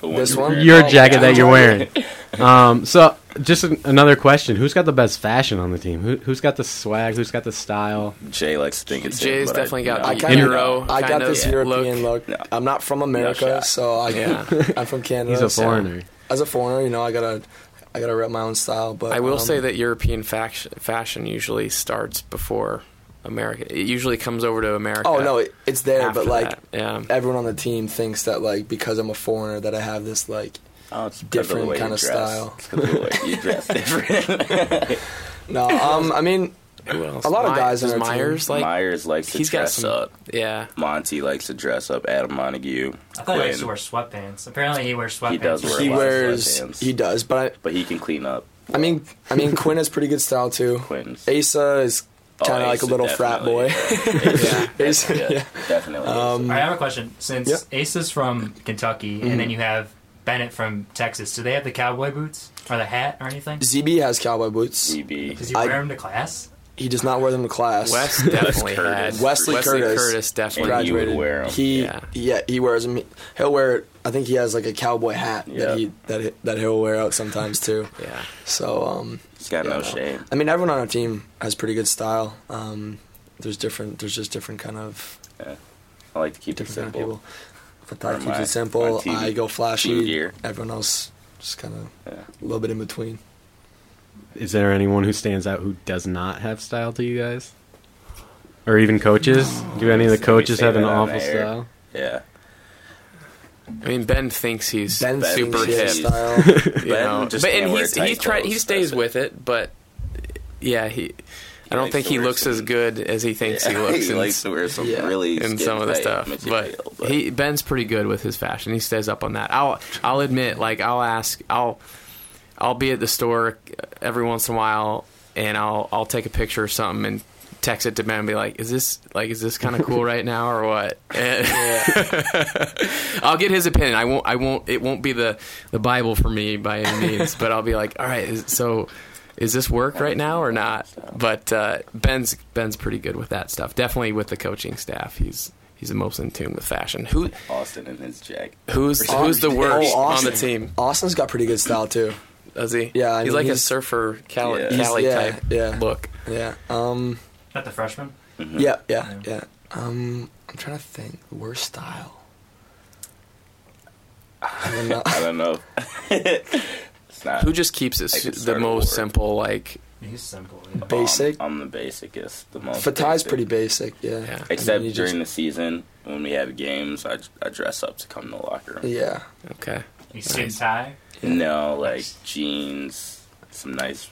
One 0.00 0.14
This 0.14 0.34
one? 0.36 0.60
your 0.60 0.84
Oh, 0.84 0.88
jacket 0.88 1.16
yeah. 1.16 1.20
that 1.22 1.36
you're 1.36 1.48
wearing. 1.50 1.88
Um, 2.38 2.86
so 2.86 3.16
just 3.42 3.64
an, 3.64 3.80
another 3.84 4.16
question: 4.16 4.56
Who's 4.56 4.74
got 4.74 4.84
the 4.84 4.92
best 4.92 5.18
fashion 5.18 5.58
on 5.58 5.70
the 5.70 5.78
team? 5.78 6.00
Who, 6.00 6.16
who's 6.16 6.40
got 6.40 6.56
the 6.56 6.64
swag? 6.64 7.16
Who's 7.16 7.30
got 7.30 7.44
the 7.44 7.52
style? 7.52 8.14
Jay 8.30 8.56
likes 8.56 8.84
to 8.84 8.88
think 8.92 9.04
it's 9.04 9.20
him, 9.20 9.28
Jay's 9.28 9.50
I- 9.50 9.54
definitely 9.54 9.84
got 9.84 10.00
no, 10.00 10.06
the 10.06 10.10
I 10.10 10.18
kind 10.18 10.38
Euro 10.38 10.86
I 10.88 11.00
got 11.02 11.20
this 11.20 11.44
of 11.44 11.52
European 11.52 12.02
look. 12.02 12.28
No. 12.28 12.36
I'm 12.52 12.64
not 12.64 12.82
from 12.82 13.02
America, 13.02 13.40
shot. 13.40 13.66
so 13.66 13.94
I, 13.94 14.08
Yeah. 14.10 14.44
I'm 14.76 14.86
from 14.86 15.02
Canada. 15.02 15.30
He's 15.30 15.42
a 15.42 15.50
so 15.50 15.62
foreigner. 15.62 16.02
as 16.28 16.40
a 16.40 16.46
foreigner, 16.46 16.82
you 16.82 16.90
know, 16.90 17.02
I 17.02 17.12
gotta 17.12 17.42
I 17.94 18.00
gotta 18.00 18.14
rep 18.14 18.30
my 18.30 18.40
own 18.42 18.54
style. 18.54 18.94
But 18.94 19.12
I 19.12 19.20
will 19.20 19.34
um, 19.34 19.38
say 19.38 19.60
that 19.60 19.76
European 19.76 20.22
faction, 20.22 20.72
fashion 20.78 21.26
usually 21.26 21.68
starts 21.68 22.22
before 22.22 22.82
America. 23.24 23.66
It 23.70 23.86
usually 23.86 24.16
comes 24.16 24.44
over 24.44 24.62
to 24.62 24.74
America. 24.74 25.08
Oh 25.08 25.18
no, 25.20 25.38
it, 25.38 25.54
it's 25.66 25.82
there, 25.82 26.12
but 26.12 26.26
like 26.26 26.52
yeah, 26.72 27.02
everyone 27.10 27.38
on 27.38 27.44
the 27.44 27.54
team 27.54 27.88
thinks 27.88 28.24
that 28.24 28.42
like 28.42 28.68
because 28.68 28.98
I'm 28.98 29.10
a 29.10 29.14
foreigner 29.14 29.60
that 29.60 29.74
I 29.74 29.80
have 29.80 30.04
this 30.04 30.28
like 30.28 30.58
Oh, 30.92 31.06
it's 31.06 31.22
because 31.22 31.50
of 31.50 31.58
different 31.58 31.72
kinda 31.78 31.96
dress. 31.96 32.02
style. 32.02 32.54
It's 32.58 32.66
'cause 32.68 32.84
of 32.84 32.90
the 32.90 33.00
way 33.00 33.10
you 33.26 33.36
dress 33.36 33.66
different. 33.68 34.98
no. 35.48 35.68
Um, 35.68 36.12
I 36.12 36.20
mean, 36.20 36.54
who 36.86 37.04
else? 37.04 37.24
a 37.24 37.28
lot 37.28 37.44
of 37.44 37.54
guys 37.56 37.82
on 37.82 37.90
does 37.90 37.92
our 38.00 38.06
team- 38.06 38.16
Myers 38.18 38.48
like 38.50 38.60
Myers 38.62 39.06
likes 39.06 39.30
to 39.32 39.38
he's 39.38 39.50
got 39.50 39.58
dress 39.60 39.74
some. 39.74 39.90
up. 39.90 40.12
Yeah, 40.32 40.66
Monty 40.76 41.22
likes 41.22 41.46
to 41.46 41.54
dress 41.54 41.90
up. 41.90 42.06
Adam 42.08 42.34
Montague. 42.34 42.92
I 43.18 43.22
thought 43.22 43.36
he 43.36 43.42
likes 43.42 43.58
to 43.60 43.66
wear 43.66 43.76
sweatpants. 43.76 44.46
Apparently, 44.46 44.84
he 44.84 44.94
wears 44.94 45.18
sweatpants. 45.18 45.30
He 45.32 45.38
does 45.38 45.64
wear 45.64 45.80
he 45.80 45.86
a 45.86 45.90
lot 45.90 45.94
of 45.94 45.98
wears 45.98 46.46
sweatpants. 46.60 46.78
he 46.82 46.92
does, 46.92 47.22
but 47.24 47.56
but 47.62 47.72
he 47.72 47.84
can 47.84 47.98
clean 47.98 48.26
up. 48.26 48.44
I, 48.72 48.76
I 48.76 48.78
mean, 48.78 49.04
I 49.30 49.34
mean 49.36 49.54
Quinn 49.56 49.76
has 49.76 49.88
pretty 49.88 50.08
good 50.08 50.20
style 50.20 50.50
too. 50.50 50.78
Quinn's 50.84 51.28
Asa 51.28 51.80
is 51.80 52.02
Oh, 52.42 52.46
kind 52.46 52.62
of 52.62 52.68
like 52.68 52.80
a 52.80 52.86
little 52.86 53.06
frat 53.06 53.44
boy. 53.44 53.68
definitely. 53.68 54.48
Yeah. 54.80 54.88
Asa, 54.88 55.14
Yeah. 55.16 55.28
yeah, 55.30 55.44
definitely. 55.68 56.08
Um, 56.08 56.16
All 56.16 56.38
right, 56.38 56.50
I 56.56 56.60
have 56.60 56.72
a 56.72 56.76
question. 56.78 57.10
Since 57.18 57.50
Yeah. 57.50 57.56
Ace 57.78 57.96
is 57.96 58.10
from 58.10 58.54
Kentucky, 58.64 59.20
Mhm. 59.20 59.30
and 59.32 59.40
then 59.40 59.50
you 59.50 59.58
have 59.58 59.90
Bennett 60.24 60.52
from 60.52 60.86
Texas, 60.94 61.34
do 61.34 61.42
they 61.42 61.52
have 61.52 61.64
the 61.64 61.70
cowboy 61.72 62.10
boots 62.10 62.50
or 62.68 62.76
the 62.76 62.84
hat 62.84 63.16
or 63.20 63.26
anything? 63.26 63.58
ZB 63.60 64.00
has 64.02 64.18
cowboy 64.18 64.50
boots. 64.50 64.94
ZB. 64.94 65.36
Does 65.36 65.48
he 65.48 65.54
I- 65.54 65.66
wear 65.66 65.78
them 65.78 65.88
to 65.88 65.96
class? 65.96 66.48
He 66.76 66.88
does 66.88 67.04
not 67.04 67.20
wear 67.20 67.30
them 67.30 67.42
to 67.42 67.48
class. 67.48 67.92
Wes 67.92 68.22
definitely 68.30 68.74
Curtis. 68.74 69.16
had 69.16 69.22
Wesley 69.22 69.54
Curtis. 69.62 70.30
definitely. 70.32 70.72
And 70.72 70.86
he 70.86 70.92
would 70.92 70.98
graduated. 71.00 71.18
wear 71.18 71.42
'em. 71.44 71.50
He 71.50 71.82
Yeah. 71.82 72.00
yeah. 72.14 72.40
he 72.48 72.58
wears 72.58 72.84
them. 72.84 73.02
He'll 73.36 73.52
wear. 73.52 73.84
I 74.02 74.10
think 74.10 74.28
he 74.28 74.34
has 74.36 74.54
like 74.54 74.64
a 74.64 74.72
cowboy 74.72 75.12
hat 75.12 75.46
Yeah. 75.46 75.66
that 75.66 75.78
he 75.78 75.92
that 76.06 76.20
he- 76.22 76.32
that 76.44 76.56
he'll 76.56 76.80
wear 76.80 76.96
out 76.96 77.12
sometimes 77.12 77.60
too. 77.60 77.86
Yeah, 78.00 78.22
So 78.46 78.82
um, 78.86 79.20
He's 79.36 79.50
got 79.50 79.66
yeah, 79.66 79.70
no 79.72 79.76
no. 79.80 79.82
shame. 79.84 80.24
I 80.32 80.36
mean, 80.36 80.48
everyone 80.48 80.70
on 80.70 80.78
our 80.78 80.86
team 80.86 81.24
has 81.42 81.54
pretty 81.54 81.74
good 81.74 81.88
style. 81.88 82.34
Um, 82.48 82.98
there's 83.40 83.58
different. 83.58 83.98
There's 83.98 84.14
just 84.14 84.32
different 84.32 84.60
kind 84.62 84.78
of 84.78 85.18
Yeah, 85.38 85.56
I 86.16 86.18
like 86.18 86.32
to 86.32 86.40
keep 86.40 86.54
it 86.54 86.64
different 86.64 86.76
kind 86.76 86.88
of 86.88 86.94
simple. 86.94 87.16
people. 87.16 87.22
Fatai 87.90 88.16
Or 88.16 88.20
keeps 88.20 88.38
it 88.38 88.46
simple. 88.46 88.94
my 88.96 89.00
team- 89.02 89.16
I 89.16 89.32
go 89.32 89.48
flashy. 89.48 90.04
gear. 90.04 90.32
Everyone 90.44 90.70
else 90.70 91.10
just 91.40 91.58
kind 91.58 91.74
of 91.74 92.12
Yeah. 92.12 92.20
a 92.20 92.44
little 92.44 92.60
bit 92.60 92.70
in 92.70 92.78
between. 92.78 93.18
Is 94.36 94.52
there 94.52 94.72
anyone 94.72 95.04
who 95.04 95.12
stands 95.12 95.46
out 95.46 95.58
who 95.60 95.76
does 95.86 96.06
not 96.06 96.40
have 96.40 96.60
style 96.60 96.92
to 96.94 97.04
you 97.04 97.18
guys? 97.18 97.52
Or 98.66 98.78
even 98.78 99.00
coaches? 99.00 99.62
Do 99.78 99.90
any 99.90 100.04
of 100.04 100.10
the 100.12 100.18
coaches 100.18 100.60
have 100.60 100.76
an 100.76 100.82
that 100.82 100.88
awful 100.88 101.14
air. 101.20 101.36
style? 101.38 101.66
Yeah. 101.94 102.20
I 103.82 103.86
mean 103.88 104.04
Ben 104.04 104.30
thinks 104.30 104.68
he's 104.68 105.00
Ben 105.00 105.22
super 105.22 105.58
thinks 105.58 105.66
he 105.66 106.00
hip. 106.02 106.06
style. 106.06 106.36
You 106.84 106.92
Ben 106.92 107.04
know, 107.04 107.26
just 107.28 107.42
but 107.44 107.50
can't 107.52 107.64
and 107.64 107.72
wear 107.72 107.82
he's 107.82 107.92
tight 107.92 108.08
he's 108.08 108.18
tried 108.18 108.44
he 108.44 108.58
stays 108.58 108.94
with 108.94 109.16
it, 109.16 109.44
but 109.44 109.70
yeah, 110.60 110.88
he. 110.88 111.14
I 111.72 111.76
don't 111.76 111.92
think 111.92 112.06
he 112.06 112.18
wear 112.18 112.26
looks 112.28 112.46
as 112.46 112.60
good 112.62 112.98
as 112.98 113.22
he 113.22 113.32
thinks 113.34 113.64
he 113.66 113.76
looks. 113.76 114.06
he 114.06 114.12
in 114.12 114.18
likes 114.18 114.42
to 114.42 114.50
wear 114.50 114.68
some 114.68 114.86
Yeah. 114.86 115.06
really 115.06 115.40
in 115.42 115.56
some 115.58 115.80
of 115.80 115.86
the 115.88 115.94
stuff. 115.94 116.26
material, 116.26 116.74
But 116.98 117.08
he 117.10 117.30
Ben's 117.30 117.62
pretty 117.62 117.84
good 117.84 118.06
with 118.06 118.22
his 118.22 118.36
fashion. 118.36 118.72
He 118.72 118.80
stays 118.80 119.08
up 119.08 119.22
on 119.22 119.34
that. 119.34 119.52
I'll 119.52 119.78
I'll 120.02 120.20
admit, 120.20 120.58
like 120.58 120.80
I'll 120.80 121.02
ask, 121.02 121.40
I'll 121.48 121.78
I'll 122.58 122.74
be 122.74 122.90
at 122.90 123.00
the 123.00 123.06
store 123.06 123.58
every 124.02 124.24
once 124.24 124.48
in 124.48 124.54
a 124.54 124.58
while, 124.58 125.04
and 125.36 125.56
I'll 125.56 125.88
I'll 125.92 126.06
take 126.06 126.26
a 126.26 126.30
picture 126.30 126.64
or 126.64 126.68
something 126.68 127.04
and 127.06 127.22
text 127.62 127.84
it 127.84 127.96
to 127.96 128.02
Ben 128.02 128.20
and 128.20 128.26
be 128.28 128.34
like, 128.34 128.58
"Is 128.58 128.70
this 128.70 128.98
like 129.14 129.30
is 129.30 129.40
this 129.40 129.56
kind 129.58 129.76
of 129.76 129.82
cool 129.86 130.02
right 130.04 130.24
now 130.24 130.50
or 130.50 130.66
what?" 130.66 130.98
And 131.14 131.46
I'll 133.22 133.36
get 133.36 133.50
his 133.50 133.66
opinion. 133.66 133.94
I 133.94 134.04
won't 134.06 134.26
I 134.26 134.36
won't 134.36 134.68
it 134.68 134.82
won't 134.82 135.02
be 135.02 135.12
the 135.12 135.38
the 135.70 135.78
Bible 135.78 136.14
for 136.16 136.28
me 136.30 136.56
by 136.56 136.80
any 136.80 137.06
means, 137.18 137.34
but 137.34 137.52
I'll 137.52 137.62
be 137.62 137.74
like, 137.74 137.96
"All 137.98 138.06
right, 138.06 138.28
is, 138.28 138.44
so." 138.48 138.88
Is 139.36 139.52
this 139.52 139.70
work 139.70 140.00
right 140.00 140.16
now 140.16 140.42
or 140.42 140.52
not? 140.52 140.86
But 141.16 141.52
uh, 141.52 141.78
Ben's 141.94 142.34
Ben's 142.54 142.76
pretty 142.76 142.98
good 142.98 143.16
with 143.16 143.30
that 143.30 143.50
stuff. 143.50 143.74
Definitely 143.74 144.12
with 144.12 144.28
the 144.28 144.36
coaching 144.36 144.76
staff, 144.76 145.16
he's 145.16 145.52
he's 145.76 145.88
the 145.88 145.94
most 145.94 146.18
in 146.18 146.30
tune 146.30 146.52
with 146.54 146.64
fashion. 146.64 147.04
Who 147.06 147.30
Austin 147.48 147.86
in 147.86 147.96
his 147.98 148.20
jacket. 148.20 148.54
who's 148.70 149.08
who's 149.10 149.40
the 149.40 149.48
Oh, 149.48 149.54
worst 149.54 149.94
on 149.96 150.24
the 150.24 150.30
team? 150.32 150.72
Austin's 150.76 151.14
got 151.14 151.28
pretty 151.28 151.46
good 151.46 151.60
style 151.60 151.86
too. 151.86 152.12
Does 152.54 152.72
he? 152.72 152.90
Yeah, 152.94 153.14
I 153.14 153.22
he's 153.24 153.32
mean, 153.32 153.44
like 153.44 153.52
a 153.52 153.56
surfer 153.56 154.18
Cali, 154.28 154.62
Yeah. 154.62 154.76
Cali 154.76 155.04
yeah, 155.04 155.14
type 155.30 155.44
yeah. 155.50 155.78
look. 155.80 156.10
Yeah. 156.28 156.54
Um. 156.68 157.18
Not 157.54 157.64
the 157.64 157.70
freshman. 157.70 158.12
Yeah. 158.38 158.76
Yeah. 158.88 159.20
Yeah. 159.24 159.44
Um. 159.70 160.28
I'm 160.48 160.56
trying 160.56 160.76
to 160.76 160.82
think. 160.82 161.20
Worst 161.30 161.62
style. 161.64 162.16
I 164.42 164.70
don't 164.72 164.88
know. 164.88 165.02
I 165.06 165.20
don't 165.20 165.36
know. 165.36 165.58
it's 167.20 167.24
not. 167.26 167.42
Who 167.44 167.52
just 167.52 167.74
keeps 167.74 168.00
it 168.00 168.12
could 168.22 168.34
the 168.34 168.58
most 168.58 168.86
war. 168.86 168.94
simple? 168.94 169.34
Like 169.34 169.76
He's 170.00 170.22
simple. 170.22 170.62
Yeah. 170.74 170.82
Um, 170.82 170.88
basic. 170.88 171.36
I'm, 171.40 171.52
I'm 171.52 171.58
the 171.58 171.66
basicest. 171.66 172.50
The 172.52 172.60
most. 172.60 172.82
Fatai's 172.82 173.22
basic. 173.22 173.28
pretty 173.28 173.44
basic. 173.44 173.94
Yeah. 174.02 174.20
Yeah. 174.20 174.44
Except 174.48 174.76
I 174.76 174.78
mean, 174.78 174.86
you 174.88 174.92
during 174.94 175.18
just- 175.18 175.36
the 175.36 175.42
season 175.42 175.84
when 176.04 176.22
we 176.22 176.30
have 176.32 176.56
games, 176.56 177.04
I, 177.04 177.18
I 177.42 177.50
dress 177.50 177.82
up 177.82 177.98
to 177.98 178.06
come 178.08 178.24
to 178.24 178.28
the 178.30 178.36
locker 178.36 178.74
room. 178.74 178.86
Yeah. 178.86 179.20
okay, 179.52 179.82
He's 180.12 180.24
suit 180.24 180.44
and 180.44 180.56
tie. 180.56 180.94
No, 181.22 181.76
like 181.78 182.06
jeans, 182.24 183.26
some 183.50 183.74
nice 183.74 184.08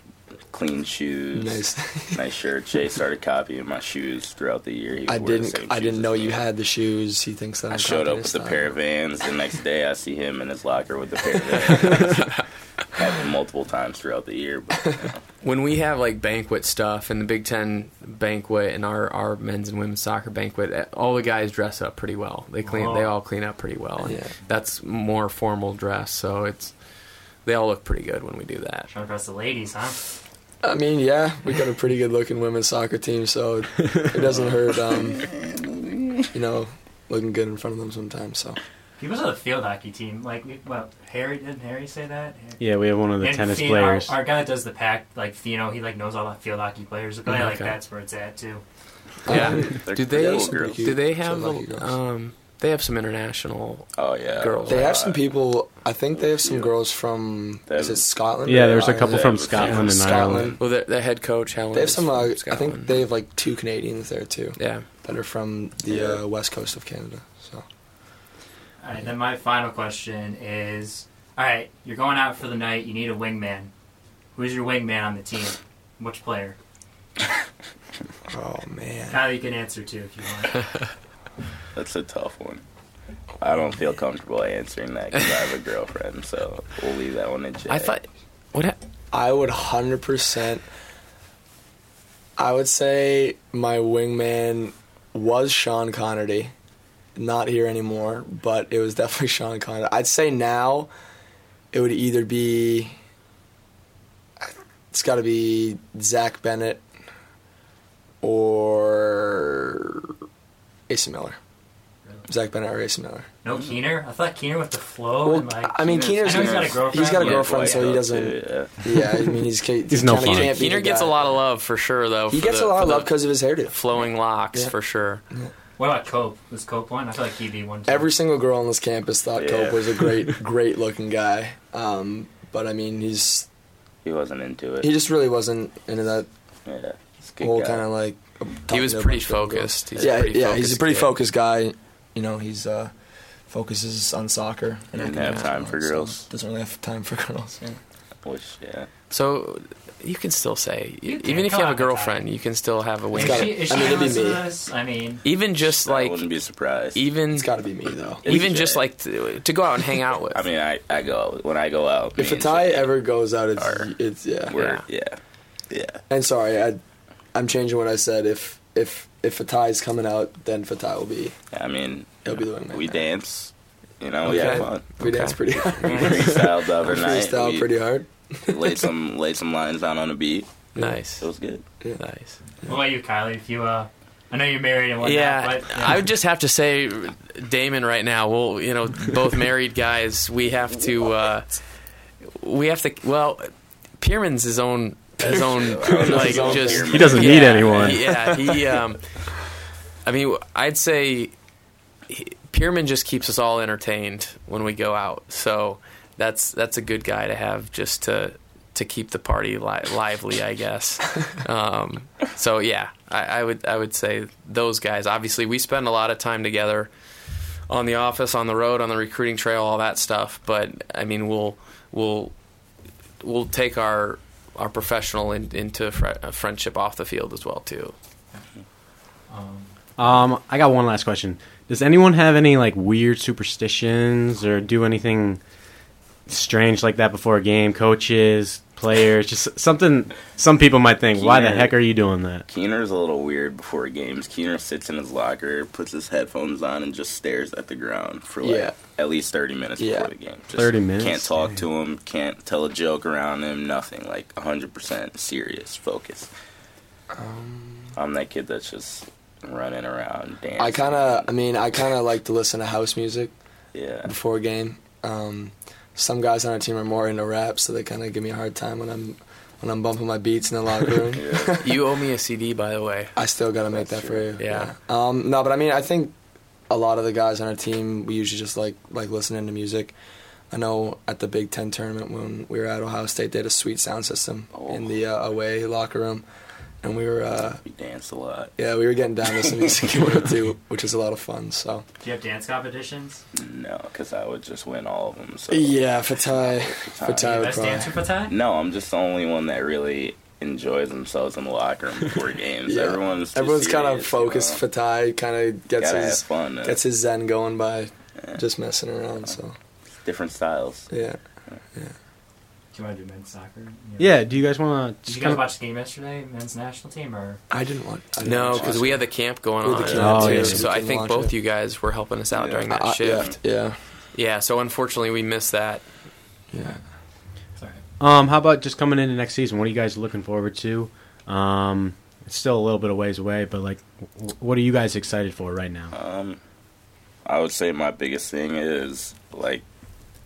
clean 0.52 0.84
shoes, 0.84 1.44
Nice. 1.44 2.16
nice 2.16 2.32
shirt. 2.34 2.66
Jay 2.66 2.88
started 2.88 3.20
copying 3.22 3.66
my 3.66 3.80
shoes 3.80 4.32
throughout 4.32 4.64
the 4.64 4.72
year. 4.72 4.96
He 4.96 5.08
I 5.08 5.18
didn't. 5.18 5.46
same 5.56 5.66
I 5.70 5.78
didn't 5.80 5.96
as 5.96 6.02
know 6.02 6.12
me. 6.14 6.20
you 6.22 6.32
had 6.32 6.56
the 6.56 6.64
shoes. 6.64 7.22
He 7.22 7.32
thinks 7.32 7.60
that 7.60 7.68
I 7.70 7.74
I'm 7.74 7.78
showed 7.78 8.08
up 8.08 8.16
with 8.16 8.26
his 8.26 8.34
a 8.34 8.40
pair 8.40 8.66
of 8.66 8.74
Vans. 8.76 9.20
The 9.20 9.32
next 9.32 9.62
day, 9.62 9.84
I 9.86 9.92
see 9.94 10.14
him 10.14 10.40
in 10.42 10.48
his 10.48 10.64
locker 10.64 10.98
with 10.98 11.12
a 11.12 11.16
pair 11.16 11.34
of 11.36 11.42
Vans. 11.80 12.46
Happened 12.92 13.30
multiple 13.30 13.64
times 13.64 13.98
throughout 13.98 14.26
the 14.26 14.34
year, 14.34 14.60
but 14.60 14.84
you 14.84 14.90
know, 14.92 14.98
when 15.42 15.62
we 15.62 15.76
have 15.78 15.98
like 16.00 16.20
banquet 16.20 16.64
stuff 16.64 17.10
and 17.10 17.20
the 17.20 17.24
Big 17.26 17.44
Ten 17.44 17.90
banquet 18.04 18.74
and 18.74 18.84
our, 18.84 19.12
our 19.12 19.36
men's 19.36 19.68
and 19.68 19.78
women's 19.78 20.00
soccer 20.02 20.30
banquet, 20.30 20.72
eh, 20.72 20.84
all 20.94 21.14
the 21.14 21.22
guys 21.22 21.52
dress 21.52 21.80
up 21.80 21.94
pretty 21.96 22.16
well. 22.16 22.46
They 22.50 22.62
clean. 22.64 22.86
Oh. 22.86 22.94
They 22.94 23.04
all 23.04 23.20
clean 23.20 23.44
up 23.44 23.56
pretty 23.58 23.76
well. 23.76 24.08
Yeah. 24.10 24.26
That's 24.48 24.82
more 24.82 25.28
formal 25.28 25.74
dress, 25.74 26.10
so 26.10 26.44
it's 26.44 26.72
they 27.44 27.54
all 27.54 27.68
look 27.68 27.84
pretty 27.84 28.02
good 28.02 28.24
when 28.24 28.36
we 28.36 28.44
do 28.44 28.58
that. 28.58 28.86
Trying 28.88 29.02
to 29.02 29.02
impress 29.02 29.26
the 29.26 29.32
ladies, 29.32 29.74
huh? 29.74 29.88
I 30.64 30.74
mean, 30.74 30.98
yeah, 30.98 31.32
we 31.44 31.52
got 31.54 31.68
a 31.68 31.72
pretty 31.72 31.98
good 31.98 32.10
looking 32.12 32.40
women's 32.40 32.66
soccer 32.68 32.98
team, 32.98 33.26
so 33.26 33.62
it 33.78 34.20
doesn't 34.20 34.48
hurt. 34.48 34.78
Um, 34.78 35.20
you 36.34 36.40
know, 36.40 36.66
looking 37.08 37.32
good 37.32 37.48
in 37.48 37.56
front 37.56 37.72
of 37.74 37.78
them 37.80 37.92
sometimes. 37.92 38.38
So 38.38 38.54
People 39.00 39.16
said 39.16 39.26
the 39.26 39.34
field 39.34 39.62
hockey 39.62 39.92
team. 39.92 40.22
Like, 40.24 40.44
well, 40.66 40.90
Harry 41.10 41.38
didn't 41.38 41.60
Harry 41.60 41.86
say 41.86 42.06
that? 42.06 42.34
Yeah, 42.58 42.76
we 42.76 42.88
have 42.88 42.98
one 42.98 43.12
of 43.12 43.20
the 43.20 43.28
And 43.28 43.36
tennis 43.36 43.58
Fee- 43.60 43.68
players. 43.68 44.08
Our, 44.08 44.16
our 44.18 44.24
guy 44.24 44.38
that 44.38 44.48
does 44.48 44.64
the 44.64 44.72
pack, 44.72 45.06
like 45.14 45.34
Fino, 45.34 45.70
he 45.70 45.80
like 45.80 45.96
knows 45.96 46.16
all 46.16 46.28
the 46.28 46.34
field 46.34 46.58
hockey 46.58 46.84
players. 46.84 47.20
But 47.20 47.36
I 47.36 47.44
like 47.44 47.54
Okay. 47.56 47.64
that's 47.64 47.90
where 47.92 48.00
it's 48.00 48.12
at 48.12 48.36
too. 48.36 48.60
Yeah. 49.28 49.48
Um, 49.48 49.80
Do 49.94 50.04
they? 50.04 50.24
cool 50.24 50.40
some 50.40 50.50
girls. 50.54 50.74
pretty 50.74 50.84
Do 50.86 50.94
they 50.94 51.14
have? 51.14 51.38
lucky. 51.38 51.72
Um, 51.74 52.34
they 52.60 52.70
have 52.70 52.82
some 52.82 52.96
international. 52.98 53.86
Oh 53.96 54.14
yeah, 54.14 54.42
Girls. 54.42 54.68
They 54.70 54.82
have 54.82 54.96
some 54.96 55.12
people. 55.12 55.70
I 55.86 55.92
think 55.92 56.20
they 56.20 56.30
have 56.30 56.40
some 56.40 56.60
girls 56.60 56.90
from. 56.90 57.60
They 57.66 57.76
Is 57.76 57.88
it 57.88 57.96
Scotland? 57.96 58.50
yeah, 58.50 58.66
there's 58.66 58.88
a 58.88 58.94
couple 58.94 59.16
from 59.18 59.36
Scotland 59.36 59.78
and 59.80 59.92
Scotland. 59.92 60.36
Ireland. 60.36 60.60
Well, 60.60 60.70
the, 60.70 60.84
the 60.88 61.00
head 61.00 61.22
coach 61.22 61.54
Helen. 61.54 61.74
They 61.74 61.80
have 61.80 61.90
some. 61.90 62.10
Uh, 62.10 62.24
I 62.50 62.56
think 62.56 62.86
they 62.86 63.00
have 63.00 63.10
like 63.12 63.34
two 63.36 63.54
Canadians 63.56 64.08
there 64.08 64.24
too 64.24 64.52
Yeah. 64.60 64.82
that 65.04 65.16
are 65.16 65.24
from 65.24 65.70
the 65.84 65.90
Yeah. 65.94 66.04
uh, 66.22 66.26
west 66.26 66.52
coast 66.52 66.76
of 66.76 66.84
Canada. 66.84 67.20
So 67.40 67.62
All 68.84 68.92
right, 68.94 69.04
then 69.04 69.18
my 69.18 69.36
final 69.36 69.70
question 69.70 70.36
is: 70.42 71.06
All 71.36 71.44
right, 71.44 71.70
you're 71.84 71.96
going 71.96 72.16
out 72.18 72.36
for 72.36 72.48
the 72.48 72.56
night. 72.56 72.84
You 72.86 72.94
need 72.94 73.10
a 73.10 73.14
wingman. 73.14 73.68
Who's 74.36 74.54
your 74.54 74.66
wingman 74.66 75.04
on 75.04 75.16
the 75.16 75.22
team? 75.22 75.46
Which 76.00 76.22
player? 76.24 76.56
oh 78.36 78.56
man, 78.68 79.10
Kyle, 79.10 79.32
you 79.32 79.38
can 79.40 79.52
answer 79.54 79.82
too 79.82 80.04
if 80.04 80.16
you 80.16 80.22
want. 80.60 80.90
That's 81.78 81.94
a 81.94 82.02
tough 82.02 82.40
one. 82.40 82.58
I 83.40 83.54
don't 83.54 83.72
feel 83.72 83.92
comfortable 83.92 84.42
answering 84.42 84.94
that 84.94 85.12
because 85.12 85.24
I 85.30 85.34
have 85.36 85.54
a 85.54 85.58
girlfriend, 85.62 86.24
so 86.24 86.64
we'll 86.82 86.96
leave 86.96 87.14
that 87.14 87.30
one 87.30 87.44
to 87.44 87.52
Jay. 87.52 87.70
I 87.70 87.78
thought. 87.78 88.04
What? 88.50 88.64
hap- 88.64 88.84
I 89.12 89.30
would 89.30 89.48
hundred 89.48 90.02
percent. 90.02 90.60
I 92.36 92.52
would 92.52 92.66
say 92.66 93.36
my 93.52 93.76
wingman 93.76 94.72
was 95.12 95.52
Sean 95.52 95.92
Connery, 95.92 96.50
Not 97.16 97.46
here 97.46 97.68
anymore, 97.68 98.24
but 98.28 98.72
it 98.72 98.80
was 98.80 98.96
definitely 98.96 99.28
Sean 99.38 99.60
Connery. 99.60 99.88
I'd 99.92 100.08
say 100.08 100.32
now 100.32 100.88
it 101.72 101.80
would 101.80 101.92
either 101.92 102.24
be. 102.24 102.90
It's 104.90 105.04
got 105.04 105.14
to 105.14 105.22
be 105.22 105.78
Zach 106.00 106.42
Bennett 106.42 106.80
or 108.20 110.02
Asa 110.90 111.10
Miller. 111.12 111.34
Zach 112.30 112.50
Bennett 112.50 112.70
or 112.70 112.82
Asa 112.84 113.00
Miller. 113.00 113.24
No 113.44 113.58
Keener. 113.58 114.04
I 114.06 114.12
thought 114.12 114.34
Keener 114.34 114.58
with 114.58 114.70
the 114.70 114.78
flow. 114.78 115.28
Well, 115.28 115.38
and 115.40 115.50
like, 115.52 115.66
I 115.80 115.84
mean, 115.84 116.00
Keener's- 116.00 116.32
Keener's 116.34 116.50
I 116.50 116.54
know 116.54 116.60
he's 116.60 116.70
got 116.70 116.70
a 116.70 116.74
girlfriend. 116.74 116.98
he's 117.06 117.10
got 117.10 117.22
a 117.22 117.24
but- 117.24 117.30
girlfriend, 117.30 117.68
so 117.70 117.88
he 117.88 117.94
doesn't- 117.94 118.22
too, 118.30 118.66
yeah. 118.84 118.92
Yeah, 118.92 119.16
I 119.18 119.22
mean 119.22 119.44
he's 119.44 119.60
He's 119.66 120.04
no 120.04 120.16
fun. 120.16 120.24
can't 120.36 120.58
be 120.58 120.66
Keener 120.66 120.76
the 120.76 120.82
gets 120.82 121.00
a 121.00 121.06
lot 121.06 121.26
of 121.26 121.34
love 121.34 121.62
for 121.62 121.76
sure, 121.76 122.08
though. 122.08 122.28
He 122.30 122.40
gets 122.40 122.60
the- 122.60 122.66
a 122.66 122.68
lot 122.68 122.82
of 122.82 122.88
love 122.90 123.04
because 123.04 123.24
of 123.24 123.30
his 123.30 123.42
hairdo. 123.42 123.68
flowing 123.68 124.16
locks 124.16 124.62
Yeah. 124.62 124.68
for 124.68 124.82
sure. 124.82 125.22
What 125.78 125.86
about 125.90 126.06
Cope? 126.06 126.36
Was 126.50 126.64
Cope 126.64 126.90
one? 126.90 127.08
I 127.08 127.12
feel 127.12 127.24
like 127.24 127.34
he'd 127.36 127.52
be 127.52 127.62
one. 127.62 127.84
Too. 127.84 127.90
Every 127.92 128.10
single 128.12 128.36
girl 128.36 128.58
on 128.58 128.66
this 128.66 128.80
campus 128.80 129.22
thought 129.22 129.44
Yeah. 129.44 129.48
Cope 129.50 129.72
was 129.72 129.86
a 129.88 129.94
great, 129.94 130.26
great 130.42 130.76
looking 130.76 131.08
guy. 131.08 131.50
Um, 131.72 132.26
but 132.52 132.66
I 132.66 132.72
mean, 132.72 133.00
he's 133.00 133.46
He 134.04 134.12
wasn't 134.12 134.42
into 134.42 134.74
it. 134.74 134.84
he 134.84 134.92
just 134.92 135.08
really 135.08 135.28
wasn't 135.28 135.72
into 135.86 136.02
that 136.02 136.26
yeah, 136.66 136.92
he's 137.16 137.30
a 137.30 137.32
good 137.38 137.46
whole 137.46 137.62
kind 137.62 137.80
of 137.80 137.90
like. 137.90 138.16
He 138.72 138.80
was 138.80 138.92
pretty 138.94 139.06
bunch 139.18 139.22
of 139.24 139.28
girls. 139.30 139.50
focused. 139.52 139.90
He's 139.90 140.04
a 140.04 140.06
yeah, 140.06 140.20
pretty 140.20 140.38
yeah, 140.40 140.54
he's 140.56 140.72
a 140.74 140.78
pretty 140.78 140.94
kid. 140.94 141.00
focused 141.00 141.32
guy. 141.32 141.72
You 142.18 142.22
know, 142.22 142.38
he's 142.38 142.66
uh, 142.66 142.90
focuses 143.46 144.12
on 144.12 144.28
soccer. 144.28 144.78
He 144.90 144.98
didn't 144.98 145.14
have 145.14 145.40
time 145.40 145.64
for 145.64 145.80
so 145.80 145.88
girls. 145.88 146.26
doesn't 146.30 146.48
really 146.48 146.60
have 146.60 146.80
time 146.80 147.04
for 147.04 147.14
girls. 147.32 147.60
Yeah. 147.62 147.70
Which 148.24 148.58
yeah, 148.60 148.86
So 149.10 149.60
you 150.04 150.16
can 150.16 150.32
still 150.32 150.56
say, 150.56 150.98
You 151.00 151.20
even 151.24 151.44
if 151.46 151.52
you 151.52 151.58
have 151.60 151.70
a 151.70 151.74
girlfriend, 151.76 152.26
Ty. 152.26 152.32
you 152.32 152.40
can 152.40 152.54
still 152.56 152.82
have 152.82 153.04
a 153.04 153.06
Is 153.06 153.12
wing. 153.12 153.26
gotta- 153.28 153.44
I 153.44 153.76
mean, 153.78 153.86
it'd 153.92 154.00
be 154.00 154.06
me. 154.08 154.22
this? 154.34 154.72
I 154.72 154.82
mean, 154.82 155.20
Even 155.24 155.54
just 155.54 155.88
I 155.88 155.92
like, 155.92 156.10
wouldn't 156.10 156.28
be 156.28 156.40
surprised. 156.40 156.96
even 156.96 157.34
It's 157.34 157.44
got 157.44 157.56
to 157.56 157.62
be 157.62 157.74
me 157.74 157.84
though. 157.86 158.18
even 158.24 158.56
just 158.56 158.74
like 158.74 158.98
to, 158.98 159.38
to 159.38 159.52
go 159.52 159.62
out 159.62 159.76
and 159.76 159.84
hang 159.84 160.02
out 160.02 160.20
with. 160.24 160.32
I 160.36 160.42
mean, 160.42 160.58
I, 160.58 160.80
I 160.90 161.02
go 161.02 161.38
when 161.44 161.56
I 161.56 161.68
go 161.68 161.86
out. 161.88 162.18
If 162.18 162.32
me 162.32 162.38
a 162.38 162.40
tie 162.40 162.66
ever 162.66 163.00
goes 163.00 163.32
out, 163.32 163.48
it's 163.50 163.62
Are- 163.64 163.94
it's 164.00 164.26
yeah. 164.26 164.52
we're 164.52 164.82
yeah, 164.88 165.00
yeah. 165.70 165.84
And 166.10 166.24
sorry, 166.24 166.60
I, 166.60 166.78
I'm 167.36 167.46
changing 167.46 167.78
what 167.78 167.86
I 167.88 167.96
said. 167.96 168.26
If 168.26 168.60
if 168.74 169.08
if 169.22 169.38
Fatai's 169.38 169.80
coming 169.80 170.06
out, 170.06 170.32
then 170.44 170.64
Fatai 170.64 170.96
will 170.98 171.06
be. 171.06 171.32
Yeah, 171.52 171.64
I 171.64 171.68
mean, 171.68 172.06
He'll 172.24 172.36
be 172.36 172.44
the 172.44 172.52
wingman. 172.60 172.76
we 172.76 172.86
dance. 172.86 173.52
You 174.00 174.10
know, 174.10 174.30
we 174.30 174.36
have 174.38 174.58
fun. 174.58 174.82
We 175.00 175.08
Okay. 175.08 175.18
dance 175.18 175.32
pretty 175.32 175.52
hard. 175.52 175.74
We 175.82 175.88
freestyled 175.90 176.66
the 176.66 176.76
other 176.76 176.94
We 176.94 177.00
night. 177.00 177.24
freestyle 177.24 177.50
we 177.52 177.58
pretty 177.58 177.78
hard. 177.78 178.06
laid 178.46 178.78
some 178.86 179.18
laid 179.18 179.36
some 179.36 179.52
lines 179.52 179.80
down 179.80 179.98
on 179.98 180.08
the 180.08 180.14
beat. 180.14 180.46
nice, 180.76 181.20
It 181.22 181.26
was 181.26 181.38
good. 181.40 181.62
nice. 181.84 182.38
what 182.66 182.74
about 182.74 182.90
you, 182.92 183.02
Kylie? 183.02 183.34
If 183.36 183.50
you, 183.50 183.64
uh, 183.64 183.88
I 184.30 184.36
know 184.36 184.44
you're 184.44 184.60
married 184.60 184.90
and 184.92 185.00
whatnot, 185.00 185.16
Yeah, 185.18 185.46
but 185.46 185.76
I 185.76 185.96
would 185.96 186.06
just 186.06 186.22
have 186.22 186.38
to 186.40 186.48
say, 186.48 186.88
Damon. 187.48 187.84
Right 187.84 188.04
now, 188.04 188.28
well, 188.28 188.60
you 188.60 188.74
know, 188.74 188.86
both 188.86 189.34
married 189.46 189.74
guys. 189.74 190.30
We 190.30 190.50
have 190.50 190.78
to. 190.82 191.12
Uh, 191.12 191.42
we 192.42 192.68
have 192.68 192.82
to. 192.82 192.94
Well, 193.04 193.40
Pirmann's 194.00 194.42
his 194.44 194.58
own. 194.60 194.94
His 195.22 195.42
own, 195.42 195.74
like, 195.80 196.28
His 196.28 196.38
own 196.38 196.54
just 196.54 196.80
thing. 196.80 196.92
He 196.92 196.98
doesn't 196.98 197.20
need 197.20 197.42
anyone. 197.42 197.90
Yeah, 197.90 198.34
he. 198.36 198.66
Um, 198.66 198.98
I 200.06 200.12
mean, 200.12 200.36
I'd 200.54 200.76
say 200.76 201.30
he, 202.08 202.26
Pirmann 202.52 202.86
just 202.86 203.04
keeps 203.04 203.28
us 203.28 203.38
all 203.38 203.60
entertained 203.60 204.28
when 204.46 204.64
we 204.64 204.72
go 204.72 204.94
out. 204.94 205.24
So 205.28 205.78
that's 206.16 206.52
that's 206.52 206.76
a 206.76 206.82
good 206.82 207.04
guy 207.04 207.26
to 207.26 207.34
have 207.34 207.70
just 207.72 208.04
to 208.04 208.32
to 208.74 208.84
keep 208.84 209.10
the 209.10 209.18
party 209.18 209.58
li- 209.58 209.90
lively, 209.92 210.42
I 210.42 210.54
guess. 210.54 210.98
Um, 211.48 212.06
so 212.36 212.58
yeah, 212.58 212.90
I, 213.08 213.24
I 213.24 213.44
would 213.44 213.64
I 213.64 213.76
would 213.76 213.94
say 213.94 214.26
those 214.46 214.80
guys. 214.80 215.06
Obviously, 215.06 215.46
we 215.46 215.58
spend 215.58 215.86
a 215.86 215.90
lot 215.90 216.10
of 216.10 216.18
time 216.18 216.42
together 216.42 216.90
on 217.70 217.86
the 217.86 217.94
office, 217.94 218.34
on 218.34 218.46
the 218.46 218.54
road, 218.54 218.80
on 218.82 218.88
the 218.90 218.96
recruiting 218.96 219.36
trail, 219.36 219.62
all 219.62 219.78
that 219.78 219.98
stuff. 219.98 220.40
But 220.44 220.84
I 220.94 221.04
mean, 221.04 221.26
we'll 221.26 221.56
we'll 221.90 222.32
we'll 223.24 223.46
take 223.46 223.78
our 223.78 224.18
our 224.58 224.68
professional 224.68 225.32
in, 225.32 225.48
into 225.54 225.90
fr- 225.90 226.06
uh, 226.22 226.30
friendship 226.30 226.76
off 226.76 226.96
the 226.96 227.04
field 227.04 227.32
as 227.32 227.44
well 227.44 227.60
too. 227.60 227.92
um, 229.32 229.64
Um, 230.04 230.42
I 230.50 230.58
got 230.58 230.72
one 230.72 230.86
last 230.86 231.04
question. 231.04 231.38
Does 231.68 231.82
anyone 231.82 232.12
have 232.14 232.34
any 232.36 232.56
like 232.56 232.74
weird 232.76 233.18
superstitions 233.18 234.44
or 234.44 234.60
do 234.60 234.84
anything 234.84 235.40
strange 236.26 236.82
like 236.82 236.96
that 236.96 237.12
before 237.12 237.36
a 237.36 237.42
game? 237.42 237.72
Coaches, 237.72 238.62
players, 238.78 239.26
just 239.26 239.58
something. 239.58 240.10
Some 240.36 240.58
people 240.58 240.78
might 240.78 241.00
think, 241.00 241.22
"Why 241.22 241.40
the 241.40 241.50
heck 241.50 241.74
are 241.74 241.78
you 241.78 241.94
doing 241.94 242.22
that?" 242.22 242.46
Keener's 242.48 242.90
a 242.90 242.96
little 242.96 243.22
weird 243.24 243.56
before 243.56 243.88
games. 243.88 244.26
Keener 244.28 244.58
sits 244.58 244.88
in 244.88 244.96
his 244.96 245.10
locker, 245.10 245.64
puts 245.64 245.92
his 245.92 246.08
headphones 246.08 246.62
on, 246.62 246.82
and 246.82 246.94
just 246.94 247.12
stares 247.12 247.52
at 247.54 247.66
the 247.66 247.74
ground 247.74 248.22
for 248.24 248.42
like 248.42 248.54
Yeah. 248.54 248.70
at 248.98 249.08
least 249.08 249.32
thirty 249.32 249.54
minutes 249.54 249.80
Yeah. 249.80 249.94
before 249.94 250.08
the 250.08 250.14
game. 250.14 250.40
Just 250.48 250.56
30 250.56 250.80
minutes? 250.80 251.04
Can't 251.04 251.24
talk 251.24 251.56
to 251.56 251.80
him. 251.80 251.98
Can't 252.04 252.44
tell 252.46 252.64
a 252.64 252.72
joke 252.72 253.04
around 253.04 253.42
him. 253.44 253.66
Nothing. 253.66 254.06
Like 254.08 254.36
hundred 254.38 254.72
percent 254.72 255.18
serious 255.18 255.76
focus. 255.76 256.28
I'm 257.96 258.12
that 258.14 258.30
kid 258.30 258.46
that's 258.46 258.70
just 258.70 259.06
running 259.42 259.84
around 259.84 260.38
dancing. 260.40 260.60
I 260.60 260.70
kind 260.70 260.94
of, 260.94 261.24
I 261.28 261.32
mean, 261.32 261.56
I 261.56 261.70
kind 261.70 261.94
of 261.94 262.04
like 262.04 262.24
to 262.24 262.32
listen 262.32 262.60
to 262.60 262.66
house 262.66 262.96
music 262.96 263.30
yeah. 263.74 264.06
before 264.06 264.36
a 264.36 264.40
game. 264.40 264.78
Um, 265.02 265.52
some 265.98 266.20
guys 266.20 266.44
on 266.44 266.52
our 266.52 266.58
team 266.58 266.76
are 266.76 266.84
more 266.84 267.08
into 267.08 267.24
rap, 267.24 267.58
so 267.60 267.72
they 267.72 267.82
kind 267.82 268.02
of 268.02 268.12
give 268.12 268.22
me 268.22 268.30
a 268.30 268.34
hard 268.34 268.54
time 268.54 268.78
when 268.78 268.88
I'm 268.88 269.16
when 269.60 269.70
I'm 269.70 269.82
bumping 269.82 270.06
my 270.06 270.18
beats 270.18 270.50
in 270.52 270.56
the 270.56 270.62
locker 270.62 270.86
room. 270.86 271.14
Yeah. 271.18 271.64
You 271.64 271.86
owe 271.88 271.96
me 271.96 272.12
a 272.12 272.18
CD, 272.18 272.52
by 272.52 272.70
the 272.74 272.82
way. 272.82 273.08
I 273.16 273.26
still 273.26 273.50
got 273.52 273.64
to 273.64 273.70
make 273.70 273.88
that 273.88 273.96
That's 273.96 274.06
for 274.06 274.22
you. 274.22 274.32
true. 274.36 274.44
Yeah. 274.46 274.74
Um, 274.88 275.30
no, 275.30 275.42
but 275.42 275.50
I 275.52 275.56
mean, 275.56 275.72
I 275.72 275.82
think 275.82 276.12
a 276.70 276.76
lot 276.76 276.98
of 276.98 277.04
the 277.04 277.12
guys 277.12 277.40
on 277.40 277.48
our 277.48 277.56
team, 277.56 278.06
we 278.06 278.14
usually 278.14 278.38
just 278.38 278.56
like 278.56 278.76
like 278.90 279.10
listening 279.10 279.46
to 279.46 279.52
music. 279.52 279.94
I 280.52 280.56
know 280.56 280.98
at 281.08 281.18
the 281.18 281.28
Big 281.28 281.50
Ten 281.50 281.70
tournament 281.70 282.10
when 282.10 282.46
we 282.48 282.58
were 282.58 282.66
at 282.66 282.80
Ohio 282.82 283.06
State, 283.06 283.32
they 283.32 283.40
had 283.40 283.46
a 283.46 283.50
sweet 283.50 283.78
sound 283.80 284.06
system 284.06 284.48
Oh. 284.54 284.74
in 284.74 284.86
the 284.88 285.04
uh, 285.06 285.16
away 285.26 285.66
locker 285.66 285.98
room, 286.00 286.24
and 286.82 286.96
we 286.96 287.06
were 287.06 287.22
uh, 287.22 287.56
We 287.64 287.72
danced 287.72 288.12
a 288.12 288.16
lot. 288.16 288.50
yeah 288.58 288.76
we 288.76 288.86
were 288.86 288.94
getting 288.94 289.14
down 289.14 289.26
to 289.32 289.42
some 289.42 289.58
music 289.58 289.90
too, 289.90 290.58
which 290.68 290.84
is 290.84 290.94
a 290.94 290.98
lot 290.98 291.12
of 291.12 291.20
fun. 291.20 291.50
So 291.50 291.84
Do 292.02 292.10
you 292.10 292.12
have 292.12 292.22
dance 292.22 292.46
competitions? 292.46 293.24
No, 293.52 293.78
because 293.84 294.12
I 294.12 294.24
would 294.26 294.42
just 294.42 294.66
win 294.66 294.86
all 294.86 295.10
of 295.10 295.16
them. 295.16 295.36
So 295.38 295.52
yeah, 295.54 296.00
Fatai, 296.00 296.60
Fatai. 296.60 297.06
Fatai 297.08 297.36
would 297.38 297.44
Best 297.44 297.54
probably. 297.56 297.62
dancer 297.72 297.90
for 297.90 298.02
time? 298.04 298.36
No, 298.36 298.54
I'm 298.54 298.72
just 298.72 298.90
the 298.90 298.96
only 298.96 299.26
one 299.26 299.46
that 299.46 299.58
really 299.64 300.14
enjoys 300.40 300.88
themselves 300.88 301.36
in 301.36 301.42
the 301.44 301.50
locker 301.50 301.86
room 301.88 301.98
before 301.98 302.30
games. 302.46 302.74
Yeah. 302.74 302.82
Everyone's 302.82 303.34
too 303.34 303.40
Everyone's 303.40 303.66
kind 303.66 303.86
of 303.88 304.06
focused. 304.06 304.60
You 304.62 304.68
know? 304.68 304.72
Fatai 304.72 305.16
kind 305.16 305.34
of 305.36 305.66
gets 305.68 305.90
his 305.90 306.22
fun. 306.22 306.58
uh, 306.58 306.64
gets 306.64 306.84
his 306.84 307.00
zen 307.00 307.26
going 307.26 307.58
by 307.58 307.88
yeah. 308.24 308.36
just 308.36 308.56
messing 308.58 308.88
around. 308.88 309.28
So 309.28 309.52
different 310.04 310.30
styles. 310.32 310.88
yeah, 310.92 311.16
Do 312.78 312.84
you 312.84 312.86
want 312.90 312.98
to 313.00 313.04
do 313.06 313.12
men's 313.12 313.28
soccer? 313.28 313.58
You 313.60 313.64
know? 313.66 313.72
Yeah. 313.98 314.22
Do 314.22 314.36
you 314.36 314.42
guys 314.44 314.56
want 314.56 315.02
Did 315.02 315.14
to? 315.14 315.20
you 315.20 315.26
guys 315.26 315.36
watch 315.36 315.58
the 315.58 315.66
game 315.66 315.76
yesterday, 315.76 316.24
men's 316.24 316.54
national 316.54 316.92
team, 316.92 317.12
or 317.16 317.38
I 317.50 317.64
didn't 317.64 317.84
want. 317.84 318.02
I 318.16 318.20
didn't 318.20 318.30
No, 318.30 318.52
because 318.56 318.78
we 318.80 318.90
had 318.90 319.00
the 319.00 319.08
camp 319.08 319.42
going 319.42 319.66
We 319.66 319.72
had 319.72 319.80
on. 319.82 319.86
the 319.88 319.92
camp, 319.94 320.22
Oh, 320.22 320.28
too, 320.28 320.34
yeah. 320.34 320.42
So 320.44 320.68
we 320.68 320.74
I 320.76 320.80
think 320.82 321.08
both 321.08 321.26
it. 321.26 321.32
you 321.32 321.40
guys 321.42 321.82
were 321.82 321.90
helping 321.90 322.20
us 322.20 322.32
out 322.32 322.46
Yeah. 322.46 322.52
during 322.52 322.68
that 322.68 322.82
Uh, 322.82 322.92
shift. 322.92 323.40
Yeah, 323.42 323.52
yeah, 323.52 323.74
Yeah. 324.16 324.38
So 324.38 324.60
unfortunately, 324.60 325.10
we 325.10 325.22
missed 325.22 325.50
that. 325.50 325.80
yeah. 326.52 326.74
sorry, 327.58 327.72
Um, 328.00 328.28
how 328.28 328.38
about 328.38 328.62
just 328.62 328.78
coming 328.78 329.00
into 329.00 329.16
next 329.16 329.34
season? 329.34 329.58
What 329.58 329.64
are 329.64 329.70
you 329.70 329.74
guys 329.74 329.96
looking 329.96 330.22
forward 330.22 330.54
to? 330.58 330.88
Um, 331.26 331.94
it's 332.26 332.36
still 332.36 332.56
a 332.56 332.62
little 332.62 332.78
bit 332.78 332.90
of 332.90 332.96
ways 332.96 333.18
away, 333.18 333.44
but 333.44 333.60
like, 333.60 333.78
what 334.38 334.56
are 334.56 334.60
you 334.60 334.72
guys 334.72 334.94
excited 334.94 335.34
for 335.34 335.52
right 335.52 335.72
now? 335.72 335.88
Um, 335.92 336.36
I 337.26 337.40
would 337.40 337.50
say 337.50 337.72
my 337.72 337.90
biggest 337.90 338.30
thing 338.30 338.54
is 338.54 339.16
like 339.32 339.62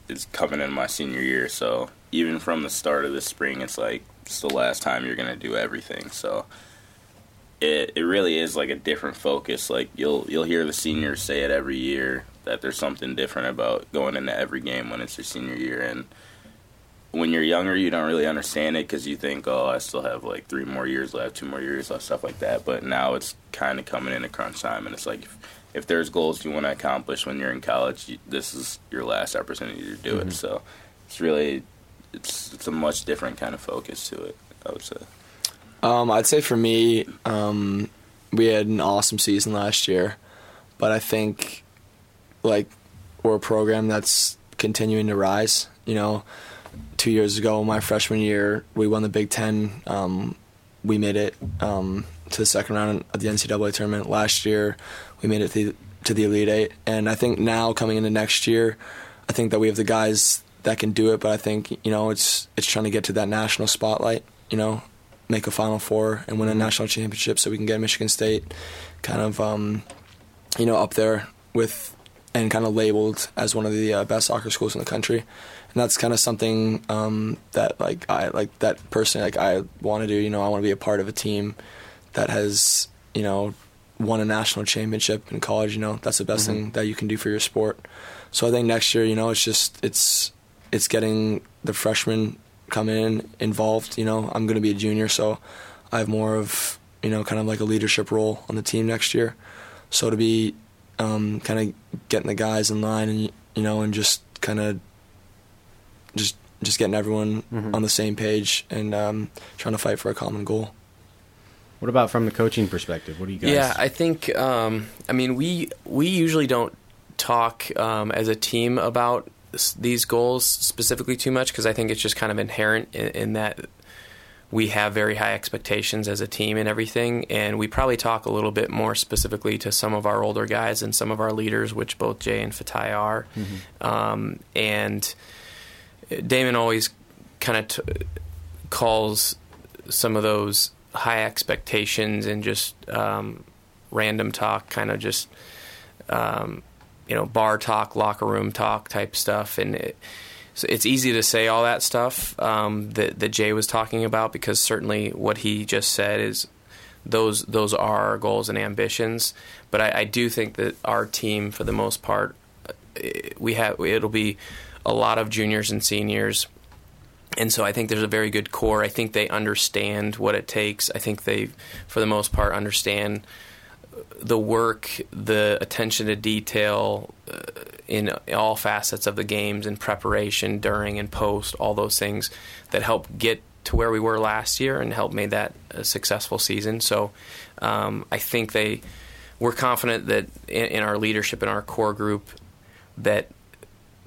it's 0.07 0.27
coming 0.33 0.61
in 0.61 0.71
my 0.71 0.87
senior 0.87 1.23
year. 1.23 1.49
So 1.49 1.89
even 2.13 2.39
from 2.39 2.63
the 2.63 2.71
start 2.71 3.05
of 3.05 3.13
the 3.13 3.21
spring, 3.21 3.63
it's 3.63 3.79
like 3.79 4.05
it's 4.23 4.41
the 4.41 4.49
last 4.49 4.83
time 4.83 5.05
you're 5.05 5.17
gonna 5.17 5.35
do 5.35 5.57
everything. 5.57 6.11
So 6.11 6.45
it 7.61 7.93
it 7.97 8.03
really 8.03 8.39
is 8.39 8.55
like 8.55 8.69
a 8.69 8.77
different 8.77 9.17
focus. 9.17 9.71
Like 9.71 9.91
you'll 9.97 10.27
you'll 10.29 10.45
hear 10.45 10.65
the 10.65 10.73
seniors 10.73 11.23
say 11.23 11.41
it 11.41 11.51
every 11.51 11.79
year 11.79 12.25
that 12.45 12.61
there's 12.61 12.77
something 12.77 13.15
different 13.15 13.49
about 13.49 13.91
going 13.93 14.17
into 14.17 14.37
every 14.37 14.61
game 14.61 14.91
when 14.91 15.01
it's 15.01 15.17
your 15.17 15.25
senior 15.25 15.57
year 15.57 15.81
and. 15.81 16.05
When 17.15 17.31
you're 17.31 17.43
younger, 17.43 17.77
you 17.77 17.91
don't 17.91 18.07
really 18.07 18.27
understand 18.27 18.75
it 18.79 18.89
because 18.89 19.07
you 19.07 19.17
think, 19.17 19.47
"Oh, 19.47 19.67
I 19.67 19.77
still 19.77 20.01
have 20.01 20.25
like 20.25 20.47
three 20.47 20.65
more 20.65 20.87
years 20.87 21.13
left, 21.13 21.37
two 21.37 21.45
more 21.45 21.61
years 21.61 21.91
left, 21.91 22.05
stuff 22.05 22.25
like 22.25 22.39
that." 22.39 22.65
But 22.65 22.85
now 22.85 23.17
it's 23.17 23.35
kind 23.53 23.79
of 23.79 23.85
coming 23.85 24.15
into 24.15 24.31
crunch 24.31 24.63
time, 24.63 24.87
and 24.87 24.95
it's 24.95 25.05
like, 25.05 25.25
if, 25.25 25.39
if 25.75 25.87
there's 25.87 26.09
goals 26.09 26.43
you 26.43 26.51
want 26.51 26.65
to 26.65 26.73
accomplish 26.73 27.27
when 27.27 27.39
you're 27.39 27.53
in 27.53 27.61
college, 27.61 28.09
you, 28.09 28.19
this 28.27 28.55
is 28.55 28.79
your 28.91 29.05
last 29.05 29.37
opportunity 29.37 29.83
to 29.83 29.97
do 29.97 30.17
it. 30.17 30.29
Mm-hmm. 30.29 30.31
So 30.31 30.63
it's 31.07 31.21
really 31.21 31.65
it's 32.13 32.53
it's 32.53 32.67
a 32.67 32.71
much 32.71 33.05
different 33.05 33.39
kind 33.39 33.55
of 33.55 33.61
focus 33.61 34.09
to 34.11 34.23
it. 34.23 34.37
I 34.67 34.73
would 34.73 34.83
say. 34.83 34.97
Um, 35.83 36.11
I'd 36.11 36.27
say 36.27 36.41
for 36.41 36.57
me, 36.57 37.07
um, 37.25 37.91
we 38.33 38.47
had 38.47 38.67
an 38.67 38.81
awesome 38.81 39.19
season 39.19 39.53
last 39.53 39.89
year, 39.89 40.17
but 40.79 40.93
I 40.93 40.99
think 40.99 41.65
like 42.43 42.69
we're 43.23 43.37
a 43.37 43.41
program 43.41 43.89
that's 43.89 44.37
continuing 44.59 45.09
to 45.09 45.17
rise. 45.17 45.69
You 45.85 45.95
know, 45.97 46.23
two 46.97 47.11
years 47.11 47.39
ago, 47.39 47.65
my 47.65 47.81
freshman 47.81 48.21
year, 48.21 48.65
we 48.75 48.87
won 48.87 49.03
the 49.03 49.09
Big 49.09 49.31
Ten. 49.31 49.83
Um, 49.87 50.37
we 50.85 50.99
made 50.99 51.17
it 51.17 51.35
um, 51.61 52.05
to 52.31 52.39
the 52.39 52.47
second 52.47 52.77
round 52.77 53.05
of 53.13 53.21
the 53.21 53.29
NCAA 53.29 53.73
tournament. 53.73 54.09
Last 54.09 54.47
year, 54.47 54.77
we 55.21 55.29
made 55.29 55.41
it 55.41 55.49
to 55.53 55.73
the, 55.73 55.77
to 56.05 56.15
the 56.15 56.25
Elite 56.25 56.49
Eight, 56.49 56.73
and 56.87 57.09
I 57.09 57.15
think 57.15 57.39
now 57.39 57.73
coming 57.73 57.97
into 57.97 58.11
next 58.11 58.47
year, 58.47 58.77
I 59.29 59.33
think 59.33 59.51
that 59.51 59.59
we 59.59 59.67
have 59.67 59.77
the 59.77 59.85
guys 59.85 60.43
that 60.63 60.79
can 60.79 60.93
do 60.93 61.13
it. 61.13 61.21
But 61.21 61.33
I 61.33 61.37
think 61.37 61.71
you 61.85 61.91
know 61.91 62.11
it's 62.11 62.49
it's 62.57 62.67
trying 62.67 62.85
to 62.85 62.91
get 62.91 63.05
to 63.05 63.13
that 63.15 63.29
national 63.29 63.69
spotlight. 63.69 64.25
You 64.51 64.59
know, 64.59 64.83
make 65.29 65.47
a 65.47 65.51
Final 65.51 65.79
Four 65.79 66.25
and 66.29 66.39
win 66.39 66.49
a 66.49 66.55
national 66.55 66.89
championship, 66.89 67.39
so 67.39 67.51
we 67.51 67.57
can 67.57 67.67
get 67.67 67.81
Michigan 67.81 68.09
State 68.09 68.53
kind 69.03 69.21
of 69.21 69.41
um, 69.41 69.83
you 70.59 70.67
know 70.67 70.77
up 70.77 70.95
there 70.95 71.29
with 71.55 71.97
and 72.35 72.51
kind 72.51 72.65
of 72.65 72.75
labeled 72.75 73.31
as 73.37 73.55
one 73.55 73.67
of 73.67 73.73
the 73.73 73.93
uh, 73.93 74.05
best 74.05 74.29
soccer 74.29 74.51
schools 74.51 74.75
in 74.75 74.79
the 74.79 74.85
country. 74.85 75.19
And 75.19 75.81
that's 75.81 75.97
kind 75.97 76.13
of 76.13 76.21
something 76.21 76.83
um, 76.89 77.39
that 77.53 77.81
like 77.81 78.09
I 78.11 78.29
like 78.29 78.57
that 78.61 78.79
personally 78.91 79.25
like 79.25 79.37
I 79.37 79.63
want 79.81 80.03
to 80.03 80.07
do. 80.07 80.15
You 80.15 80.31
know, 80.31 80.43
I 80.43 80.49
want 80.49 80.63
to 80.63 80.67
be 80.67 80.71
a 80.71 80.77
part 80.77 81.01
of 81.01 81.09
a 81.09 81.13
team 81.13 81.55
that 82.13 82.31
has 82.31 82.89
you 83.15 83.23
know 83.23 83.55
won 83.99 84.21
a 84.21 84.25
national 84.25 84.65
championship 84.65 85.33
in 85.33 85.41
college. 85.41 85.75
You 85.75 85.81
know, 85.81 85.99
that's 86.03 86.19
the 86.19 86.25
best 86.25 86.47
thing 86.47 86.71
that 86.73 86.87
you 86.87 86.95
can 86.95 87.09
do 87.09 87.17
for 87.17 87.31
your 87.31 87.41
sport. 87.41 87.79
So 88.31 88.47
I 88.47 88.51
think 88.51 88.67
next 88.67 88.95
year, 88.95 89.05
you 89.05 89.15
know, 89.15 89.31
it's 89.31 89.43
just 89.43 89.83
it's 89.85 90.33
it's 90.73 90.89
getting 90.89 91.43
the 91.63 91.73
freshmen 91.75 92.39
come 92.71 92.89
in 92.89 93.29
involved. 93.39 93.99
You 93.99 94.05
know, 94.05 94.31
I'm 94.35 94.47
going 94.47 94.57
to 94.57 94.61
be 94.61 94.71
a 94.71 94.75
junior, 94.75 95.07
so 95.09 95.39
I 95.93 95.99
have 95.99 96.09
more 96.09 96.35
of 96.37 96.79
you 97.03 97.11
know 97.11 97.23
kind 97.25 97.39
of 97.41 97.47
like 97.47 97.61
a 97.61 97.65
leadership 97.65 98.11
role 98.11 98.43
on 98.49 98.57
the 98.57 98.63
team 98.63 98.87
next 98.87 99.15
year. 99.15 99.35
So 99.91 100.09
to 100.11 100.17
be 100.17 100.55
um, 100.99 101.41
kind 101.41 101.61
of 101.61 102.09
getting 102.09 102.29
the 102.29 102.35
guys 102.35 102.71
in 102.71 102.81
line 102.81 103.09
and 103.09 103.21
you 103.55 103.63
know 103.63 103.83
and 103.83 103.93
just 103.93 104.23
kind 104.41 104.59
of 104.61 104.81
just 106.17 106.37
just 106.63 106.79
getting 106.79 106.95
everyone 106.95 107.43
Mhm. 107.53 107.75
on 107.75 107.83
the 107.83 107.89
same 107.89 108.15
page 108.15 108.65
and 108.71 108.95
um, 108.95 109.31
trying 109.59 109.73
to 109.75 109.79
fight 109.79 109.99
for 109.99 110.11
a 110.11 110.15
common 110.15 110.45
goal. 110.45 110.73
What 111.81 111.89
about 111.89 112.11
from 112.11 112.25
the 112.27 112.31
coaching 112.31 112.69
perspective? 112.69 113.19
What 113.19 113.27
do 113.27 113.33
you 113.33 113.39
guys? 113.41 113.51
Yeah, 113.51 113.75
I 113.77 113.89
think. 113.89 114.35
Um, 114.37 114.87
I 115.09 115.13
mean, 115.13 115.35
we 115.35 115.69
we 115.85 116.07
usually 116.07 116.47
don't 116.47 116.77
talk 117.19 117.65
um, 117.77 118.13
as 118.13 118.29
a 118.29 118.37
team 118.37 118.79
about 118.79 119.27
s- 119.27 119.33
these 119.79 120.05
goals 120.05 120.45
specifically 120.45 121.17
too 121.17 121.31
much 121.31 121.53
because 121.53 121.67
I 121.67 121.73
think 121.73 121.91
it's 121.91 122.01
just 122.01 122.17
kind 122.17 122.33
of 122.33 122.39
inherent 122.39 122.95
in, 122.95 123.09
in 123.09 123.33
that 123.35 123.67
we 124.51 124.69
have 124.69 124.93
very 124.93 125.15
high 125.15 125.33
expectations 125.33 126.07
as 126.09 126.21
a 126.21 126.27
team 126.27 126.59
and 126.59 126.69
everything, 126.69 127.25
and 127.31 127.59
we 127.59 127.67
probably 127.67 127.97
talk 127.97 128.27
a 128.27 128.31
little 128.31 128.51
bit 128.51 128.71
more 128.71 128.95
specifically 128.95 129.57
to 129.59 129.73
some 129.73 129.95
of 129.95 130.05
our 130.05 130.23
older 130.23 130.45
guys 130.45 130.83
and 130.83 130.95
some 130.95 131.11
of 131.11 131.21
our 131.21 131.33
leaders, 131.33 131.73
which 131.73 131.97
both 131.97 132.19
Jay 132.19 132.43
and 132.43 132.53
Fatai 132.53 132.95
are, 132.95 133.27
um, 133.81 134.41
and 134.55 135.15
Damon 136.27 136.55
always 136.55 136.91
kind 137.41 137.59
of 137.59 137.69
t- 137.69 138.07
calls 138.69 139.37
some 139.89 140.17
of 140.17 140.23
those 140.23 140.71
high 140.95 141.25
expectations 141.25 142.27
and 142.27 142.45
just 142.45 142.75
um, 142.91 143.45
random 143.91 144.33
talk, 144.33 144.69
kind 144.69 144.91
of 144.91 144.99
just 144.99 145.29
um, 146.11 146.63
you 147.09 147.15
know 147.15 147.27
bar 147.27 147.59
talk, 147.59 147.97
locker 147.97 148.27
room 148.27 148.53
talk 148.53 148.89
type 148.89 149.17
stuff, 149.17 149.59
and 149.59 149.75
it, 149.75 149.97
so 150.55 150.67
it's 150.69 150.87
easy 150.87 151.13
to 151.13 151.23
say 151.23 151.49
all 151.49 151.63
that 151.63 151.83
stuff 151.83 152.39
um, 152.41 152.91
that 152.93 153.19
that 153.19 153.31
Jay 153.31 153.53
was 153.53 153.67
talking 153.67 154.05
about 154.05 154.33
because 154.33 154.61
certainly 154.61 155.11
what 155.11 155.39
he 155.39 155.65
just 155.65 155.93
said 155.93 156.21
is 156.21 156.47
those 157.05 157.43
those 157.43 157.75
are 157.75 158.11
our 158.11 158.19
goals 158.19 158.49
and 158.49 158.59
ambitions. 158.59 159.35
But 159.71 159.81
I, 159.81 160.01
I 160.01 160.05
do 160.05 160.29
think 160.29 160.57
that 160.57 160.77
our 160.85 161.07
team, 161.07 161.51
for 161.51 161.65
the 161.65 161.73
most 161.73 162.03
part, 162.03 162.37
eh, 162.97 163.31
we 163.39 163.55
have 163.55 163.81
it'll 163.81 164.09
be 164.09 164.37
a 164.85 164.93
lot 164.93 165.19
of 165.19 165.31
juniors 165.31 165.71
and 165.71 165.83
seniors 165.83 166.47
and 167.39 167.53
so 167.53 167.65
I 167.65 167.73
think 167.73 167.89
there's 167.89 168.03
a 168.03 168.09
very 168.09 168.31
good 168.31 168.53
core. 168.53 168.83
I 168.83 168.89
think 168.89 169.13
they 169.13 169.29
understand 169.29 170.17
what 170.17 170.35
it 170.35 170.47
takes. 170.47 170.91
I 170.95 170.99
think 170.99 171.25
they, 171.25 171.49
for 171.87 172.01
the 172.01 172.07
most 172.07 172.33
part, 172.33 172.55
understand 172.55 173.27
the 174.21 174.39
work, 174.39 175.01
the 175.11 175.59
attention 175.61 176.07
to 176.07 176.17
detail 176.17 177.15
uh, 177.31 177.41
in 177.89 178.11
all 178.33 178.57
facets 178.57 179.07
of 179.07 179.17
the 179.17 179.25
games 179.25 179.67
and 179.67 179.79
preparation 179.79 180.59
during 180.59 180.99
and 180.99 181.11
post, 181.11 181.55
all 181.57 181.75
those 181.75 181.99
things 181.99 182.31
that 182.71 182.83
help 182.83 183.07
get 183.17 183.43
to 183.65 183.77
where 183.77 183.91
we 183.91 184.01
were 184.01 184.19
last 184.19 184.61
year 184.61 184.81
and 184.81 184.93
help 184.93 185.13
made 185.13 185.31
that 185.31 185.55
a 185.71 185.85
successful 185.85 186.39
season. 186.39 186.81
So 186.81 187.13
um, 187.61 188.05
I 188.11 188.19
think 188.19 188.53
they, 188.53 188.81
we're 189.39 189.53
confident 189.53 190.07
that 190.07 190.27
in, 190.49 190.67
in 190.67 190.83
our 190.83 190.99
leadership 190.99 191.43
in 191.43 191.49
our 191.49 191.63
core 191.63 191.93
group 191.93 192.29
that 192.99 193.29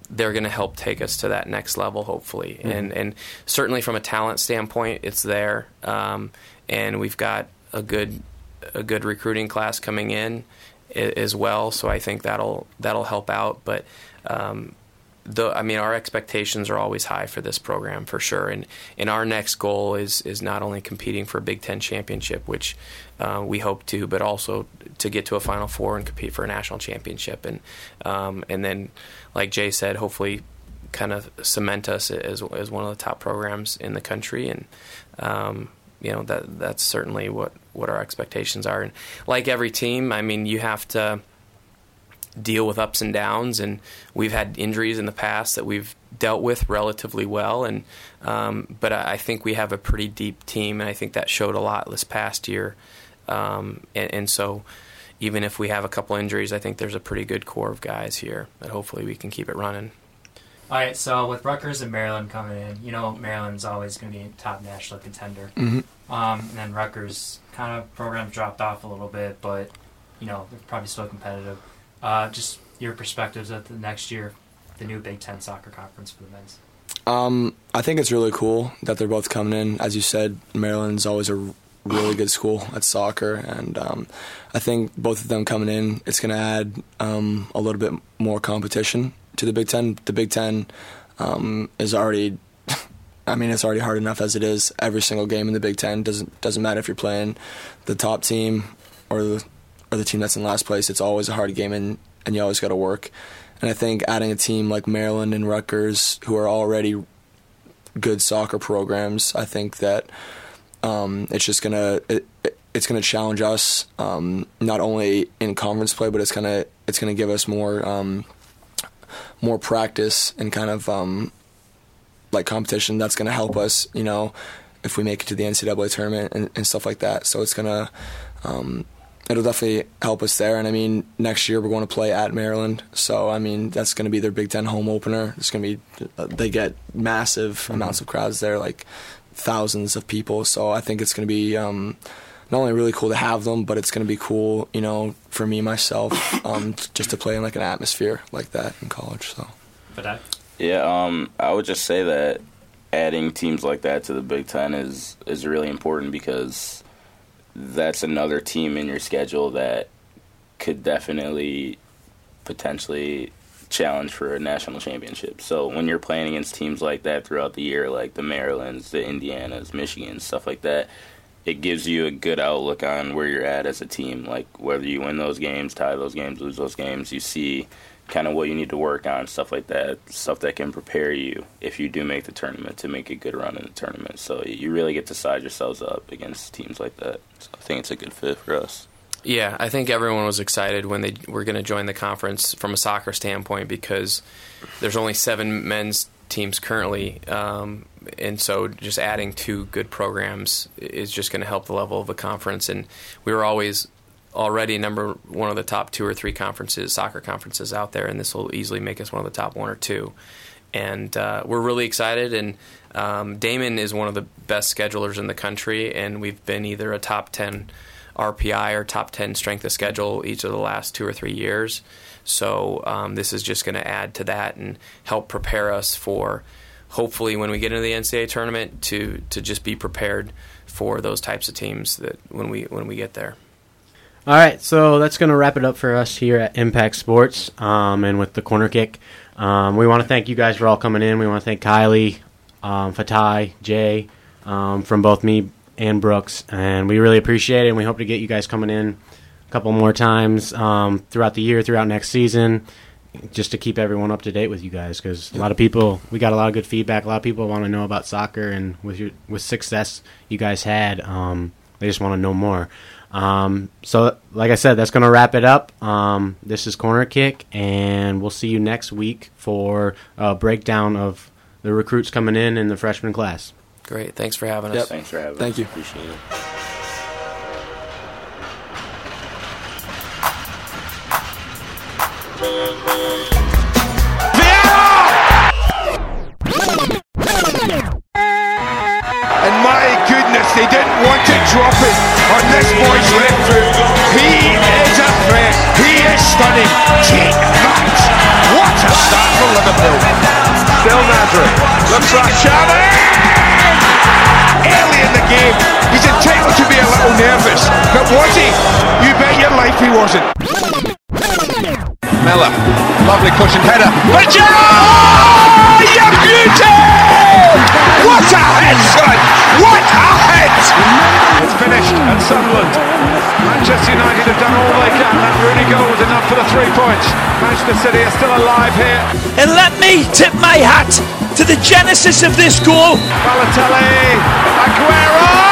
they're 0.09 0.33
going 0.33 0.43
to 0.43 0.49
help 0.49 0.75
take 0.75 1.01
us 1.01 1.17
to 1.17 1.29
that 1.29 1.47
next 1.47 1.77
level, 1.77 2.03
hopefully. 2.03 2.59
And 2.63 2.93
and 2.93 3.15
certainly 3.45 3.81
from 3.81 3.95
a 3.95 3.99
talent 3.99 4.39
standpoint, 4.39 5.01
it's 5.03 5.23
there. 5.23 5.67
Um, 5.83 6.31
and 6.69 6.99
we've 6.99 7.17
got 7.17 7.47
a 7.73 7.81
good 7.81 8.21
a 8.73 8.83
good 8.83 9.05
recruiting 9.05 9.47
class 9.47 9.79
coming 9.79 10.11
in 10.11 10.43
as 10.95 11.35
well. 11.35 11.71
So 11.71 11.89
I 11.89 11.99
think 11.99 12.23
that'll 12.23 12.67
that'll 12.79 13.05
help 13.05 13.29
out. 13.29 13.61
But 13.63 13.85
um, 14.27 14.75
the 15.25 15.51
I 15.51 15.63
mean, 15.63 15.77
our 15.77 15.93
expectations 15.93 16.69
are 16.69 16.77
always 16.77 17.05
high 17.05 17.25
for 17.25 17.41
this 17.41 17.57
program 17.57 18.05
for 18.05 18.19
sure. 18.19 18.47
And 18.49 18.65
and 18.97 19.09
our 19.09 19.25
next 19.25 19.55
goal 19.55 19.95
is 19.95 20.21
is 20.21 20.41
not 20.41 20.61
only 20.61 20.81
competing 20.81 21.25
for 21.25 21.39
a 21.39 21.41
Big 21.41 21.61
Ten 21.61 21.79
championship, 21.79 22.47
which 22.47 22.77
uh, 23.19 23.43
we 23.45 23.59
hope 23.59 23.85
to, 23.87 24.07
but 24.07 24.21
also 24.21 24.67
to 24.99 25.09
get 25.09 25.25
to 25.27 25.35
a 25.35 25.39
Final 25.39 25.67
Four 25.67 25.97
and 25.97 26.05
compete 26.05 26.33
for 26.33 26.45
a 26.45 26.47
national 26.47 26.79
championship. 26.79 27.45
And 27.45 27.59
um, 28.05 28.45
and 28.49 28.63
then, 28.63 28.89
like 29.33 29.51
Jay 29.51 29.71
said, 29.71 29.95
hopefully 29.95 30.43
kind 30.91 31.11
of 31.11 31.29
cement 31.41 31.89
us 31.89 32.11
as 32.11 32.41
as 32.41 32.69
one 32.71 32.83
of 32.83 32.89
the 32.89 33.03
top 33.03 33.19
programs 33.19 33.77
in 33.77 33.93
the 33.93 34.01
country. 34.01 34.47
And 34.47 34.65
um, 35.19 35.69
you 36.01 36.11
know 36.11 36.23
that 36.23 36.59
that's 36.59 36.83
certainly 36.83 37.29
what 37.29 37.53
what 37.73 37.89
our 37.89 38.01
expectations 38.01 38.65
are. 38.65 38.81
And 38.81 38.91
like 39.27 39.47
every 39.47 39.71
team, 39.71 40.11
I 40.11 40.21
mean, 40.21 40.45
you 40.45 40.59
have 40.59 40.87
to 40.89 41.19
deal 42.41 42.67
with 42.67 42.77
ups 42.77 43.01
and 43.01 43.13
downs, 43.13 43.59
and 43.59 43.79
we've 44.13 44.31
had 44.31 44.57
injuries 44.57 44.99
in 44.99 45.05
the 45.05 45.11
past 45.11 45.55
that 45.55 45.65
we've 45.65 45.95
dealt 46.17 46.41
with 46.41 46.69
relatively 46.69 47.25
well. 47.25 47.63
And 47.63 47.83
um, 48.21 48.77
but 48.79 48.93
I, 48.93 49.13
I 49.13 49.17
think 49.17 49.45
we 49.45 49.53
have 49.53 49.71
a 49.71 49.77
pretty 49.77 50.07
deep 50.07 50.45
team, 50.45 50.81
and 50.81 50.89
I 50.89 50.93
think 50.93 51.13
that 51.13 51.29
showed 51.29 51.55
a 51.55 51.59
lot 51.59 51.89
this 51.89 52.03
past 52.03 52.47
year. 52.47 52.75
Um, 53.27 53.81
and, 53.95 54.13
and 54.13 54.29
so 54.29 54.63
even 55.19 55.43
if 55.43 55.57
we 55.57 55.69
have 55.69 55.85
a 55.85 55.89
couple 55.89 56.15
injuries, 56.15 56.51
I 56.51 56.59
think 56.59 56.77
there's 56.77 56.95
a 56.95 56.99
pretty 56.99 57.25
good 57.25 57.45
core 57.45 57.71
of 57.71 57.81
guys 57.81 58.17
here 58.17 58.47
that 58.59 58.69
hopefully 58.69 59.05
we 59.05 59.15
can 59.15 59.29
keep 59.29 59.49
it 59.49 59.55
running. 59.55 59.91
All 60.69 60.77
right, 60.77 60.97
so 60.97 61.27
with 61.27 61.45
Rutgers 61.45 61.81
and 61.81 61.91
Maryland 61.91 62.31
coming 62.31 62.59
in, 62.59 62.83
you 62.83 62.91
know 62.91 63.11
Maryland's 63.11 63.65
always 63.65 63.97
going 63.97 64.11
to 64.11 64.17
be 64.17 64.25
a 64.25 64.29
top 64.29 64.63
national 64.63 64.99
contender. 64.99 65.51
Mm-hmm. 65.55 66.11
Um, 66.11 66.39
and 66.39 66.49
then 66.51 66.73
Rutgers 66.73 67.39
kind 67.51 67.77
of 67.77 67.93
program 67.95 68.29
dropped 68.29 68.61
off 68.61 68.83
a 68.83 68.87
little 68.87 69.07
bit, 69.07 69.39
but 69.41 69.69
you 70.19 70.25
know 70.25 70.47
they're 70.49 70.59
probably 70.67 70.87
still 70.87 71.07
competitive. 71.07 71.59
Uh, 72.01 72.29
just 72.29 72.59
your 72.79 72.93
perspectives 72.93 73.51
of 73.51 73.67
the 73.67 73.75
next 73.75 74.09
year, 74.09 74.33
the 74.79 74.85
new 74.85 74.99
Big 74.99 75.19
Ten 75.19 75.39
soccer 75.39 75.69
conference 75.69 76.09
for 76.09 76.23
the 76.23 76.29
men's. 76.31 76.57
Um, 77.05 77.55
I 77.75 77.83
think 77.83 77.99
it's 77.99 78.11
really 78.11 78.31
cool 78.31 78.71
that 78.81 78.97
they're 78.97 79.07
both 79.07 79.29
coming 79.29 79.53
in. 79.53 79.79
As 79.79 79.95
you 79.95 80.01
said, 80.01 80.39
Maryland's 80.55 81.05
always 81.05 81.29
a 81.29 81.53
really 81.83 82.15
good 82.15 82.31
school 82.31 82.67
at 82.73 82.83
soccer, 82.83 83.35
and 83.35 83.77
um, 83.77 84.07
I 84.51 84.57
think 84.57 84.97
both 84.97 85.21
of 85.21 85.27
them 85.27 85.45
coming 85.45 85.69
in, 85.69 86.01
it's 86.07 86.19
going 86.19 86.35
to 86.35 86.41
add 86.41 86.81
um, 86.99 87.51
a 87.53 87.61
little 87.61 87.79
bit 87.79 87.93
more 88.17 88.39
competition 88.39 89.13
to 89.37 89.45
the 89.45 89.53
Big 89.53 89.67
Ten. 89.67 89.97
The 90.05 90.13
Big 90.13 90.29
Ten 90.29 90.67
um, 91.19 91.69
is 91.79 91.93
already, 91.93 92.37
I 93.27 93.35
mean, 93.35 93.49
it's 93.49 93.65
already 93.65 93.81
hard 93.81 93.97
enough 93.97 94.21
as 94.21 94.35
it 94.35 94.43
is. 94.43 94.71
Every 94.79 95.01
single 95.01 95.27
game 95.27 95.47
in 95.47 95.53
the 95.53 95.59
Big 95.59 95.77
Ten 95.77 96.03
doesn't 96.03 96.39
doesn't 96.41 96.61
matter 96.61 96.79
if 96.79 96.87
you're 96.87 96.95
playing 96.95 97.35
the 97.85 97.95
top 97.95 98.23
team 98.23 98.63
or 99.09 99.23
the 99.23 99.45
or 99.91 99.97
the 99.97 100.05
team 100.05 100.19
that's 100.19 100.35
in 100.35 100.43
last 100.43 100.65
place. 100.65 100.89
It's 100.89 101.01
always 101.01 101.29
a 101.29 101.33
hard 101.33 101.53
game, 101.55 101.73
and 101.73 101.97
and 102.25 102.35
you 102.35 102.41
always 102.41 102.59
got 102.59 102.69
to 102.69 102.75
work. 102.75 103.11
And 103.61 103.69
I 103.69 103.73
think 103.73 104.03
adding 104.07 104.31
a 104.31 104.35
team 104.35 104.69
like 104.69 104.87
Maryland 104.87 105.33
and 105.33 105.47
Rutgers, 105.47 106.19
who 106.25 106.35
are 106.35 106.47
already 106.47 107.01
good 107.99 108.21
soccer 108.21 108.59
programs, 108.59 109.33
I 109.35 109.45
think 109.45 109.77
that 109.77 110.09
um, 110.83 111.27
it's 111.31 111.45
just 111.45 111.61
gonna 111.61 112.01
it, 112.09 112.25
it's 112.73 112.87
gonna 112.87 113.01
challenge 113.01 113.41
us 113.41 113.87
um, 113.97 114.45
not 114.59 114.81
only 114.81 115.29
in 115.39 115.55
conference 115.55 115.93
play, 115.93 116.09
but 116.09 116.21
it's 116.21 116.31
gonna 116.31 116.65
it's 116.87 116.99
gonna 116.99 117.13
give 117.13 117.29
us 117.29 117.47
more 117.47 117.87
um, 117.87 118.25
more 119.41 119.59
practice 119.59 120.33
and 120.37 120.51
kind 120.51 120.69
of 120.69 120.87
um, 120.89 121.31
like 122.31 122.45
competition. 122.45 122.97
That's 122.97 123.15
gonna 123.15 123.31
help 123.31 123.57
us, 123.57 123.87
you 123.93 124.03
know, 124.03 124.33
if 124.83 124.97
we 124.97 125.03
make 125.03 125.23
it 125.23 125.27
to 125.27 125.35
the 125.35 125.43
NCAA 125.43 125.91
tournament 125.93 126.33
and, 126.33 126.49
and 126.55 126.65
stuff 126.67 126.85
like 126.85 126.99
that. 126.99 127.25
So 127.25 127.41
it's 127.41 127.53
gonna 127.53 127.89
um, 128.43 128.85
it'll 129.29 129.43
definitely 129.43 129.87
help 130.01 130.21
us 130.21 130.37
there. 130.37 130.57
And 130.57 130.67
I 130.67 130.71
mean, 130.71 131.05
next 131.17 131.49
year 131.49 131.59
we're 131.59 131.69
going 131.69 131.87
to 131.87 131.93
play 131.93 132.11
at 132.11 132.33
Maryland, 132.33 132.83
so 132.93 133.29
I 133.29 133.39
mean 133.39 133.69
that's 133.69 133.93
going 133.93 134.05
to 134.05 134.11
be 134.11 134.19
their 134.19 134.31
Big 134.31 134.49
Ten 134.49 134.65
home 134.65 134.89
opener. 134.89 135.33
It's 135.37 135.51
going 135.51 135.63
to 135.63 135.77
be 135.77 136.25
they 136.35 136.49
get 136.49 136.75
massive 136.93 137.57
mm-hmm. 137.57 137.73
amounts 137.73 138.01
of 138.01 138.07
crowds 138.07 138.39
there, 138.39 138.59
like 138.59 138.85
thousands 139.33 139.95
of 139.95 140.07
people. 140.07 140.45
So 140.45 140.69
I 140.69 140.81
think 140.81 141.01
it's 141.01 141.13
going 141.13 141.27
to 141.27 141.33
be 141.33 141.57
um, 141.57 141.97
not 142.51 142.59
only 142.59 142.73
really 142.73 142.91
cool 142.91 143.09
to 143.09 143.15
have 143.15 143.43
them, 143.43 143.63
but 143.63 143.77
it's 143.77 143.91
going 143.91 144.05
to 144.05 144.07
be 144.07 144.17
cool, 144.17 144.67
you 144.73 144.81
know, 144.81 145.15
for 145.29 145.47
me 145.47 145.61
myself, 145.61 146.45
um, 146.45 146.75
just 146.93 147.09
to 147.09 147.17
play 147.17 147.35
in 147.35 147.41
like 147.41 147.55
an 147.55 147.61
atmosphere 147.61 148.21
like 148.31 148.51
that 148.51 148.75
in 148.81 148.89
college. 148.89 149.33
So, 149.33 149.47
but 149.95 150.21
yeah, 150.57 150.81
um, 150.83 151.31
I 151.39 151.53
would 151.53 151.65
just 151.65 151.85
say 151.85 152.03
that 152.03 152.41
adding 152.93 153.31
teams 153.31 153.63
like 153.63 153.81
that 153.81 154.05
to 154.05 154.13
the 154.13 154.21
Big 154.21 154.47
Ten 154.47 154.73
is 154.73 155.17
is 155.25 155.45
really 155.45 155.69
important 155.69 156.11
because 156.11 156.83
that's 157.55 158.03
another 158.03 158.39
team 158.41 158.77
in 158.77 158.87
your 158.87 158.99
schedule 158.99 159.51
that 159.51 159.89
could 160.59 160.83
definitely 160.83 161.77
potentially 162.43 163.31
challenge 163.69 164.13
for 164.13 164.35
a 164.35 164.39
national 164.39 164.79
championship. 164.79 165.41
So 165.41 165.67
when 165.67 165.87
you're 165.87 165.99
playing 165.99 166.29
against 166.29 166.55
teams 166.55 166.81
like 166.81 167.03
that 167.03 167.25
throughout 167.25 167.53
the 167.53 167.61
year, 167.61 167.89
like 167.89 168.13
the 168.13 168.23
Marylands, 168.23 168.91
the 168.91 168.99
Indianas, 168.99 169.71
Michigans, 169.71 170.21
stuff 170.21 170.45
like 170.47 170.61
that, 170.61 170.89
it 171.45 171.61
gives 171.61 171.87
you 171.87 172.05
a 172.05 172.11
good 172.11 172.39
outlook 172.39 172.83
on 172.83 173.15
where 173.15 173.27
you're 173.27 173.45
at 173.45 173.65
as 173.65 173.81
a 173.81 173.85
team. 173.85 174.25
Like 174.25 174.47
whether 174.59 174.85
you 174.85 175.01
win 175.01 175.17
those 175.17 175.39
games, 175.39 175.73
tie 175.73 175.95
those 175.95 176.15
games, 176.15 176.41
lose 176.41 176.57
those 176.57 176.75
games, 176.75 177.11
you 177.11 177.19
see 177.19 177.67
kind 178.07 178.27
of 178.27 178.33
what 178.33 178.47
you 178.47 178.55
need 178.55 178.69
to 178.69 178.77
work 178.77 179.07
on, 179.07 179.27
stuff 179.27 179.51
like 179.51 179.67
that, 179.67 179.97
stuff 180.11 180.39
that 180.39 180.55
can 180.55 180.71
prepare 180.71 181.11
you 181.11 181.45
if 181.61 181.79
you 181.79 181.89
do 181.89 182.03
make 182.03 182.25
the 182.25 182.31
tournament 182.31 182.77
to 182.77 182.87
make 182.87 183.09
a 183.09 183.15
good 183.15 183.35
run 183.35 183.57
in 183.57 183.63
the 183.63 183.69
tournament. 183.69 184.19
So 184.19 184.43
you 184.45 184.71
really 184.71 184.93
get 184.93 185.07
to 185.07 185.13
size 185.13 185.41
yourselves 185.41 185.81
up 185.81 186.11
against 186.11 186.53
teams 186.53 186.79
like 186.79 186.97
that. 186.97 187.21
So 187.39 187.49
I 187.53 187.57
think 187.57 187.79
it's 187.79 187.91
a 187.91 187.95
good 187.95 188.13
fit 188.13 188.37
for 188.37 188.55
us. 188.55 188.87
Yeah, 189.23 189.57
I 189.59 189.69
think 189.69 189.89
everyone 189.89 190.25
was 190.25 190.39
excited 190.39 190.85
when 190.85 191.01
they 191.01 191.15
were 191.27 191.43
going 191.43 191.55
to 191.55 191.63
join 191.63 191.87
the 191.87 191.95
conference 191.95 192.53
from 192.53 192.73
a 192.73 192.77
soccer 192.77 193.11
standpoint 193.11 193.67
because 193.67 194.21
there's 194.79 194.95
only 194.95 195.15
seven 195.15 195.67
men's 195.67 196.09
teams 196.29 196.59
currently, 196.59 197.21
um, 197.27 197.85
and 198.17 198.39
so 198.39 198.67
just 198.67 198.99
adding 198.99 199.33
two 199.33 199.65
good 199.65 199.89
programs 199.89 200.69
is 200.77 201.11
just 201.11 201.31
going 201.31 201.41
to 201.41 201.47
help 201.47 201.65
the 201.65 201.73
level 201.73 201.99
of 201.99 202.07
the 202.07 202.13
conference. 202.13 202.69
And 202.69 202.87
we 203.23 203.33
were 203.33 203.43
always 203.43 203.87
already 204.33 204.77
number 204.77 205.13
one 205.27 205.49
of 205.49 205.55
the 205.55 205.63
top 205.63 205.91
two 205.91 206.05
or 206.05 206.13
three 206.13 206.33
conferences, 206.33 206.93
soccer 206.93 207.21
conferences 207.21 207.73
out 207.73 207.93
there, 207.93 208.05
and 208.05 208.19
this 208.19 208.35
will 208.35 208.53
easily 208.53 208.79
make 208.79 208.99
us 208.99 209.11
one 209.11 209.25
of 209.25 209.31
the 209.31 209.35
top 209.35 209.55
one 209.55 209.69
or 209.69 209.75
two. 209.75 210.13
And 210.73 211.15
uh, 211.15 211.43
we're 211.45 211.61
really 211.61 211.85
excited. 211.85 212.33
And 212.33 212.57
um, 212.93 213.37
Damon 213.37 213.79
is 213.79 213.93
one 213.93 214.09
of 214.09 214.13
the 214.13 214.23
best 214.47 214.75
schedulers 214.75 215.17
in 215.17 215.27
the 215.27 215.33
country, 215.33 215.95
and 215.95 216.19
we've 216.19 216.43
been 216.45 216.65
either 216.65 216.91
a 216.91 216.99
top 216.99 217.29
ten 217.29 217.69
RPI 218.17 218.73
or 218.73 218.83
top 218.83 219.11
ten 219.11 219.35
strength 219.35 219.63
of 219.63 219.71
schedule 219.71 220.25
each 220.25 220.43
of 220.43 220.51
the 220.51 220.57
last 220.57 220.93
two 220.93 221.05
or 221.05 221.13
three 221.13 221.33
years. 221.33 221.81
So 222.25 222.83
um, 222.85 223.15
this 223.15 223.31
is 223.31 223.41
just 223.41 223.63
going 223.63 223.75
to 223.75 223.87
add 223.87 224.13
to 224.15 224.23
that 224.25 224.57
and 224.57 224.77
help 225.03 225.29
prepare 225.29 225.71
us 225.71 225.95
for 225.95 226.43
hopefully 226.89 227.35
when 227.35 227.51
we 227.51 227.59
get 227.59 227.71
into 227.71 227.81
the 227.81 227.91
NCAA 227.91 228.27
tournament 228.27 228.81
to 228.81 229.21
to 229.29 229.41
just 229.41 229.63
be 229.63 229.75
prepared 229.75 230.33
for 230.65 231.01
those 231.01 231.21
types 231.21 231.47
of 231.47 231.55
teams 231.55 231.97
that 231.97 232.19
when 232.29 232.49
we 232.49 232.63
when 232.63 232.87
we 232.87 232.95
get 232.95 233.13
there. 233.13 233.35
All 234.27 234.33
right, 234.33 234.59
so 234.59 234.97
that's 234.97 235.19
going 235.19 235.29
to 235.29 235.35
wrap 235.35 235.55
it 235.55 235.63
up 235.63 235.77
for 235.77 235.95
us 235.95 236.17
here 236.17 236.37
at 236.39 236.57
Impact 236.57 236.95
Sports 236.95 237.51
um, 237.59 238.03
and 238.03 238.17
with 238.17 238.33
the 238.33 238.41
corner 238.41 238.67
kick. 238.67 238.99
Um, 239.35 239.77
we 239.77 239.85
want 239.85 240.01
to 240.01 240.07
thank 240.07 240.27
you 240.27 240.35
guys 240.35 240.57
for 240.57 240.67
all 240.67 240.77
coming 240.77 241.03
in. 241.03 241.19
We 241.19 241.27
want 241.27 241.41
to 241.41 241.45
thank 241.45 241.61
Kylie, 241.61 242.17
um, 242.63 242.95
Fatai, 242.95 243.53
Jay 243.61 244.07
um, 244.43 244.81
from 244.81 245.03
both 245.03 245.23
me 245.23 245.51
and 245.77 246.01
Brooks, 246.01 246.43
and 246.49 246.89
we 246.89 246.97
really 246.97 247.19
appreciate 247.19 247.65
it. 247.65 247.67
And 247.67 247.77
we 247.77 247.83
hope 247.83 247.99
to 247.99 248.05
get 248.05 248.19
you 248.19 248.27
guys 248.27 248.47
coming 248.47 248.71
in 248.71 248.97
couple 249.55 249.71
more 249.71 249.93
times 249.93 250.51
um, 250.51 250.99
throughout 251.09 251.33
the 251.33 251.41
year, 251.41 251.61
throughout 251.61 251.87
next 251.87 252.09
season, 252.09 252.65
just 253.31 253.51
to 253.51 253.57
keep 253.57 253.79
everyone 253.79 254.11
up 254.11 254.23
to 254.23 254.31
date 254.33 254.47
with 254.47 254.61
you 254.61 254.69
guys. 254.69 254.99
Because 254.99 255.31
a 255.31 255.37
lot 255.37 255.49
of 255.49 255.55
people, 255.55 256.01
we 256.11 256.19
got 256.19 256.33
a 256.33 256.35
lot 256.35 256.49
of 256.49 256.53
good 256.53 256.67
feedback. 256.67 257.05
A 257.05 257.07
lot 257.07 257.15
of 257.15 257.23
people 257.23 257.47
want 257.47 257.63
to 257.63 257.69
know 257.69 257.85
about 257.85 258.05
soccer, 258.05 258.49
and 258.49 258.75
with 258.83 258.99
your 258.99 259.11
with 259.29 259.41
success 259.41 260.03
you 260.27 260.37
guys 260.37 260.63
had, 260.63 260.99
um, 260.99 261.53
they 261.79 261.87
just 261.87 262.01
want 262.01 262.11
to 262.11 262.17
know 262.17 262.33
more. 262.33 262.67
Um, 263.11 263.69
so, 263.81 264.17
like 264.33 264.51
I 264.51 264.55
said, 264.55 264.73
that's 264.73 264.91
going 264.91 265.03
to 265.03 265.09
wrap 265.09 265.35
it 265.35 265.45
up. 265.45 265.71
Um, 265.81 266.35
this 266.43 266.67
is 266.67 266.75
Corner 266.75 267.05
Kick, 267.05 267.45
and 267.53 268.19
we'll 268.19 268.29
see 268.29 268.49
you 268.49 268.59
next 268.59 268.91
week 268.91 269.29
for 269.37 269.95
a 270.17 270.35
breakdown 270.35 270.97
of 270.97 271.31
the 271.61 271.73
recruits 271.73 272.09
coming 272.09 272.35
in 272.35 272.57
in 272.57 272.67
the 272.67 272.75
freshman 272.75 273.13
class. 273.13 273.53
Great. 273.83 274.15
Thanks 274.15 274.35
for 274.35 274.47
having 274.47 274.71
us. 274.71 274.75
Yep. 274.75 274.87
Thanks 274.87 275.09
for 275.09 275.19
having 275.19 275.37
Thank 275.37 275.53
us. 275.53 275.59
you. 275.59 275.63
Appreciate 275.63 276.09
it. 276.09 276.74
And 282.35 282.43
my 289.63 289.87
goodness, 290.03 290.43
they 290.51 290.67
didn't 290.67 290.99
want 291.07 291.23
to 291.31 291.35
drop 291.47 291.71
it 291.79 291.95
on 292.35 292.43
this 292.51 292.67
boy's 292.75 293.07
left 293.15 293.39
foot. 293.47 293.63
He 294.19 294.51
is 294.51 294.99
a 294.99 295.07
threat. 295.31 295.55
He 295.79 296.03
is 296.11 296.19
stunning. 296.19 296.67
Take 297.07 297.31
that. 297.31 298.03
What 298.51 298.83
a 298.83 298.91
start 298.91 299.31
for 299.39 299.55
Liverpool. 299.55 299.95
Still 300.83 300.99
Nazareth. 301.07 301.55
Looks 301.87 302.11
like 302.19 302.35
Xavi. 302.35 302.83
Early 304.75 304.99
in 305.07 305.11
the 305.15 305.23
game, 305.31 305.55
he's 305.87 306.03
entitled 306.03 306.51
to 306.59 306.67
be 306.67 306.83
a 306.83 306.87
little 306.99 307.15
nervous. 307.15 307.63
But 307.95 308.11
was 308.11 308.35
he? 308.35 308.51
You 309.07 309.15
bet 309.23 309.39
your 309.39 309.55
life 309.55 309.79
he 309.79 309.87
wasn't. 309.87 310.27
Miller, 312.25 312.49
lovely 313.05 313.29
cushion 313.37 313.61
header. 313.61 313.85
But 314.09 314.25
Joe! 314.33 314.41
You 315.77 316.09
beauty! 316.25 316.73
What 318.01 318.25
a 318.25 318.41
head, 318.65 318.79
son! 318.97 319.17
What 319.61 319.85
a 319.85 320.09
head! 320.25 320.49
It's 321.45 321.53
finished 321.61 321.93
at 321.93 322.19
Sunderland. 322.25 322.73
Manchester 323.45 323.93
United 323.93 324.25
have 324.25 324.39
done 324.41 324.57
all 324.57 324.73
they 324.81 324.89
can. 324.97 325.13
That 325.21 325.37
Rooney 325.37 325.69
goal 325.69 325.85
was 325.85 326.01
enough 326.01 326.25
for 326.25 326.33
the 326.41 326.47
three 326.49 326.69
points. 326.73 327.05
Manchester 327.45 327.77
City 327.85 328.01
are 328.01 328.15
still 328.17 328.33
alive 328.33 328.73
here. 328.73 329.05
And 329.37 329.53
let 329.53 329.77
me 329.77 330.01
tip 330.09 330.33
my 330.41 330.57
hat 330.57 330.89
to 331.37 331.45
the 331.45 331.61
genesis 331.61 332.25
of 332.25 332.33
this 332.35 332.57
goal. 332.57 332.97
Balotelli, 333.21 334.17
Aguero! 334.65 335.45